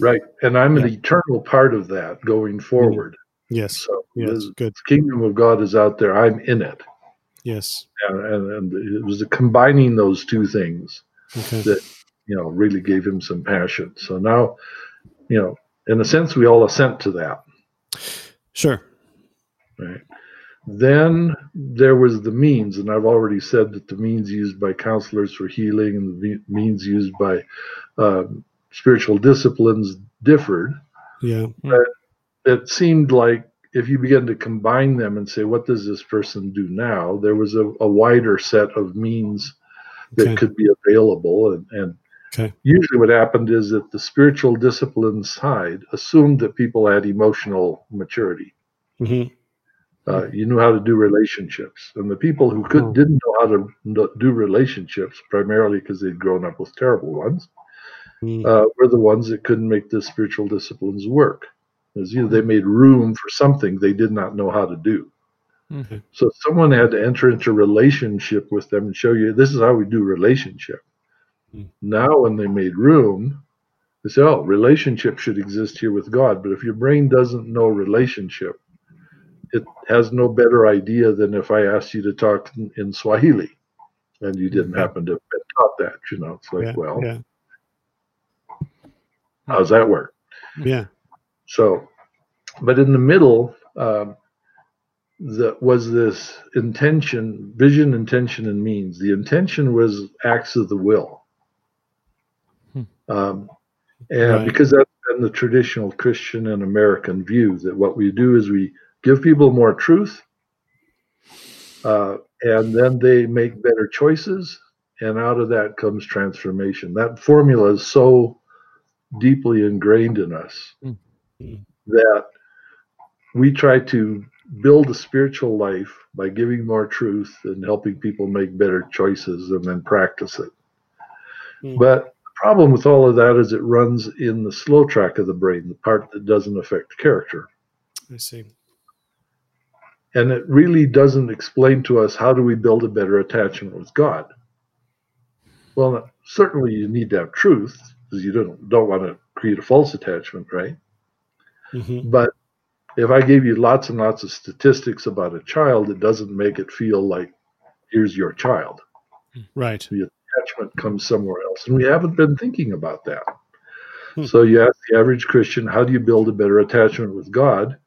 Right. 0.00 0.20
And 0.42 0.58
I'm 0.58 0.76
yeah. 0.76 0.84
an 0.84 0.88
eternal 0.88 1.40
part 1.40 1.74
of 1.74 1.86
that 1.88 2.20
going 2.22 2.58
forward. 2.58 3.12
Mm. 3.12 3.56
Yes. 3.56 3.76
So 3.76 4.04
yes, 4.16 4.44
good. 4.56 4.74
kingdom 4.86 5.22
of 5.22 5.34
God 5.34 5.62
is 5.62 5.76
out 5.76 5.98
there. 5.98 6.16
I'm 6.16 6.40
in 6.40 6.60
it. 6.60 6.82
Yes. 7.44 7.86
And, 8.08 8.26
and, 8.26 8.52
and 8.52 8.96
it 8.96 9.04
was 9.04 9.20
the 9.20 9.26
combining 9.26 9.94
those 9.94 10.24
two 10.24 10.46
things 10.46 11.02
okay. 11.36 11.60
that, 11.62 11.82
you 12.26 12.36
know, 12.36 12.48
really 12.48 12.80
gave 12.80 13.06
him 13.06 13.20
some 13.20 13.44
passion. 13.44 13.94
So 13.96 14.18
now, 14.18 14.56
you 15.28 15.40
know, 15.40 15.56
in 15.88 16.00
a 16.00 16.04
sense, 16.04 16.36
we 16.36 16.46
all 16.46 16.64
assent 16.64 17.00
to 17.00 17.10
that. 17.12 17.42
Sure. 18.52 18.82
Right. 19.78 20.00
Then 20.66 21.34
there 21.54 21.96
was 21.96 22.20
the 22.20 22.30
means, 22.30 22.76
and 22.76 22.90
I've 22.90 23.06
already 23.06 23.40
said 23.40 23.72
that 23.72 23.88
the 23.88 23.96
means 23.96 24.30
used 24.30 24.60
by 24.60 24.74
counselors 24.74 25.34
for 25.34 25.48
healing 25.48 25.96
and 25.96 26.20
the 26.20 26.40
means 26.46 26.86
used 26.86 27.14
by 27.18 27.44
uh, 27.96 28.24
spiritual 28.70 29.16
disciplines 29.16 29.96
differed. 30.22 30.74
Yeah. 31.22 31.46
But 31.62 31.86
it 32.44 32.68
seemed 32.68 33.12
like 33.12 33.48
if 33.72 33.88
you 33.88 33.98
begin 33.98 34.26
to 34.26 34.34
combine 34.34 34.96
them 34.96 35.16
and 35.16 35.28
say, 35.28 35.44
what 35.44 35.66
does 35.66 35.86
this 35.86 36.02
person 36.02 36.52
do 36.52 36.68
now? 36.68 37.16
There 37.16 37.34
was 37.34 37.54
a, 37.54 37.72
a 37.80 37.88
wider 37.88 38.38
set 38.38 38.70
of 38.76 38.94
means 38.94 39.54
that 40.16 40.28
okay. 40.28 40.36
could 40.36 40.56
be 40.56 40.68
available. 40.86 41.54
And, 41.54 41.66
and 41.70 41.96
okay. 42.32 42.52
usually 42.62 42.98
what 42.98 43.08
happened 43.08 43.50
is 43.50 43.70
that 43.70 43.90
the 43.90 43.98
spiritual 43.98 44.56
discipline 44.56 45.22
side 45.24 45.82
assumed 45.92 46.40
that 46.40 46.56
people 46.56 46.86
had 46.86 47.06
emotional 47.06 47.86
maturity. 47.90 48.54
Mm-hmm. 49.00 49.34
Uh, 50.10 50.26
you 50.32 50.46
knew 50.46 50.58
how 50.58 50.72
to 50.72 50.80
do 50.80 50.94
relationships, 50.94 51.92
and 51.96 52.10
the 52.10 52.16
people 52.16 52.48
who 52.48 52.64
could 52.64 52.84
oh. 52.84 52.92
didn't 52.92 53.20
know 53.26 53.34
how 53.40 53.46
to 53.46 54.10
do 54.18 54.30
relationships, 54.32 55.20
primarily 55.28 55.80
because 55.80 56.00
they'd 56.00 56.18
grown 56.18 56.46
up 56.46 56.58
with 56.58 56.74
terrible 56.76 57.12
ones, 57.12 57.48
mm. 58.22 58.44
uh, 58.46 58.66
were 58.78 58.88
the 58.88 58.98
ones 58.98 59.28
that 59.28 59.44
couldn't 59.44 59.68
make 59.68 59.90
the 59.90 60.00
spiritual 60.00 60.48
disciplines 60.48 61.06
work. 61.06 61.46
Because 61.94 62.12
you 62.12 62.22
know 62.22 62.28
they 62.28 62.40
made 62.40 62.64
room 62.64 63.14
for 63.14 63.28
something 63.28 63.78
they 63.78 63.92
did 63.92 64.12
not 64.12 64.34
know 64.34 64.50
how 64.50 64.64
to 64.64 64.76
do. 64.76 65.12
Mm-hmm. 65.72 65.98
So 66.12 66.30
someone 66.46 66.70
had 66.70 66.92
to 66.92 67.04
enter 67.04 67.30
into 67.30 67.52
relationship 67.52 68.50
with 68.50 68.70
them 68.70 68.86
and 68.86 68.96
show 68.96 69.12
you 69.12 69.32
this 69.32 69.50
is 69.52 69.60
how 69.60 69.74
we 69.74 69.84
do 69.84 70.02
relationship. 70.02 70.80
Now, 71.80 72.18
when 72.18 72.36
they 72.36 72.46
made 72.46 72.76
room, 72.76 73.42
they 74.04 74.10
say, 74.10 74.22
"Oh, 74.22 74.42
relationship 74.42 75.18
should 75.18 75.38
exist 75.38 75.78
here 75.78 75.92
with 75.92 76.10
God." 76.10 76.42
But 76.42 76.52
if 76.52 76.62
your 76.62 76.74
brain 76.74 77.08
doesn't 77.08 77.48
know 77.48 77.66
relationship, 77.66 78.60
it 79.52 79.64
has 79.88 80.12
no 80.12 80.28
better 80.28 80.66
idea 80.66 81.12
than 81.12 81.34
if 81.34 81.50
I 81.50 81.66
asked 81.66 81.94
you 81.94 82.02
to 82.02 82.12
talk 82.12 82.50
in, 82.56 82.70
in 82.76 82.92
Swahili, 82.92 83.56
and 84.20 84.36
you 84.36 84.50
didn't 84.50 84.74
happen 84.74 85.06
to 85.06 85.12
have 85.12 85.30
been 85.30 85.40
taught 85.58 85.78
that. 85.78 85.98
You 86.12 86.18
know, 86.18 86.34
it's 86.34 86.52
like, 86.52 86.64
yeah, 86.64 86.74
well, 86.76 87.00
yeah. 87.02 87.18
how's 89.46 89.70
that 89.70 89.88
work? 89.88 90.14
Yeah. 90.62 90.86
So, 91.46 91.88
but 92.60 92.78
in 92.78 92.92
the 92.92 92.98
middle, 92.98 93.54
um, 93.76 94.16
that 95.20 95.60
was 95.62 95.90
this 95.90 96.38
intention, 96.54 97.52
vision, 97.56 97.94
intention, 97.94 98.48
and 98.48 98.62
means. 98.62 98.98
The 98.98 99.12
intention 99.12 99.72
was 99.72 100.02
acts 100.24 100.54
of 100.56 100.68
the 100.68 100.76
will. 100.76 101.24
Um, 103.08 103.48
and 104.10 104.30
right. 104.32 104.46
because 104.46 104.70
that's 104.70 104.90
been 105.08 105.22
the 105.22 105.30
traditional 105.30 105.90
Christian 105.92 106.48
and 106.48 106.62
American 106.62 107.24
view 107.24 107.58
that 107.58 107.76
what 107.76 107.96
we 107.96 108.12
do 108.12 108.36
is 108.36 108.50
we 108.50 108.72
give 109.02 109.22
people 109.22 109.50
more 109.50 109.74
truth, 109.74 110.22
uh, 111.84 112.18
and 112.42 112.74
then 112.74 112.98
they 112.98 113.26
make 113.26 113.62
better 113.62 113.88
choices, 113.88 114.60
and 115.00 115.18
out 115.18 115.40
of 115.40 115.48
that 115.48 115.76
comes 115.76 116.06
transformation. 116.06 116.94
That 116.94 117.18
formula 117.18 117.72
is 117.74 117.86
so 117.86 118.40
deeply 119.20 119.64
ingrained 119.64 120.18
in 120.18 120.32
us 120.32 120.74
mm-hmm. 120.84 121.54
that 121.86 122.24
we 123.34 123.52
try 123.52 123.78
to 123.78 124.24
build 124.60 124.90
a 124.90 124.94
spiritual 124.94 125.56
life 125.56 125.94
by 126.14 126.28
giving 126.28 126.66
more 126.66 126.86
truth 126.86 127.34
and 127.44 127.64
helping 127.64 127.94
people 127.96 128.26
make 128.26 128.56
better 128.56 128.88
choices 128.92 129.50
and 129.50 129.64
then 129.64 129.82
practice 129.82 130.38
it. 130.38 130.50
Mm-hmm. 131.62 131.78
But 131.78 132.14
problem 132.42 132.72
with 132.72 132.86
all 132.86 133.08
of 133.08 133.16
that 133.16 133.36
is 133.36 133.52
it 133.52 133.62
runs 133.62 134.08
in 134.18 134.44
the 134.44 134.52
slow 134.52 134.84
track 134.84 135.18
of 135.18 135.26
the 135.26 135.34
brain, 135.34 135.68
the 135.68 135.74
part 135.74 136.10
that 136.12 136.26
doesn't 136.26 136.58
affect 136.58 136.98
character. 136.98 137.48
I 138.12 138.16
see 138.16 138.44
and 140.14 140.30
it 140.30 140.48
really 140.48 140.86
doesn't 140.86 141.30
explain 141.30 141.82
to 141.84 142.00
us 142.00 142.16
how 142.16 142.32
do 142.32 142.42
we 142.42 142.54
build 142.54 142.84
a 142.84 142.88
better 142.88 143.20
attachment 143.20 143.76
with 143.76 143.92
God. 143.94 144.26
Well, 145.76 146.10
certainly 146.24 146.72
you 146.72 146.88
need 146.88 147.10
to 147.10 147.18
have 147.18 147.32
truth 147.32 147.78
because 148.10 148.24
you 148.24 148.32
don't 148.32 148.68
don't 148.68 148.88
want 148.88 149.02
to 149.02 149.18
create 149.34 149.58
a 149.58 149.62
false 149.62 149.94
attachment, 149.94 150.46
right? 150.52 150.76
Mm-hmm. 151.72 152.10
But 152.10 152.30
if 152.96 153.10
I 153.10 153.20
gave 153.20 153.44
you 153.44 153.56
lots 153.56 153.90
and 153.90 153.98
lots 153.98 154.22
of 154.22 154.32
statistics 154.32 155.06
about 155.06 155.34
a 155.34 155.42
child, 155.44 155.90
it 155.90 156.00
doesn't 156.00 156.34
make 156.34 156.58
it 156.58 156.72
feel 156.72 157.00
like 157.00 157.30
here's 157.92 158.16
your 158.16 158.32
child. 158.32 158.80
Right. 159.54 159.86
Attachment 160.36 160.76
comes 160.76 161.06
somewhere 161.06 161.42
else, 161.42 161.66
and 161.66 161.76
we 161.76 161.84
haven't 161.84 162.16
been 162.16 162.36
thinking 162.36 162.72
about 162.72 163.04
that. 163.04 163.22
Hmm. 164.14 164.24
So 164.24 164.42
you 164.42 164.62
ask 164.62 164.76
the 164.90 164.98
average 164.98 165.26
Christian, 165.26 165.66
how 165.66 165.84
do 165.84 165.92
you 165.92 166.00
build 166.00 166.28
a 166.28 166.32
better 166.32 166.58
attachment 166.60 167.14
with 167.14 167.30
God? 167.30 167.78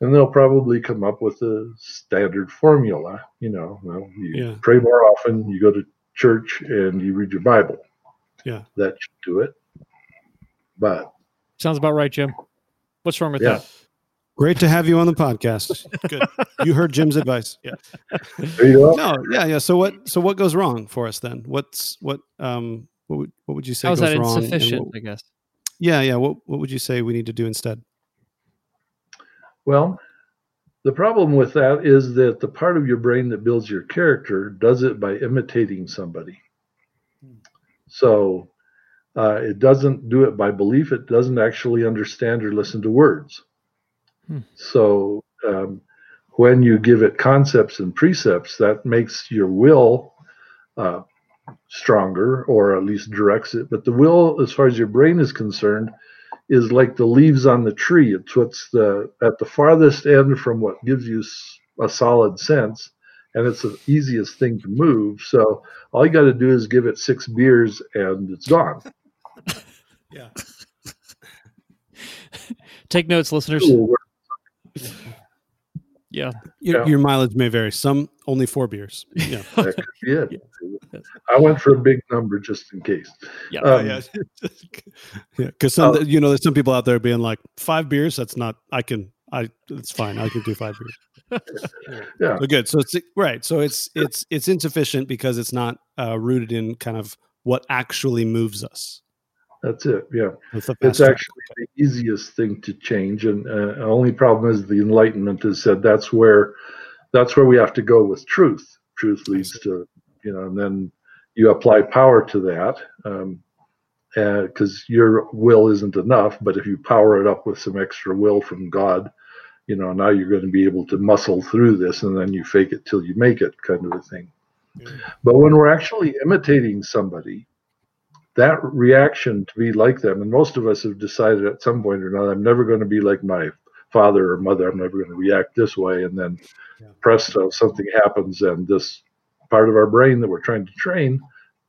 and 0.00 0.14
they'll 0.14 0.26
probably 0.26 0.80
come 0.80 1.04
up 1.04 1.20
with 1.20 1.40
a 1.42 1.72
standard 1.76 2.50
formula. 2.50 3.22
You 3.40 3.50
know, 3.50 3.80
well, 3.82 4.08
you 4.16 4.44
yeah. 4.44 4.54
pray 4.62 4.78
more 4.78 5.04
often, 5.04 5.48
you 5.48 5.60
go 5.60 5.72
to 5.72 5.84
church, 6.14 6.62
and 6.62 7.00
you 7.00 7.14
read 7.14 7.32
your 7.32 7.42
Bible. 7.42 7.78
Yeah, 8.44 8.62
that 8.76 8.96
should 8.98 9.12
do 9.24 9.40
it. 9.40 9.52
But 10.78 11.12
sounds 11.58 11.78
about 11.78 11.92
right, 11.92 12.10
Jim. 12.10 12.34
What's 13.02 13.20
wrong 13.20 13.32
with 13.32 13.42
yeah. 13.42 13.58
that? 13.58 13.66
Great 14.40 14.58
to 14.60 14.68
have 14.70 14.88
you 14.88 14.98
on 14.98 15.06
the 15.06 15.12
podcast. 15.12 15.84
Good. 16.08 16.22
you 16.64 16.72
heard 16.72 16.94
Jim's 16.94 17.16
advice. 17.16 17.58
Yeah. 17.62 17.74
There 18.38 18.68
you 18.68 18.78
go. 18.78 18.92
No, 18.94 19.22
yeah, 19.30 19.44
yeah. 19.44 19.58
So 19.58 19.76
what? 19.76 20.08
So 20.08 20.18
what 20.18 20.38
goes 20.38 20.54
wrong 20.54 20.86
for 20.86 21.06
us 21.06 21.18
then? 21.18 21.42
What's 21.44 21.98
what? 22.00 22.20
Um, 22.38 22.88
what 23.08 23.18
would 23.18 23.32
what 23.44 23.56
would 23.56 23.66
you 23.66 23.74
say 23.74 23.88
How's 23.88 24.00
goes 24.00 24.08
that 24.08 24.18
wrong? 24.18 24.38
Insufficient, 24.38 24.86
what, 24.86 24.96
I 24.96 25.00
guess. 25.00 25.22
Yeah, 25.78 26.00
yeah. 26.00 26.16
What 26.16 26.38
what 26.46 26.58
would 26.58 26.70
you 26.70 26.78
say 26.78 27.02
we 27.02 27.12
need 27.12 27.26
to 27.26 27.34
do 27.34 27.44
instead? 27.44 27.82
Well, 29.66 30.00
the 30.84 30.92
problem 30.92 31.36
with 31.36 31.52
that 31.52 31.84
is 31.84 32.14
that 32.14 32.40
the 32.40 32.48
part 32.48 32.78
of 32.78 32.86
your 32.86 32.96
brain 32.96 33.28
that 33.28 33.44
builds 33.44 33.68
your 33.68 33.82
character 33.82 34.48
does 34.48 34.82
it 34.84 34.98
by 34.98 35.16
imitating 35.16 35.86
somebody. 35.86 36.40
So 37.88 38.48
uh, 39.18 39.34
it 39.42 39.58
doesn't 39.58 40.08
do 40.08 40.24
it 40.24 40.38
by 40.38 40.50
belief. 40.50 40.92
It 40.92 41.04
doesn't 41.08 41.38
actually 41.38 41.86
understand 41.86 42.42
or 42.42 42.54
listen 42.54 42.80
to 42.80 42.90
words. 42.90 43.44
Hmm. 44.30 44.38
So 44.54 45.24
um, 45.46 45.82
when 46.34 46.62
you 46.62 46.78
give 46.78 47.02
it 47.02 47.18
concepts 47.18 47.80
and 47.80 47.92
precepts, 47.92 48.56
that 48.58 48.86
makes 48.86 49.28
your 49.28 49.48
will 49.48 50.14
uh, 50.76 51.02
stronger 51.68 52.44
or 52.44 52.76
at 52.76 52.84
least 52.84 53.10
directs 53.10 53.54
it. 53.54 53.68
But 53.68 53.84
the 53.84 53.90
will, 53.90 54.40
as 54.40 54.52
far 54.52 54.68
as 54.68 54.78
your 54.78 54.86
brain 54.86 55.18
is 55.18 55.32
concerned, 55.32 55.90
is 56.48 56.70
like 56.70 56.94
the 56.96 57.06
leaves 57.06 57.44
on 57.44 57.64
the 57.64 57.72
tree. 57.72 58.14
It's 58.14 58.36
what's 58.36 58.68
the 58.72 59.10
at 59.20 59.36
the 59.38 59.44
farthest 59.44 60.06
end 60.06 60.38
from 60.38 60.60
what 60.60 60.84
gives 60.84 61.08
you 61.08 61.24
a 61.80 61.88
solid 61.88 62.38
sense, 62.38 62.88
and 63.34 63.48
it's 63.48 63.62
the 63.62 63.76
easiest 63.88 64.38
thing 64.38 64.60
to 64.60 64.68
move. 64.68 65.22
So 65.22 65.64
all 65.90 66.06
you 66.06 66.12
got 66.12 66.22
to 66.22 66.32
do 66.32 66.50
is 66.50 66.68
give 66.68 66.86
it 66.86 66.98
six 66.98 67.26
beers, 67.26 67.82
and 67.94 68.30
it's 68.30 68.46
gone. 68.46 68.80
yeah. 70.12 70.28
Take 72.88 73.08
notes, 73.08 73.32
listeners. 73.32 73.68
Yeah. 76.12 76.32
Your, 76.60 76.80
Yeah. 76.80 76.86
your 76.86 76.98
mileage 76.98 77.36
may 77.36 77.48
vary. 77.48 77.70
Some 77.70 78.08
only 78.26 78.44
four 78.44 78.66
beers. 78.66 79.06
Yeah. 79.14 79.42
That 79.54 79.76
could. 80.04 80.40
I 81.32 81.38
went 81.38 81.60
for 81.60 81.74
a 81.74 81.78
big 81.78 82.00
number 82.10 82.40
just 82.40 82.72
in 82.72 82.80
case. 82.80 83.08
Yeah. 83.52 83.60
Um, 83.60 83.86
yeah, 83.86 84.00
yeah. 85.38 85.46
Because 85.46 85.72
some, 85.74 85.96
Oh. 85.96 86.00
you 86.00 86.18
know, 86.20 86.28
there's 86.28 86.42
some 86.42 86.52
people 86.52 86.72
out 86.72 86.84
there 86.84 86.98
being 86.98 87.20
like, 87.20 87.38
five 87.58 87.88
beers. 87.88 88.16
That's 88.16 88.36
not. 88.36 88.56
I 88.72 88.82
can. 88.82 89.12
I. 89.32 89.50
It's 89.70 89.92
fine. 89.92 90.18
I 90.18 90.28
can 90.28 90.42
do 90.42 90.52
five 90.54 90.74
beers. 91.30 91.40
Yeah. 92.20 92.38
So 92.40 92.46
good. 92.46 92.66
So 92.66 92.80
it's 92.80 92.94
right. 93.16 93.44
So 93.44 93.60
it's 93.60 93.88
it's 93.94 94.26
it's 94.30 94.48
insufficient 94.48 95.06
because 95.06 95.38
it's 95.38 95.52
not 95.52 95.78
uh, 95.96 96.18
rooted 96.18 96.50
in 96.50 96.74
kind 96.74 96.96
of 96.96 97.16
what 97.44 97.64
actually 97.68 98.24
moves 98.24 98.64
us. 98.64 99.00
That's 99.62 99.84
it. 99.86 100.08
Yeah. 100.12 100.30
It's, 100.54 100.66
the 100.66 100.76
It's 100.80 101.00
actually 101.00 101.42
the 101.56 101.66
easiest 101.76 102.32
thing 102.32 102.60
to 102.62 102.72
change, 102.72 103.26
and 103.26 103.46
uh, 103.46 103.74
the 103.74 103.84
only 103.84 104.12
problem 104.12 104.50
is 104.50 104.66
the 104.66 104.80
Enlightenment 104.80 105.42
has 105.42 105.62
said 105.62 105.82
that's 105.82 106.12
where 106.12 106.54
that's 107.12 107.36
where 107.36 107.46
we 107.46 107.56
have 107.56 107.72
to 107.74 107.82
go 107.82 108.04
with 108.04 108.26
truth. 108.26 108.78
Truth 108.96 109.28
leads 109.28 109.58
to 109.60 109.86
you 110.24 110.32
know, 110.32 110.44
and 110.44 110.58
then 110.58 110.92
you 111.34 111.50
apply 111.50 111.82
power 111.82 112.24
to 112.26 112.40
that 112.40 112.76
because 114.14 114.84
your 114.88 115.28
will 115.32 115.68
isn't 115.68 115.96
enough. 115.96 116.38
But 116.40 116.56
if 116.56 116.66
you 116.66 116.78
power 116.78 117.20
it 117.20 117.26
up 117.26 117.46
with 117.46 117.58
some 117.58 117.80
extra 117.80 118.14
will 118.14 118.40
from 118.40 118.70
God, 118.70 119.10
you 119.66 119.76
know, 119.76 119.92
now 119.92 120.08
you're 120.08 120.28
going 120.28 120.42
to 120.42 120.48
be 120.48 120.64
able 120.64 120.86
to 120.86 120.98
muscle 120.98 121.42
through 121.42 121.76
this, 121.76 122.02
and 122.02 122.16
then 122.16 122.32
you 122.32 122.44
fake 122.44 122.72
it 122.72 122.84
till 122.86 123.04
you 123.04 123.14
make 123.16 123.40
it, 123.40 123.60
kind 123.62 123.84
of 123.86 123.98
a 123.98 124.02
thing. 124.02 124.30
But 125.22 125.36
when 125.36 125.54
we're 125.54 125.72
actually 125.72 126.14
imitating 126.24 126.82
somebody, 126.82 127.46
that 128.36 128.58
reaction 128.62 129.44
to 129.46 129.58
be 129.58 129.72
like 129.72 130.00
them, 130.00 130.22
and 130.22 130.30
most 130.30 130.56
of 130.56 130.66
us 130.66 130.82
have 130.84 130.98
decided 130.98 131.46
at 131.46 131.62
some 131.62 131.82
point 131.82 132.02
or 132.02 132.08
another, 132.08 132.32
I'm 132.32 132.42
never 132.42 132.64
going 132.64 132.80
to 132.80 132.86
be 132.86 133.00
like 133.00 133.24
my 133.24 133.48
father 133.92 134.32
or 134.32 134.38
mother. 134.38 134.68
I'm 134.68 134.78
never 134.78 134.98
going 134.98 135.10
to 135.10 135.16
react 135.16 135.56
this 135.56 135.76
way. 135.76 136.04
And 136.04 136.16
then 136.16 136.38
presto, 137.00 137.50
something 137.50 137.86
happens, 137.94 138.42
and 138.42 138.66
this 138.66 139.02
part 139.50 139.68
of 139.68 139.74
our 139.74 139.88
brain 139.88 140.20
that 140.20 140.28
we're 140.28 140.40
trying 140.40 140.64
to 140.64 140.72
train 140.72 141.20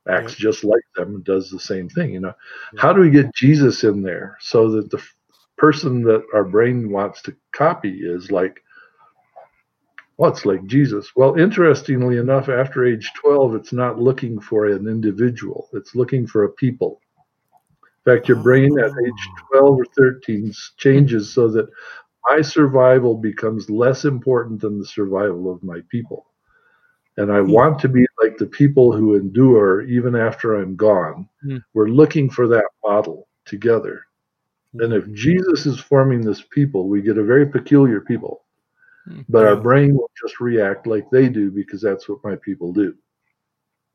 acts 0.08 0.34
just 0.34 0.64
like 0.64 0.82
them 0.96 1.16
and 1.16 1.24
does 1.24 1.50
the 1.50 1.60
same 1.60 1.88
thing. 1.88 2.12
You 2.12 2.20
know, 2.20 2.34
how 2.76 2.92
do 2.92 3.00
we 3.00 3.10
get 3.10 3.34
Jesus 3.34 3.84
in 3.84 4.02
there 4.02 4.36
so 4.40 4.70
that 4.70 4.90
the 4.90 5.02
person 5.58 6.02
that 6.02 6.24
our 6.34 6.44
brain 6.44 6.90
wants 6.90 7.22
to 7.22 7.36
copy 7.52 8.00
is 8.02 8.30
like, 8.30 8.62
what's 10.22 10.46
like 10.46 10.64
Jesus? 10.66 11.10
Well, 11.16 11.34
interestingly 11.34 12.16
enough, 12.16 12.48
after 12.48 12.84
age 12.84 13.10
12, 13.20 13.56
it's 13.56 13.72
not 13.72 13.98
looking 13.98 14.40
for 14.40 14.66
an 14.66 14.86
individual, 14.86 15.68
it's 15.72 15.96
looking 15.96 16.28
for 16.28 16.44
a 16.44 16.48
people. 16.48 17.00
In 18.06 18.14
fact, 18.14 18.28
your 18.28 18.40
brain 18.40 18.78
at 18.78 18.92
age 19.04 19.28
12 19.50 19.80
or 19.80 19.84
13 19.96 20.52
changes 20.76 21.34
so 21.34 21.48
that 21.48 21.68
my 22.28 22.40
survival 22.40 23.16
becomes 23.16 23.68
less 23.68 24.04
important 24.04 24.60
than 24.60 24.78
the 24.78 24.86
survival 24.86 25.52
of 25.52 25.64
my 25.64 25.80
people. 25.88 26.26
And 27.16 27.32
I 27.32 27.40
want 27.40 27.80
to 27.80 27.88
be 27.88 28.06
like 28.22 28.38
the 28.38 28.46
people 28.46 28.92
who 28.92 29.16
endure 29.16 29.82
even 29.82 30.14
after 30.14 30.54
I'm 30.54 30.76
gone. 30.76 31.28
Hmm. 31.42 31.56
We're 31.74 31.88
looking 31.88 32.30
for 32.30 32.46
that 32.46 32.68
model 32.84 33.26
together. 33.44 34.06
And 34.74 34.92
if 34.92 35.12
Jesus 35.12 35.66
is 35.66 35.80
forming 35.80 36.20
this 36.20 36.42
people, 36.42 36.88
we 36.88 37.02
get 37.02 37.18
a 37.18 37.24
very 37.24 37.44
peculiar 37.44 38.00
people. 38.00 38.41
But 39.28 39.46
our 39.46 39.56
brain 39.56 39.94
will 39.94 40.10
just 40.20 40.40
react 40.40 40.86
like 40.86 41.10
they 41.10 41.28
do 41.28 41.50
because 41.50 41.80
that's 41.80 42.08
what 42.08 42.22
my 42.22 42.36
people 42.36 42.72
do. 42.72 42.94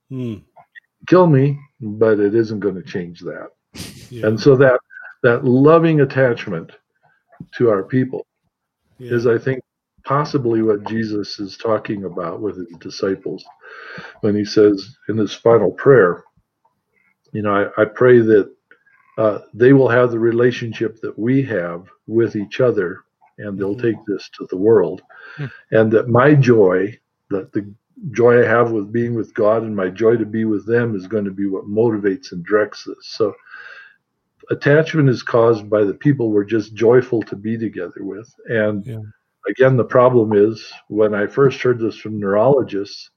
Hmm. 0.09 0.35
Kill 1.07 1.27
me, 1.27 1.59
but 1.79 2.19
it 2.19 2.35
isn't 2.35 2.59
going 2.59 2.75
to 2.75 2.83
change 2.83 3.21
that. 3.21 3.49
Yeah. 4.09 4.27
And 4.27 4.39
so 4.39 4.55
that 4.57 4.79
that 5.23 5.45
loving 5.45 6.01
attachment 6.01 6.71
to 7.55 7.69
our 7.69 7.83
people 7.83 8.25
Yeah. 8.99 9.13
is, 9.13 9.27
I 9.27 9.37
think, 9.37 9.61
possibly 10.03 10.61
what 10.61 10.87
Jesus 10.87 11.39
is 11.39 11.57
talking 11.57 12.05
about 12.05 12.41
with 12.41 12.57
his 12.57 12.77
disciples 12.79 13.43
when 14.21 14.35
he 14.35 14.45
says 14.45 14.95
in 15.09 15.17
his 15.17 15.33
final 15.33 15.71
prayer, 15.71 16.23
you 17.33 17.41
know, 17.41 17.71
I, 17.77 17.81
I 17.81 17.85
pray 17.85 18.19
that 18.19 18.53
uh, 19.17 19.39
they 19.53 19.73
will 19.73 19.89
have 19.89 20.11
the 20.11 20.19
relationship 20.19 21.01
that 21.01 21.17
we 21.17 21.41
have 21.43 21.87
with 22.07 22.35
each 22.35 22.61
other 22.61 23.01
and 23.37 23.57
they'll 23.57 23.75
Mhm. 23.75 23.81
take 23.81 24.05
this 24.07 24.29
to 24.37 24.47
the 24.49 24.57
world. 24.57 25.01
Hmm. 25.37 25.45
And 25.71 25.91
that 25.91 26.07
my 26.09 26.33
joy, 26.35 26.97
that 27.29 27.51
the 27.53 27.71
joy 28.11 28.43
I 28.43 28.47
have 28.47 28.71
with 28.71 28.91
being 28.91 29.15
with 29.15 29.33
God 29.33 29.63
and 29.63 29.75
my 29.75 29.89
joy 29.89 30.17
to 30.17 30.25
be 30.25 30.45
with 30.45 30.65
them 30.65 30.95
is 30.95 31.07
going 31.07 31.25
to 31.25 31.31
be 31.31 31.47
what 31.47 31.65
motivates 31.65 32.31
and 32.31 32.43
directs 32.45 32.83
this. 32.85 32.97
So 33.01 33.33
attachment 34.49 35.09
is 35.09 35.23
caused 35.23 35.69
by 35.69 35.83
the 35.83 35.93
people 35.93 36.31
we're 36.31 36.43
just 36.43 36.73
joyful 36.75 37.21
to 37.23 37.35
be 37.35 37.57
together 37.57 37.99
with. 38.03 38.33
And 38.45 38.85
Yeah. 38.85 39.01
again, 39.49 39.75
the 39.77 39.83
problem 39.83 40.33
is 40.33 40.71
when 40.87 41.13
I 41.13 41.27
first 41.27 41.61
heard 41.61 41.79
this 41.79 41.97
from 41.97 42.19
neurologists, 42.19 43.09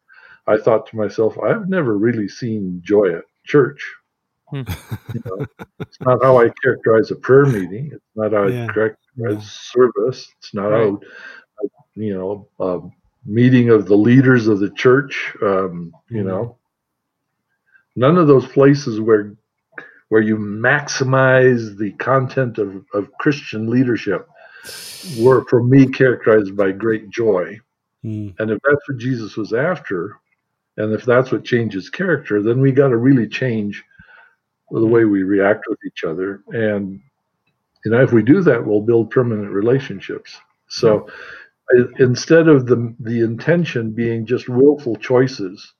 I 0.46 0.56
thought 0.56 0.86
to 0.86 0.96
myself, 0.96 1.38
I've 1.38 1.68
never 1.68 1.96
really 1.98 2.28
seen 2.28 2.80
joy 2.82 3.14
at 3.16 3.24
church. 3.44 3.80
Hmm. 4.50 4.62
You 5.14 5.22
know, 5.24 5.46
it's 5.80 6.00
not 6.00 6.22
how 6.22 6.38
I 6.38 6.50
characterize 6.62 7.10
a 7.10 7.16
prayer 7.16 7.46
meeting. 7.46 7.90
It's 7.92 8.04
not 8.16 8.32
how 8.32 8.46
Yeah. 8.46 8.66
I 8.68 8.72
characterize 8.72 9.50
service. 9.50 10.32
It's 10.38 10.54
not 10.54 10.68
Right. 10.68 10.86
how, 10.86 11.00
you 11.94 12.14
know, 12.14 12.48
a 12.58 12.80
meeting 13.24 13.70
of 13.70 13.86
the 13.86 13.96
leaders 13.96 14.48
of 14.48 14.60
the 14.60 14.70
church. 14.70 15.34
Um, 15.42 15.92
you 16.08 16.22
Mhm. 16.22 16.26
know, 16.26 16.58
none 17.96 18.18
of 18.18 18.26
those 18.26 18.46
places 18.46 19.00
where 19.00 19.34
where 20.08 20.22
you 20.22 20.36
maximize 20.36 21.76
the 21.78 21.92
content 21.92 22.58
of, 22.58 22.84
of 22.94 23.12
Christian 23.20 23.70
leadership 23.70 24.26
were 25.20 25.44
for 25.44 25.62
me 25.62 25.86
characterized 25.86 26.56
by 26.56 26.72
great 26.72 27.08
joy. 27.10 27.56
Hmm. 28.02 28.30
And 28.40 28.50
if 28.50 28.58
that's 28.64 28.88
what 28.88 28.98
Jesus 28.98 29.36
was 29.36 29.52
after, 29.52 30.16
and 30.78 30.92
if 30.92 31.04
that's 31.04 31.30
what 31.30 31.44
changes 31.44 31.88
character, 31.90 32.42
then 32.42 32.60
we 32.60 32.72
got 32.72 32.88
to 32.88 32.96
really 32.96 33.28
change 33.28 33.84
the 34.70 34.86
way 34.86 35.04
we 35.04 35.22
react 35.22 35.64
with 35.68 35.78
each 35.86 36.04
other. 36.04 36.42
And 36.48 37.00
you 37.84 37.90
know, 37.90 38.02
if 38.02 38.12
we 38.12 38.22
do 38.22 38.42
that, 38.42 38.64
we'll 38.64 38.82
build 38.82 39.10
permanent 39.10 39.50
relationships. 39.50 40.38
So 40.68 41.08
I, 41.72 41.84
instead 41.98 42.48
of 42.48 42.66
the 42.66 42.94
the 43.00 43.20
intention 43.20 43.92
being 43.92 44.26
just 44.26 44.48
willful 44.48 44.96
choices, 44.96 45.74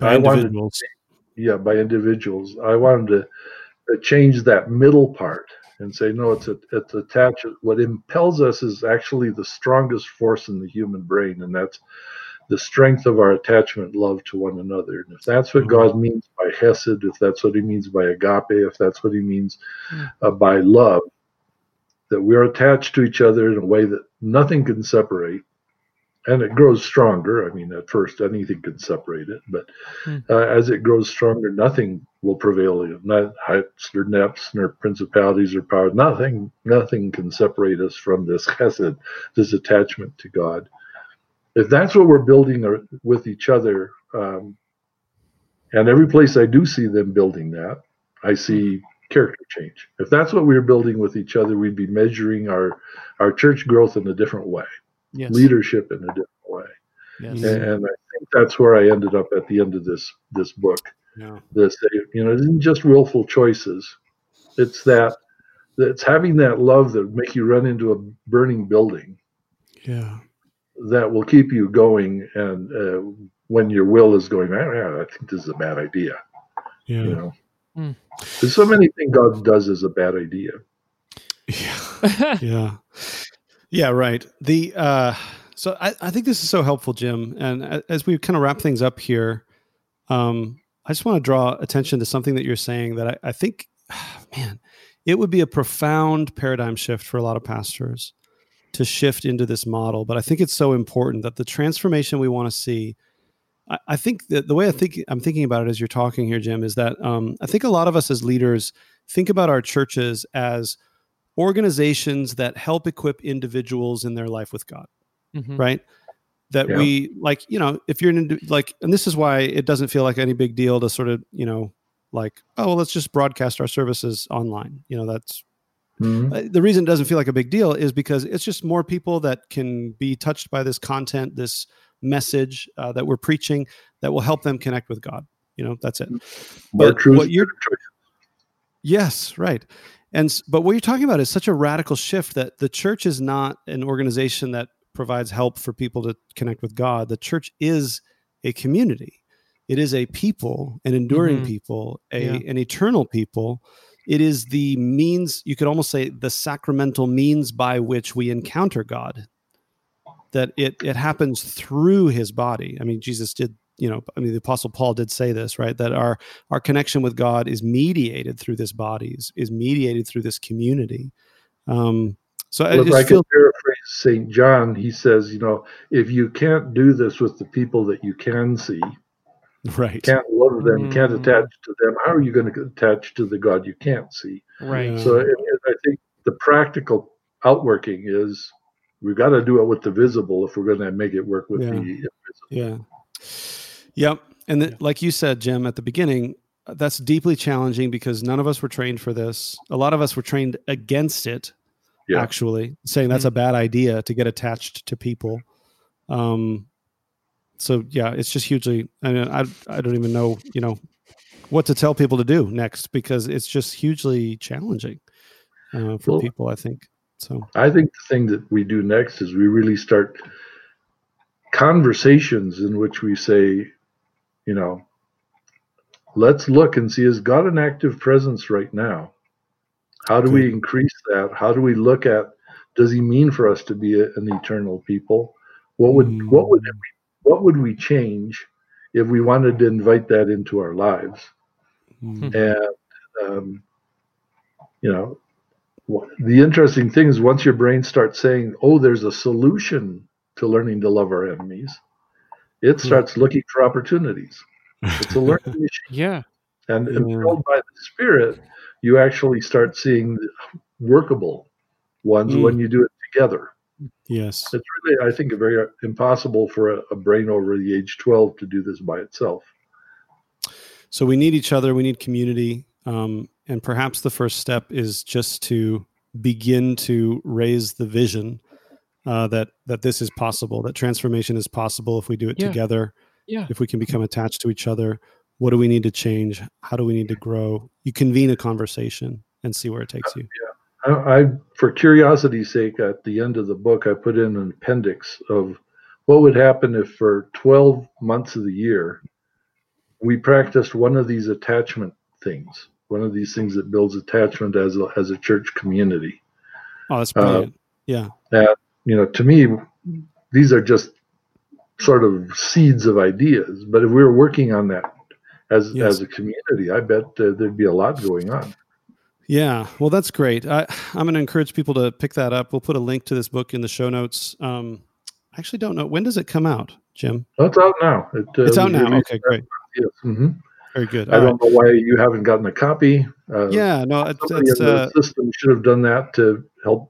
By 0.00 0.14
I 0.14 0.16
wanted 0.18 0.46
individuals. 0.46 0.82
yeah, 1.36 1.56
by 1.56 1.74
individuals. 1.76 2.56
I 2.62 2.76
wanted 2.76 3.08
to, 3.08 3.28
to 3.88 4.00
change 4.00 4.42
that 4.42 4.70
middle 4.70 5.14
part 5.14 5.46
and 5.78 5.94
say, 5.94 6.10
no, 6.12 6.32
it's 6.32 6.48
a, 6.48 6.58
it's 6.72 6.94
attached. 6.94 7.46
What 7.60 7.80
impels 7.80 8.40
us 8.40 8.62
is 8.62 8.82
actually 8.84 9.30
the 9.30 9.44
strongest 9.44 10.08
force 10.08 10.48
in 10.48 10.60
the 10.60 10.68
human 10.68 11.02
brain, 11.02 11.42
and 11.42 11.54
that's 11.54 11.78
the 12.48 12.58
strength 12.58 13.06
of 13.06 13.18
our 13.18 13.32
attachment, 13.32 13.94
love 13.96 14.22
to 14.24 14.38
one 14.38 14.58
another. 14.60 15.04
And 15.06 15.16
if 15.16 15.22
that's 15.24 15.54
what 15.54 15.64
Mhm. 15.64 15.68
God 15.68 15.98
means 15.98 16.28
by 16.38 16.50
Hesed, 16.58 17.04
if 17.04 17.18
that's 17.18 17.42
what 17.42 17.54
He 17.54 17.60
means 17.60 17.88
by 17.88 18.04
agape, 18.04 18.50
if 18.50 18.78
that's 18.78 19.02
what 19.02 19.12
He 19.12 19.20
means 19.20 19.58
Mm. 19.90 20.12
uh, 20.22 20.30
by 20.30 20.60
love, 20.60 21.02
that 22.10 22.22
we're 22.22 22.44
attached 22.44 22.94
to 22.94 23.02
each 23.02 23.20
other 23.20 23.50
in 23.52 23.58
a 23.58 23.66
way 23.66 23.84
that 23.84 24.04
nothing 24.20 24.64
can 24.64 24.82
separate. 24.82 25.42
And 26.28 26.42
it 26.42 26.56
grows 26.56 26.84
stronger. 26.84 27.48
I 27.48 27.54
mean, 27.54 27.72
at 27.72 27.88
first, 27.88 28.20
anything 28.20 28.60
can 28.60 28.78
separate 28.80 29.28
it, 29.28 29.40
but 29.48 29.66
Hmm. 30.04 30.18
uh, 30.28 30.38
as 30.38 30.70
it 30.70 30.82
grows 30.82 31.08
stronger, 31.08 31.50
nothing 31.50 32.04
will 32.22 32.34
prevail. 32.34 32.84
Not 33.04 33.34
heights 33.40 33.90
or 33.94 34.02
depths, 34.02 34.52
nor 34.52 34.70
principalities 34.80 35.54
or 35.54 35.62
powers. 35.62 35.94
Nothing, 35.94 36.50
nothing 36.64 37.12
can 37.12 37.30
separate 37.30 37.80
us 37.80 37.94
from 37.94 38.26
this 38.26 38.44
chesed, 38.46 38.96
this 39.36 39.52
attachment 39.52 40.18
to 40.18 40.28
God. 40.28 40.68
If 41.56 41.68
that's 41.68 41.94
what 41.94 42.06
we're 42.06 42.18
building 42.20 42.86
with 43.02 43.26
each 43.26 43.48
other, 43.48 43.90
um, 44.14 44.56
and 45.72 45.88
every 45.88 46.06
place 46.06 46.36
I 46.36 46.46
do 46.46 46.64
see 46.64 46.86
them 46.86 47.12
building 47.12 47.50
that, 47.52 47.80
I 48.22 48.34
see 48.34 48.80
character 49.10 49.44
change. 49.48 49.88
If 49.98 50.10
that's 50.10 50.32
what 50.32 50.46
we're 50.46 50.62
building 50.62 50.98
with 50.98 51.16
each 51.16 51.34
other, 51.34 51.56
we'd 51.58 51.74
be 51.76 51.86
measuring 51.86 52.48
our 52.48 52.80
our 53.20 53.32
church 53.32 53.66
growth 53.66 53.96
in 53.96 54.06
a 54.08 54.14
different 54.14 54.46
way, 54.46 54.64
Yes. 55.12 55.30
leadership 55.32 55.90
in 55.90 55.98
a 55.98 56.08
different 56.08 56.28
way. 56.46 56.64
Yes. 57.20 57.42
And, 57.42 57.62
and 57.64 57.84
I 57.84 57.94
think 58.12 58.28
that's 58.32 58.58
where 58.58 58.76
I 58.76 58.90
ended 58.90 59.14
up 59.14 59.28
at 59.36 59.46
the 59.48 59.60
end 59.60 59.74
of 59.74 59.84
this 59.84 60.12
this 60.32 60.52
book. 60.52 60.80
Yeah. 61.16 61.38
This 61.52 61.74
you 62.12 62.22
know, 62.24 62.32
it 62.32 62.40
isn't 62.40 62.60
just 62.60 62.84
willful 62.84 63.24
choices. 63.24 63.96
It's 64.58 64.84
that 64.84 65.16
it's 65.78 66.02
having 66.02 66.36
that 66.36 66.60
love 66.60 66.92
that 66.92 67.14
make 67.14 67.34
you 67.34 67.44
run 67.46 67.64
into 67.66 67.92
a 67.92 67.98
burning 68.28 68.66
building 68.66 69.18
Yeah. 69.84 70.18
That 70.88 71.10
will 71.10 71.24
keep 71.24 71.52
you 71.52 71.68
going 71.68 72.28
and 72.34 72.72
uh, 72.72 73.26
when 73.48 73.70
your 73.70 73.84
will 73.84 74.14
is 74.14 74.28
going 74.28 74.52
"Ah, 74.52 74.72
yeah, 74.72 75.00
i 75.00 75.04
think 75.04 75.30
this 75.30 75.42
is 75.42 75.48
a 75.48 75.54
bad 75.54 75.78
idea. 75.78 76.14
Yeah. 76.86 77.02
you 77.02 77.16
know? 77.16 77.32
Hmm. 77.74 77.92
there's 78.40 78.54
so 78.54 78.64
many 78.64 78.88
things 78.96 79.12
god 79.14 79.44
does 79.44 79.68
is 79.68 79.82
a 79.82 79.88
bad 79.88 80.14
idea. 80.16 80.52
Yeah. 81.48 82.38
yeah. 82.40 82.76
Yeah 83.70 83.88
right. 83.90 84.26
The 84.40 84.72
uh 84.76 85.14
so 85.54 85.76
I, 85.80 85.94
I 86.00 86.10
think 86.10 86.26
this 86.26 86.42
is 86.42 86.50
so 86.50 86.62
helpful 86.62 86.92
jim. 86.92 87.34
And 87.38 87.82
as 87.88 88.06
we 88.06 88.18
kind 88.18 88.36
of 88.36 88.42
wrap 88.42 88.60
things 88.60 88.82
up 88.82 89.00
here 89.00 89.46
um 90.08 90.58
i 90.84 90.90
just 90.90 91.04
want 91.04 91.16
to 91.16 91.20
draw 91.20 91.54
attention 91.60 91.98
to 91.98 92.06
something 92.06 92.34
that 92.34 92.44
you're 92.44 92.56
saying 92.56 92.96
that 92.96 93.08
i, 93.08 93.28
I 93.28 93.32
think 93.32 93.68
man 94.36 94.60
it 95.04 95.18
would 95.18 95.30
be 95.30 95.40
a 95.40 95.46
profound 95.46 96.34
paradigm 96.36 96.76
shift 96.76 97.04
for 97.04 97.16
a 97.16 97.22
lot 97.22 97.36
of 97.36 97.44
pastors 97.44 98.12
to 98.76 98.84
shift 98.84 99.24
into 99.24 99.44
this 99.46 99.66
model. 99.66 100.04
But 100.04 100.16
I 100.16 100.20
think 100.20 100.40
it's 100.40 100.54
so 100.54 100.72
important 100.72 101.22
that 101.24 101.36
the 101.36 101.44
transformation 101.44 102.18
we 102.18 102.28
want 102.28 102.46
to 102.50 102.56
see. 102.56 102.96
I, 103.68 103.78
I 103.88 103.96
think 103.96 104.28
that 104.28 104.46
the 104.48 104.54
way 104.54 104.68
I 104.68 104.72
think 104.72 105.00
I'm 105.08 105.20
thinking 105.20 105.44
about 105.44 105.66
it 105.66 105.70
as 105.70 105.80
you're 105.80 105.88
talking 105.88 106.26
here, 106.26 106.38
Jim, 106.38 106.62
is 106.62 106.74
that 106.76 107.00
um, 107.04 107.36
I 107.40 107.46
think 107.46 107.64
a 107.64 107.68
lot 107.68 107.88
of 107.88 107.96
us 107.96 108.10
as 108.10 108.22
leaders 108.22 108.72
think 109.08 109.28
about 109.28 109.50
our 109.50 109.60
churches 109.60 110.24
as 110.34 110.76
organizations 111.38 112.36
that 112.36 112.56
help 112.56 112.86
equip 112.86 113.20
individuals 113.22 114.04
in 114.04 114.14
their 114.14 114.28
life 114.28 114.52
with 114.52 114.66
God, 114.66 114.86
Mhm. 115.34 115.58
right? 115.58 115.80
That 116.50 116.68
Yeah. 116.68 116.78
we 116.78 117.10
like, 117.20 117.44
you 117.48 117.58
know, 117.58 117.80
if 117.88 118.00
you're 118.00 118.10
an 118.10 118.18
indi- 118.18 118.46
like, 118.46 118.74
and 118.80 118.92
this 118.92 119.06
is 119.06 119.16
why 119.16 119.40
it 119.40 119.66
doesn't 119.66 119.88
feel 119.88 120.02
like 120.02 120.16
any 120.18 120.32
big 120.32 120.54
deal 120.54 120.80
to 120.80 120.88
sort 120.88 121.08
of, 121.08 121.22
you 121.32 121.44
know, 121.44 121.72
like, 122.12 122.40
oh, 122.56 122.68
well, 122.68 122.76
let's 122.76 122.92
just 122.92 123.12
broadcast 123.12 123.60
our 123.60 123.66
services 123.66 124.26
online. 124.30 124.84
You 124.88 124.96
know, 124.96 125.06
that's 125.06 125.44
Mhm. 126.00 126.32
uh, 126.32 126.48
the 126.50 126.60
reason 126.60 126.84
it 126.84 126.86
doesn't 126.86 127.06
feel 127.06 127.16
like 127.16 127.28
a 127.28 127.32
big 127.32 127.50
deal 127.50 127.72
is 127.72 127.90
because 127.92 128.24
it's 128.24 128.44
just 128.44 128.62
more 128.64 128.84
people 128.84 129.18
that 129.20 129.40
can 129.48 129.92
be 129.92 130.14
touched 130.14 130.50
by 130.50 130.62
this 130.62 130.78
content, 130.78 131.36
this 131.36 131.66
message 132.02 132.68
uh, 132.76 132.92
that 132.92 133.06
we're 133.06 133.16
preaching 133.16 133.66
that 134.02 134.12
will 134.12 134.20
help 134.20 134.42
them 134.42 134.58
connect 134.58 134.88
with 134.90 135.00
God. 135.00 135.26
You 135.56 135.64
know, 135.64 135.76
that's 135.80 136.00
it. 136.02 136.10
More 136.10 136.92
But 136.92 136.98
truth, 136.98 137.16
what 137.16 137.30
you're. 137.30 137.46
Yes, 138.82 139.36
right. 139.38 139.64
And 140.12 140.32
but 140.48 140.62
what 140.62 140.72
you're 140.72 140.80
talking 140.80 141.04
about 141.04 141.20
is 141.20 141.28
such 141.30 141.48
a 141.48 141.54
radical 141.54 141.96
shift 141.96 142.34
that 142.34 142.58
the 142.58 142.68
church 142.68 143.06
is 143.06 143.20
not 143.20 143.56
an 143.66 143.82
organization 143.82 144.52
that 144.52 144.68
provides 144.94 145.30
help 145.30 145.58
for 145.58 145.72
people 145.72 146.02
to 146.02 146.14
connect 146.36 146.62
with 146.62 146.74
God. 146.74 147.08
The 147.08 147.16
church 147.16 147.50
is 147.60 148.00
a 148.44 148.52
community. 148.52 149.22
It 149.68 149.78
is 149.78 149.92
a 149.94 150.06
people, 150.06 150.80
an 150.84 150.94
enduring 150.94 151.40
Mhm. 151.42 151.46
people, 151.46 152.00
a 152.12 152.24
Yeah. 152.24 152.50
an 152.50 152.56
eternal 152.58 153.04
people. 153.04 153.62
It 154.06 154.20
is 154.20 154.46
the 154.46 154.76
means, 154.76 155.42
you 155.44 155.56
could 155.56 155.66
almost 155.66 155.90
say 155.90 156.08
the 156.08 156.30
sacramental 156.30 157.06
means 157.06 157.52
by 157.52 157.80
which 157.80 158.14
we 158.14 158.30
encounter 158.30 158.84
God. 158.84 159.26
That 160.32 160.52
it 160.56 160.76
it 160.82 160.96
happens 160.96 161.42
through 161.42 162.08
his 162.08 162.30
body. 162.30 162.76
I 162.80 162.84
mean, 162.84 163.00
Jesus 163.00 163.32
did, 163.32 163.54
you 163.78 163.88
know, 163.88 164.02
I 164.16 164.20
mean, 164.20 164.32
the 164.32 164.38
apostle 164.38 164.70
Paul 164.70 164.92
did 164.92 165.10
say 165.10 165.32
this, 165.32 165.58
right? 165.58 165.76
That 165.76 165.92
our 165.92 166.18
our 166.50 166.60
connection 166.60 167.00
with 167.00 167.16
God 167.16 167.48
is 167.48 167.62
mediated 167.62 168.38
through 168.38 168.56
this 168.56 168.72
body, 168.72 169.14
is, 169.16 169.32
is 169.34 169.50
mediated 169.50 170.06
through 170.06 170.22
this 170.22 170.38
community. 170.38 171.10
Um, 171.66 172.16
so 172.50 172.64
I 172.64 172.70
Well, 172.70 172.80
if 172.80 172.86
just 172.86 172.96
I 172.96 173.04
feel 173.04 173.22
could 173.22 173.30
paraphrase 173.32 173.76
St. 173.86 174.30
John, 174.30 174.74
he 174.74 174.90
says, 174.90 175.32
you 175.32 175.38
know, 175.38 175.64
if 175.90 176.10
you 176.10 176.28
can't 176.28 176.74
do 176.74 176.92
this 176.92 177.20
with 177.20 177.38
the 177.38 177.44
people 177.44 177.84
that 177.86 178.02
you 178.04 178.14
can 178.14 178.56
see, 178.56 178.80
right. 179.78 180.02
can't 180.02 180.26
love 180.32 180.64
them, 180.64 180.90
can't 180.92 181.12
Mm. 181.12 181.20
attach 181.20 181.44
to 181.64 181.74
them, 181.80 181.94
how 182.04 182.12
are 182.12 182.20
you 182.22 182.32
going 182.32 182.52
to 182.52 182.62
attach 182.62 183.14
to 183.14 183.26
the 183.26 183.38
God 183.38 183.66
you 183.66 183.74
can't 183.74 184.12
see? 184.12 184.42
Right. 184.60 184.98
So 184.98 185.16
it, 185.16 185.26
it- 185.26 185.60
I 185.68 185.72
think 185.84 185.98
the 186.24 186.32
practical 186.40 187.12
outworking 187.44 188.04
is 188.06 188.50
we've 189.02 189.16
got 189.16 189.28
to 189.30 189.44
do 189.44 189.60
it 189.60 189.64
with 189.66 189.82
the 189.82 189.90
visible 189.90 190.46
if 190.46 190.56
we're 190.56 190.64
going 190.64 190.78
to 190.80 190.92
make 190.92 191.12
it 191.14 191.20
work 191.22 191.48
with 191.50 191.62
Yeah. 191.62 191.70
the 191.70 191.76
invisible. 191.76 192.06
Yeah. 192.50 192.78
Yep. 193.94 194.22
And 194.48 194.60
th- 194.62 194.80
like 194.80 195.02
you 195.02 195.10
said, 195.10 195.40
Jim, 195.40 195.66
at 195.66 195.76
the 195.76 195.82
beginning, 195.82 196.34
uh, 196.66 196.74
that's 196.74 196.98
deeply 196.98 197.36
challenging 197.36 197.90
because 197.90 198.22
none 198.22 198.38
of 198.40 198.46
us 198.46 198.62
were 198.62 198.68
trained 198.68 199.00
for 199.00 199.12
this. 199.12 199.56
A 199.70 199.76
lot 199.76 199.92
of 199.92 200.00
us 200.00 200.14
were 200.16 200.22
trained 200.22 200.56
against 200.68 201.26
it, 201.26 201.52
Yeah. 202.08 202.20
actually, 202.22 202.76
saying 202.84 203.08
that's 203.08 203.24
a 203.24 203.30
bad 203.30 203.54
idea 203.54 204.02
to 204.02 204.14
get 204.14 204.26
attached 204.26 204.86
to 204.86 204.96
people. 204.96 205.40
Um, 206.08 206.66
so 207.58 207.84
yeah, 207.88 208.12
it's 208.12 208.30
just 208.30 208.46
hugely. 208.46 208.88
I 209.02 209.12
mean, 209.12 209.28
I 209.28 209.44
I 209.68 209.80
don't 209.80 209.94
even 209.94 210.12
know, 210.12 210.38
you 210.54 210.60
know, 210.60 210.78
what 211.50 211.66
to 211.66 211.74
tell 211.74 211.94
people 211.94 212.18
to 212.18 212.24
do 212.24 212.50
next 212.50 212.88
because 212.92 213.28
it's 213.28 213.46
just 213.46 213.74
hugely 213.74 214.36
challenging 214.36 215.00
uh, 215.74 215.98
for 215.98 216.12
Well- 216.12 216.20
people. 216.20 216.48
I 216.48 216.54
think 216.54 216.82
so. 217.18 217.46
I 217.54 217.70
think 217.70 217.90
the 217.92 218.14
thing 218.14 218.26
that 218.26 218.50
we 218.50 218.64
do 218.64 218.82
next 218.82 219.22
is 219.22 219.34
we 219.34 219.46
really 219.46 219.76
start 219.76 220.18
conversations 221.52 222.60
in 222.60 222.78
which 222.78 223.02
we 223.02 223.14
say, 223.16 223.66
you 224.46 224.54
know, 224.54 224.82
let's 226.14 226.48
look 226.48 226.76
and 226.76 226.90
see 226.90 227.04
has 227.04 227.20
God 227.20 227.46
an 227.46 227.58
active 227.58 227.98
presence 227.98 228.50
right 228.50 228.72
now? 228.74 229.12
How 230.08 230.20
do 230.20 230.30
we 230.30 230.48
increase 230.52 230.92
that? 231.08 231.30
How 231.34 231.52
do 231.52 231.60
we 231.60 231.74
look 231.74 232.06
at 232.06 232.26
does 232.76 232.92
he 232.92 233.00
mean 233.00 233.30
for 233.30 233.48
us 233.48 233.64
to 233.64 233.74
be 233.74 233.98
a- 234.00 234.12
an 234.16 234.32
eternal 234.32 234.80
people? 234.86 235.34
What 235.78 235.94
would 235.94 236.06
Mm. 236.06 236.28
what 236.28 236.48
would 236.50 236.62
what 237.26 237.42
would 237.44 237.56
we 237.56 237.74
change 237.74 238.46
if 238.94 239.06
we 239.08 239.20
wanted 239.20 239.58
to 239.58 239.66
invite 239.66 240.08
that 240.08 240.30
into 240.30 240.58
our 240.60 240.74
lives? 240.74 241.20
Mm. 242.02 242.34
and 242.34 242.74
um, 243.24 243.62
you 244.82 244.92
know 244.92 245.18
the 246.18 246.38
interesting 246.40 246.90
thing 246.90 247.08
is 247.08 247.20
once 247.20 247.44
your 247.44 247.54
brain 247.54 247.82
starts 247.82 248.20
saying 248.20 248.54
oh 248.62 248.78
there's 248.78 249.04
a 249.04 249.12
solution 249.12 250.06
to 250.36 250.46
learning 250.46 250.80
to 250.82 250.90
love 250.90 251.10
our 251.12 251.32
enemies 251.32 251.72
it 252.60 252.80
starts 252.80 253.16
looking 253.16 253.42
for 253.52 253.62
opportunities 253.64 254.42
it's 255.00 255.14
a 255.14 255.20
learning 255.20 255.40
machine 255.66 255.90
Yeah. 256.04 256.22
and 256.68 256.86
Yeah. 256.88 256.96
impelled 256.98 257.42
by 257.44 257.56
the 257.56 257.76
spirit 257.92 258.40
you 258.82 258.98
actually 258.98 259.40
start 259.40 259.76
seeing 259.76 260.14
the 260.16 260.28
workable 260.80 261.48
ones 262.04 262.34
Mm. 262.34 262.42
when 262.42 262.58
you 262.58 262.68
do 262.68 262.84
it 262.84 262.92
together 263.12 263.42
Yes. 264.08 264.52
it's 264.54 264.64
really 264.84 265.12
i 265.12 265.14
think 265.14 265.32
very 265.34 265.60
uh, 265.60 265.66
impossible 265.82 266.48
for 266.48 266.74
a, 266.74 266.80
a 266.90 266.96
brain 266.96 267.28
over 267.28 267.56
the 267.58 267.74
age 267.76 267.96
12 267.98 268.36
to 268.38 268.46
do 268.46 268.62
this 268.62 268.80
by 268.80 268.98
itself 268.98 269.42
So 270.90 271.04
we 271.04 271.16
need 271.16 271.34
each 271.34 271.52
other. 271.52 271.74
We 271.74 271.82
need 271.82 271.98
community. 271.98 272.64
Um, 272.86 273.28
and 273.48 273.62
perhaps 273.62 274.00
the 274.00 274.08
first 274.10 274.38
step 274.38 274.64
is 274.70 275.02
just 275.04 275.42
to 275.42 275.84
begin 276.20 276.76
to 276.76 277.20
raise 277.24 277.74
the 277.74 277.84
vision 277.86 278.40
uh, 279.04 279.26
that 279.28 279.48
that 279.66 279.82
this 279.82 280.00
is 280.00 280.08
possible. 280.16 280.62
That 280.62 280.74
transformation 280.74 281.36
is 281.36 281.48
possible 281.48 281.98
if 281.98 282.08
we 282.08 282.16
do 282.16 282.28
it 282.30 282.36
Yeah. 282.38 282.46
together. 282.48 282.94
Yeah. 283.26 283.46
If 283.50 283.60
we 283.60 283.66
can 283.66 283.78
become 283.80 284.00
attached 284.02 284.40
to 284.42 284.48
each 284.50 284.66
other. 284.66 285.00
What 285.38 285.50
do 285.50 285.58
we 285.58 285.68
need 285.68 285.82
to 285.82 285.90
change? 285.90 286.40
How 286.62 286.76
do 286.78 286.84
we 286.84 286.94
need 286.94 287.08
to 287.08 287.16
grow? 287.16 287.68
You 287.84 287.92
convene 287.92 288.30
a 288.30 288.36
conversation 288.36 289.22
and 289.42 289.54
see 289.54 289.68
where 289.68 289.82
it 289.82 289.90
takes 289.90 290.14
you. 290.16 290.26
I, 290.86 291.20
I, 291.20 291.24
for 291.54 291.70
curiosity's 291.72 292.52
sake, 292.52 292.78
at 292.80 293.02
the 293.04 293.20
end 293.20 293.36
of 293.36 293.46
the 293.46 293.54
book, 293.54 293.86
I 293.86 293.94
put 293.94 294.16
in 294.18 294.36
an 294.36 294.50
appendix 294.56 295.20
of 295.28 295.56
what 296.06 296.20
would 296.20 296.36
happen 296.36 296.74
if, 296.74 296.94
for 296.94 297.28
12 297.34 297.86
months 298.00 298.36
of 298.36 298.44
the 298.44 298.52
year, 298.52 299.02
we 300.00 300.16
practiced 300.16 300.74
one 300.74 300.96
of 300.96 301.08
these 301.08 301.28
attachment 301.28 301.92
things, 302.22 302.68
one 302.88 303.02
of 303.02 303.12
these 303.12 303.34
things 303.34 303.54
that 303.54 303.70
builds 303.70 303.96
attachment 303.96 304.54
as 304.54 304.76
a, 304.76 304.88
as 304.96 305.10
a 305.10 305.16
church 305.18 305.46
community. 305.54 306.20
Oh, 306.90 306.98
that's 306.98 307.12
Uh, 307.16 307.20
brilliant. 307.22 307.60
yeah. 307.86 308.08
That, 308.30 308.56
you 308.84 308.96
know, 308.96 309.06
to 309.06 309.24
me, 309.24 309.48
these 310.32 310.52
are 310.52 310.62
just 310.62 310.90
sort 311.80 312.04
of 312.04 312.30
seeds 312.36 312.86
of 312.86 312.98
ideas. 312.98 313.64
But 313.64 313.82
if 313.82 313.88
we 313.90 313.96
were 314.04 314.12
working 314.14 314.52
on 314.54 314.68
that 314.68 314.94
as, 315.50 315.72
Yes. 315.72 315.94
as 315.94 316.00
a 316.02 316.06
community, 316.06 316.70
I 316.70 316.80
bet 316.80 317.04
uh, 317.18 317.32
there'd 317.32 317.56
be 317.56 317.64
a 317.64 317.72
lot 317.72 318.00
going 318.02 318.30
on. 318.30 318.54
Yeah, 319.28 319.66
well, 319.78 319.90
that's 319.90 320.10
great. 320.10 320.46
I, 320.46 320.66
I'm 320.94 321.02
going 321.04 321.14
to 321.14 321.20
encourage 321.20 321.54
people 321.54 321.74
to 321.74 321.92
pick 321.92 322.14
that 322.14 322.32
up. 322.32 322.52
We'll 322.52 322.60
put 322.60 322.76
a 322.76 322.80
link 322.80 323.04
to 323.06 323.14
this 323.14 323.28
book 323.28 323.54
in 323.54 323.60
the 323.60 323.68
show 323.68 323.88
notes. 323.88 324.36
Um, 324.40 324.82
I 325.34 325.38
actually 325.38 325.58
don't 325.58 325.74
know 325.74 325.86
when 325.86 326.02
does 326.02 326.16
it 326.16 326.26
come 326.26 326.46
out, 326.46 326.74
Jim. 326.94 327.26
Oh, 327.38 327.46
it's 327.46 327.58
out 327.58 327.74
now. 327.82 328.08
It, 328.14 328.26
uh, 328.38 328.42
It's 328.44 328.58
out 328.58 328.72
now. 328.72 328.98
Okay, 328.98 329.18
great, 329.18 329.44
Yes. 329.76 329.88
hmm 330.02 330.28
very 330.76 330.86
good. 330.86 331.08
I 331.08 331.16
All 331.16 331.26
don't 331.28 331.42
know 331.42 331.48
why 331.48 331.70
you 331.70 331.96
haven't 331.96 332.24
gotten 332.24 332.44
a 332.44 332.52
copy. 332.52 333.06
Uh, 333.32 333.48
Yeah, 333.48 333.84
no, 333.86 334.02
it's, 334.02 334.20
somebody 334.20 334.50
it's 334.50 334.60
in 334.60 334.66
uh, 334.66 334.90
system 334.90 335.30
should 335.34 335.50
have 335.50 335.62
done 335.62 335.80
that 335.82 336.12
to 336.14 336.44
help 336.62 336.88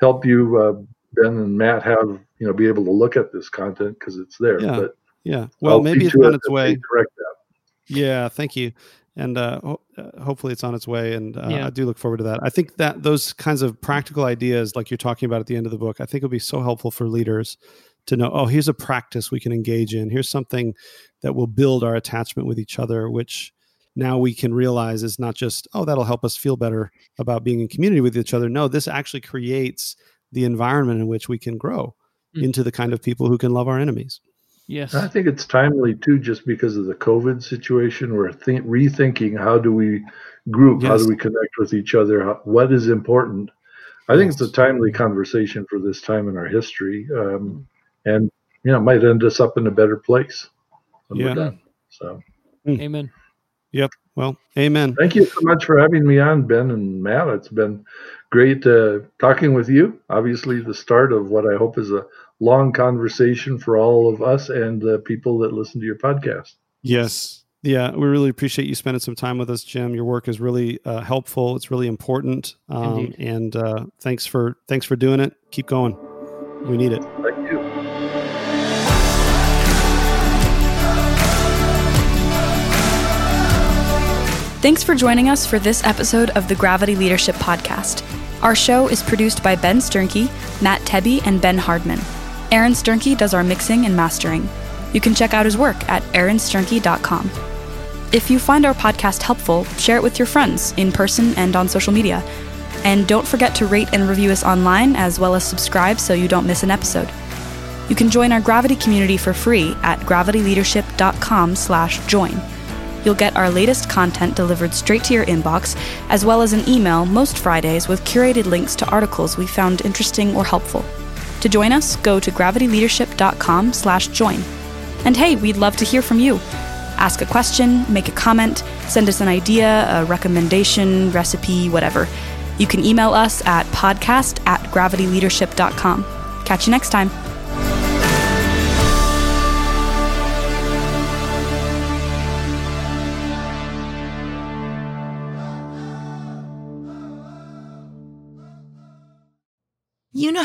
help 0.00 0.24
you, 0.24 0.56
uh, 0.56 0.72
Ben 1.12 1.36
and 1.36 1.56
Matt, 1.56 1.82
have 1.82 2.18
you 2.38 2.46
know 2.46 2.54
be 2.54 2.66
able 2.66 2.84
to 2.84 2.90
look 2.90 3.14
at 3.14 3.32
this 3.34 3.50
content 3.50 3.98
because 3.98 4.16
it's 4.16 4.38
there. 4.38 4.58
Yeah. 4.58 4.80
But 4.80 4.96
yeah. 5.24 5.48
Well, 5.60 5.74
I'll 5.74 5.82
maybe 5.82 6.06
it's 6.06 6.14
on 6.14 6.34
its 6.34 6.48
way. 6.48 6.78
Correct 6.90 7.10
that. 7.16 7.94
Yeah, 7.94 8.28
thank 8.28 8.56
you. 8.56 8.72
And 9.18 9.38
uh, 9.38 9.60
ho- 9.62 9.80
uh, 9.96 10.22
hopefully 10.22 10.52
it's 10.52 10.62
on 10.62 10.74
its 10.74 10.86
way. 10.86 11.14
And 11.14 11.36
uh, 11.38 11.48
Yeah. 11.48 11.66
I 11.66 11.70
do 11.70 11.86
look 11.86 11.96
forward 11.98 12.18
to 12.18 12.24
that. 12.24 12.40
I 12.42 12.50
think 12.50 12.76
that 12.76 13.02
those 13.02 13.32
kinds 13.32 13.62
of 13.62 13.80
practical 13.80 14.24
ideas, 14.24 14.76
like 14.76 14.90
you're 14.90 14.98
talking 14.98 15.26
about 15.26 15.40
at 15.40 15.46
the 15.46 15.56
end 15.56 15.66
of 15.66 15.72
the 15.72 15.78
book, 15.78 16.00
I 16.00 16.06
think 16.06 16.22
will 16.22 16.28
be 16.28 16.38
so 16.38 16.60
helpful 16.62 16.90
for 16.90 17.08
leaders 17.08 17.56
to 18.06 18.16
know. 18.16 18.30
Oh, 18.32 18.44
here's 18.46 18.68
a 18.68 18.74
practice 18.74 19.30
we 19.30 19.40
can 19.40 19.52
engage 19.52 19.94
in. 19.94 20.10
Here's 20.10 20.28
something 20.28 20.74
that 21.22 21.34
will 21.34 21.46
build 21.46 21.82
our 21.82 21.94
attachment 21.96 22.46
with 22.46 22.58
each 22.58 22.78
other, 22.78 23.08
which 23.10 23.52
now 23.98 24.18
we 24.18 24.34
can 24.34 24.52
realize 24.52 25.02
is 25.02 25.18
not 25.18 25.34
just 25.34 25.66
oh 25.72 25.86
that'll 25.86 26.04
help 26.04 26.22
us 26.22 26.36
feel 26.36 26.58
better 26.58 26.92
about 27.18 27.42
being 27.42 27.60
in 27.60 27.68
community 27.68 28.02
with 28.02 28.16
each 28.18 28.34
other. 28.34 28.50
No, 28.50 28.68
this 28.68 28.86
actually 28.86 29.22
creates 29.22 29.96
the 30.30 30.44
environment 30.44 31.00
in 31.00 31.06
which 31.06 31.28
we 31.28 31.38
can 31.38 31.56
grow 31.56 31.94
Mm. 32.36 32.42
into 32.42 32.62
the 32.62 32.72
kind 32.72 32.92
of 32.92 33.00
people 33.00 33.28
who 33.28 33.38
can 33.38 33.52
love 33.52 33.66
our 33.68 33.78
enemies. 33.80 34.20
Yes. 34.68 34.94
I 34.94 35.06
think 35.06 35.26
it's 35.28 35.46
timely 35.46 35.94
too, 35.94 36.18
just 36.18 36.44
because 36.44 36.76
of 36.76 36.86
the 36.86 36.94
COVID 36.94 37.42
situation. 37.42 38.14
We're 38.14 38.32
think, 38.32 38.66
rethinking 38.66 39.38
how 39.38 39.58
do 39.58 39.72
we 39.72 40.04
group, 40.50 40.82
how 40.82 40.96
do 40.96 41.06
we 41.06 41.16
connect 41.16 41.56
with 41.58 41.72
each 41.72 41.94
other, 41.94 42.24
how, 42.24 42.40
what 42.44 42.72
is 42.72 42.88
important. 42.88 43.50
I 44.08 44.16
think 44.16 44.32
it's 44.32 44.40
a 44.40 44.50
timely 44.50 44.92
conversation 44.92 45.66
for 45.68 45.78
this 45.78 46.00
time 46.00 46.28
in 46.28 46.36
our 46.36 46.46
history, 46.46 47.08
um, 47.16 47.66
and 48.04 48.30
you 48.62 48.72
know 48.72 48.80
might 48.80 49.04
end 49.04 49.24
us 49.24 49.40
up 49.40 49.58
in 49.58 49.66
a 49.66 49.70
better 49.70 49.96
place 49.96 50.48
when 51.08 51.20
Yeah. 51.20 51.26
we're 51.26 51.34
done. 51.34 51.60
So. 51.88 52.22
Amen. 52.68 53.10
Yep. 53.72 53.90
Well, 54.14 54.36
amen. 54.56 54.94
Thank 54.94 55.14
you 55.14 55.24
so 55.24 55.40
much 55.42 55.64
for 55.64 55.78
having 55.78 56.06
me 56.06 56.18
on, 56.18 56.46
Ben 56.46 56.70
and 56.70 57.02
Matt. 57.02 57.28
It's 57.28 57.48
been 57.48 57.84
great 58.30 58.66
uh, 58.66 59.00
talking 59.20 59.54
with 59.54 59.68
you. 59.68 60.00
Obviously, 60.08 60.60
the 60.60 60.74
start 60.74 61.12
of 61.12 61.28
what 61.28 61.44
I 61.46 61.56
hope 61.56 61.78
is 61.78 61.90
a 61.92 62.06
long 62.40 62.72
conversation 62.72 63.58
for 63.58 63.76
all 63.76 64.12
of 64.12 64.22
us 64.22 64.48
and 64.48 64.80
the 64.80 64.98
people 64.98 65.38
that 65.38 65.52
listen 65.52 65.80
to 65.80 65.86
your 65.86 65.96
podcast. 65.96 66.54
Yes. 66.82 67.44
Yeah, 67.62 67.90
we 67.90 68.06
really 68.06 68.28
appreciate 68.28 68.68
you 68.68 68.76
spending 68.76 69.00
some 69.00 69.16
time 69.16 69.38
with 69.38 69.50
us, 69.50 69.64
Jim. 69.64 69.94
Your 69.94 70.04
work 70.04 70.28
is 70.28 70.38
really 70.38 70.78
uh, 70.84 71.00
helpful. 71.00 71.56
It's 71.56 71.68
really 71.68 71.88
important, 71.88 72.54
um, 72.68 73.12
and 73.18 73.56
uh, 73.56 73.86
thanks 73.98 74.24
for 74.24 74.56
thanks 74.68 74.86
for 74.86 74.94
doing 74.94 75.18
it. 75.18 75.34
Keep 75.50 75.66
going. 75.66 75.96
We 76.64 76.76
need 76.76 76.92
it. 76.92 77.02
Thank 77.02 77.50
you. 77.50 77.76
Thanks 84.60 84.82
for 84.84 84.94
joining 84.94 85.28
us 85.28 85.46
for 85.46 85.58
this 85.58 85.82
episode 85.84 86.30
of 86.30 86.48
the 86.48 86.54
Gravity 86.54 86.94
Leadership 86.94 87.34
Podcast. 87.36 88.04
Our 88.42 88.54
show 88.54 88.88
is 88.88 89.02
produced 89.02 89.42
by 89.42 89.56
Ben 89.56 89.78
Sternke, 89.78 90.30
Matt 90.62 90.82
Tebbe, 90.82 91.26
and 91.26 91.40
Ben 91.40 91.58
Hardman. 91.58 92.00
Aaron 92.52 92.72
Sternke 92.72 93.18
does 93.18 93.34
our 93.34 93.44
mixing 93.44 93.86
and 93.86 93.96
mastering. 93.96 94.48
You 94.92 95.00
can 95.00 95.14
check 95.14 95.34
out 95.34 95.44
his 95.44 95.56
work 95.56 95.76
at 95.88 96.02
aaronsternke.com. 96.14 97.30
If 98.12 98.30
you 98.30 98.38
find 98.38 98.64
our 98.64 98.74
podcast 98.74 99.22
helpful, 99.22 99.64
share 99.64 99.96
it 99.96 100.02
with 100.02 100.18
your 100.18 100.26
friends 100.26 100.72
in 100.76 100.92
person 100.92 101.34
and 101.36 101.56
on 101.56 101.68
social 101.68 101.92
media. 101.92 102.22
And 102.84 103.08
don't 103.08 103.26
forget 103.26 103.54
to 103.56 103.66
rate 103.66 103.88
and 103.92 104.08
review 104.08 104.30
us 104.30 104.44
online 104.44 104.94
as 104.94 105.18
well 105.18 105.34
as 105.34 105.42
subscribe 105.44 105.98
so 105.98 106.14
you 106.14 106.28
don't 106.28 106.46
miss 106.46 106.62
an 106.62 106.70
episode. 106.70 107.10
You 107.88 107.96
can 107.96 108.10
join 108.10 108.32
our 108.32 108.40
Gravity 108.40 108.74
community 108.76 109.16
for 109.16 109.32
free 109.32 109.74
at 109.82 109.98
gravityleadership.com/join. 110.00 112.40
You'll 113.04 113.14
get 113.14 113.36
our 113.36 113.50
latest 113.50 113.88
content 113.88 114.34
delivered 114.34 114.74
straight 114.74 115.04
to 115.04 115.14
your 115.14 115.24
inbox, 115.26 115.76
as 116.08 116.24
well 116.24 116.42
as 116.42 116.52
an 116.52 116.68
email 116.68 117.06
most 117.06 117.38
Fridays 117.38 117.86
with 117.86 118.04
curated 118.04 118.46
links 118.46 118.74
to 118.76 118.88
articles 118.88 119.36
we 119.36 119.46
found 119.46 119.82
interesting 119.82 120.34
or 120.34 120.44
helpful. 120.44 120.84
To 121.46 121.52
join 121.52 121.70
us, 121.70 121.94
go 121.94 122.18
to 122.18 122.32
gravityleadership.com 122.32 123.72
slash 123.72 124.08
join. 124.08 124.42
And 125.04 125.16
hey, 125.16 125.36
we'd 125.36 125.56
love 125.56 125.76
to 125.76 125.84
hear 125.84 126.02
from 126.02 126.18
you. 126.18 126.40
Ask 126.98 127.22
a 127.22 127.24
question, 127.24 127.84
make 127.88 128.08
a 128.08 128.10
comment, 128.10 128.64
send 128.88 129.08
us 129.08 129.20
an 129.20 129.28
idea, 129.28 129.86
a 129.88 130.04
recommendation, 130.06 131.12
recipe, 131.12 131.68
whatever. 131.68 132.08
You 132.58 132.66
can 132.66 132.84
email 132.84 133.14
us 133.14 133.46
at 133.46 133.64
podcast 133.66 134.44
at 134.44 134.60
gravityleadership.com. 134.72 136.04
Catch 136.44 136.66
you 136.66 136.72
next 136.72 136.90
time. 136.90 137.10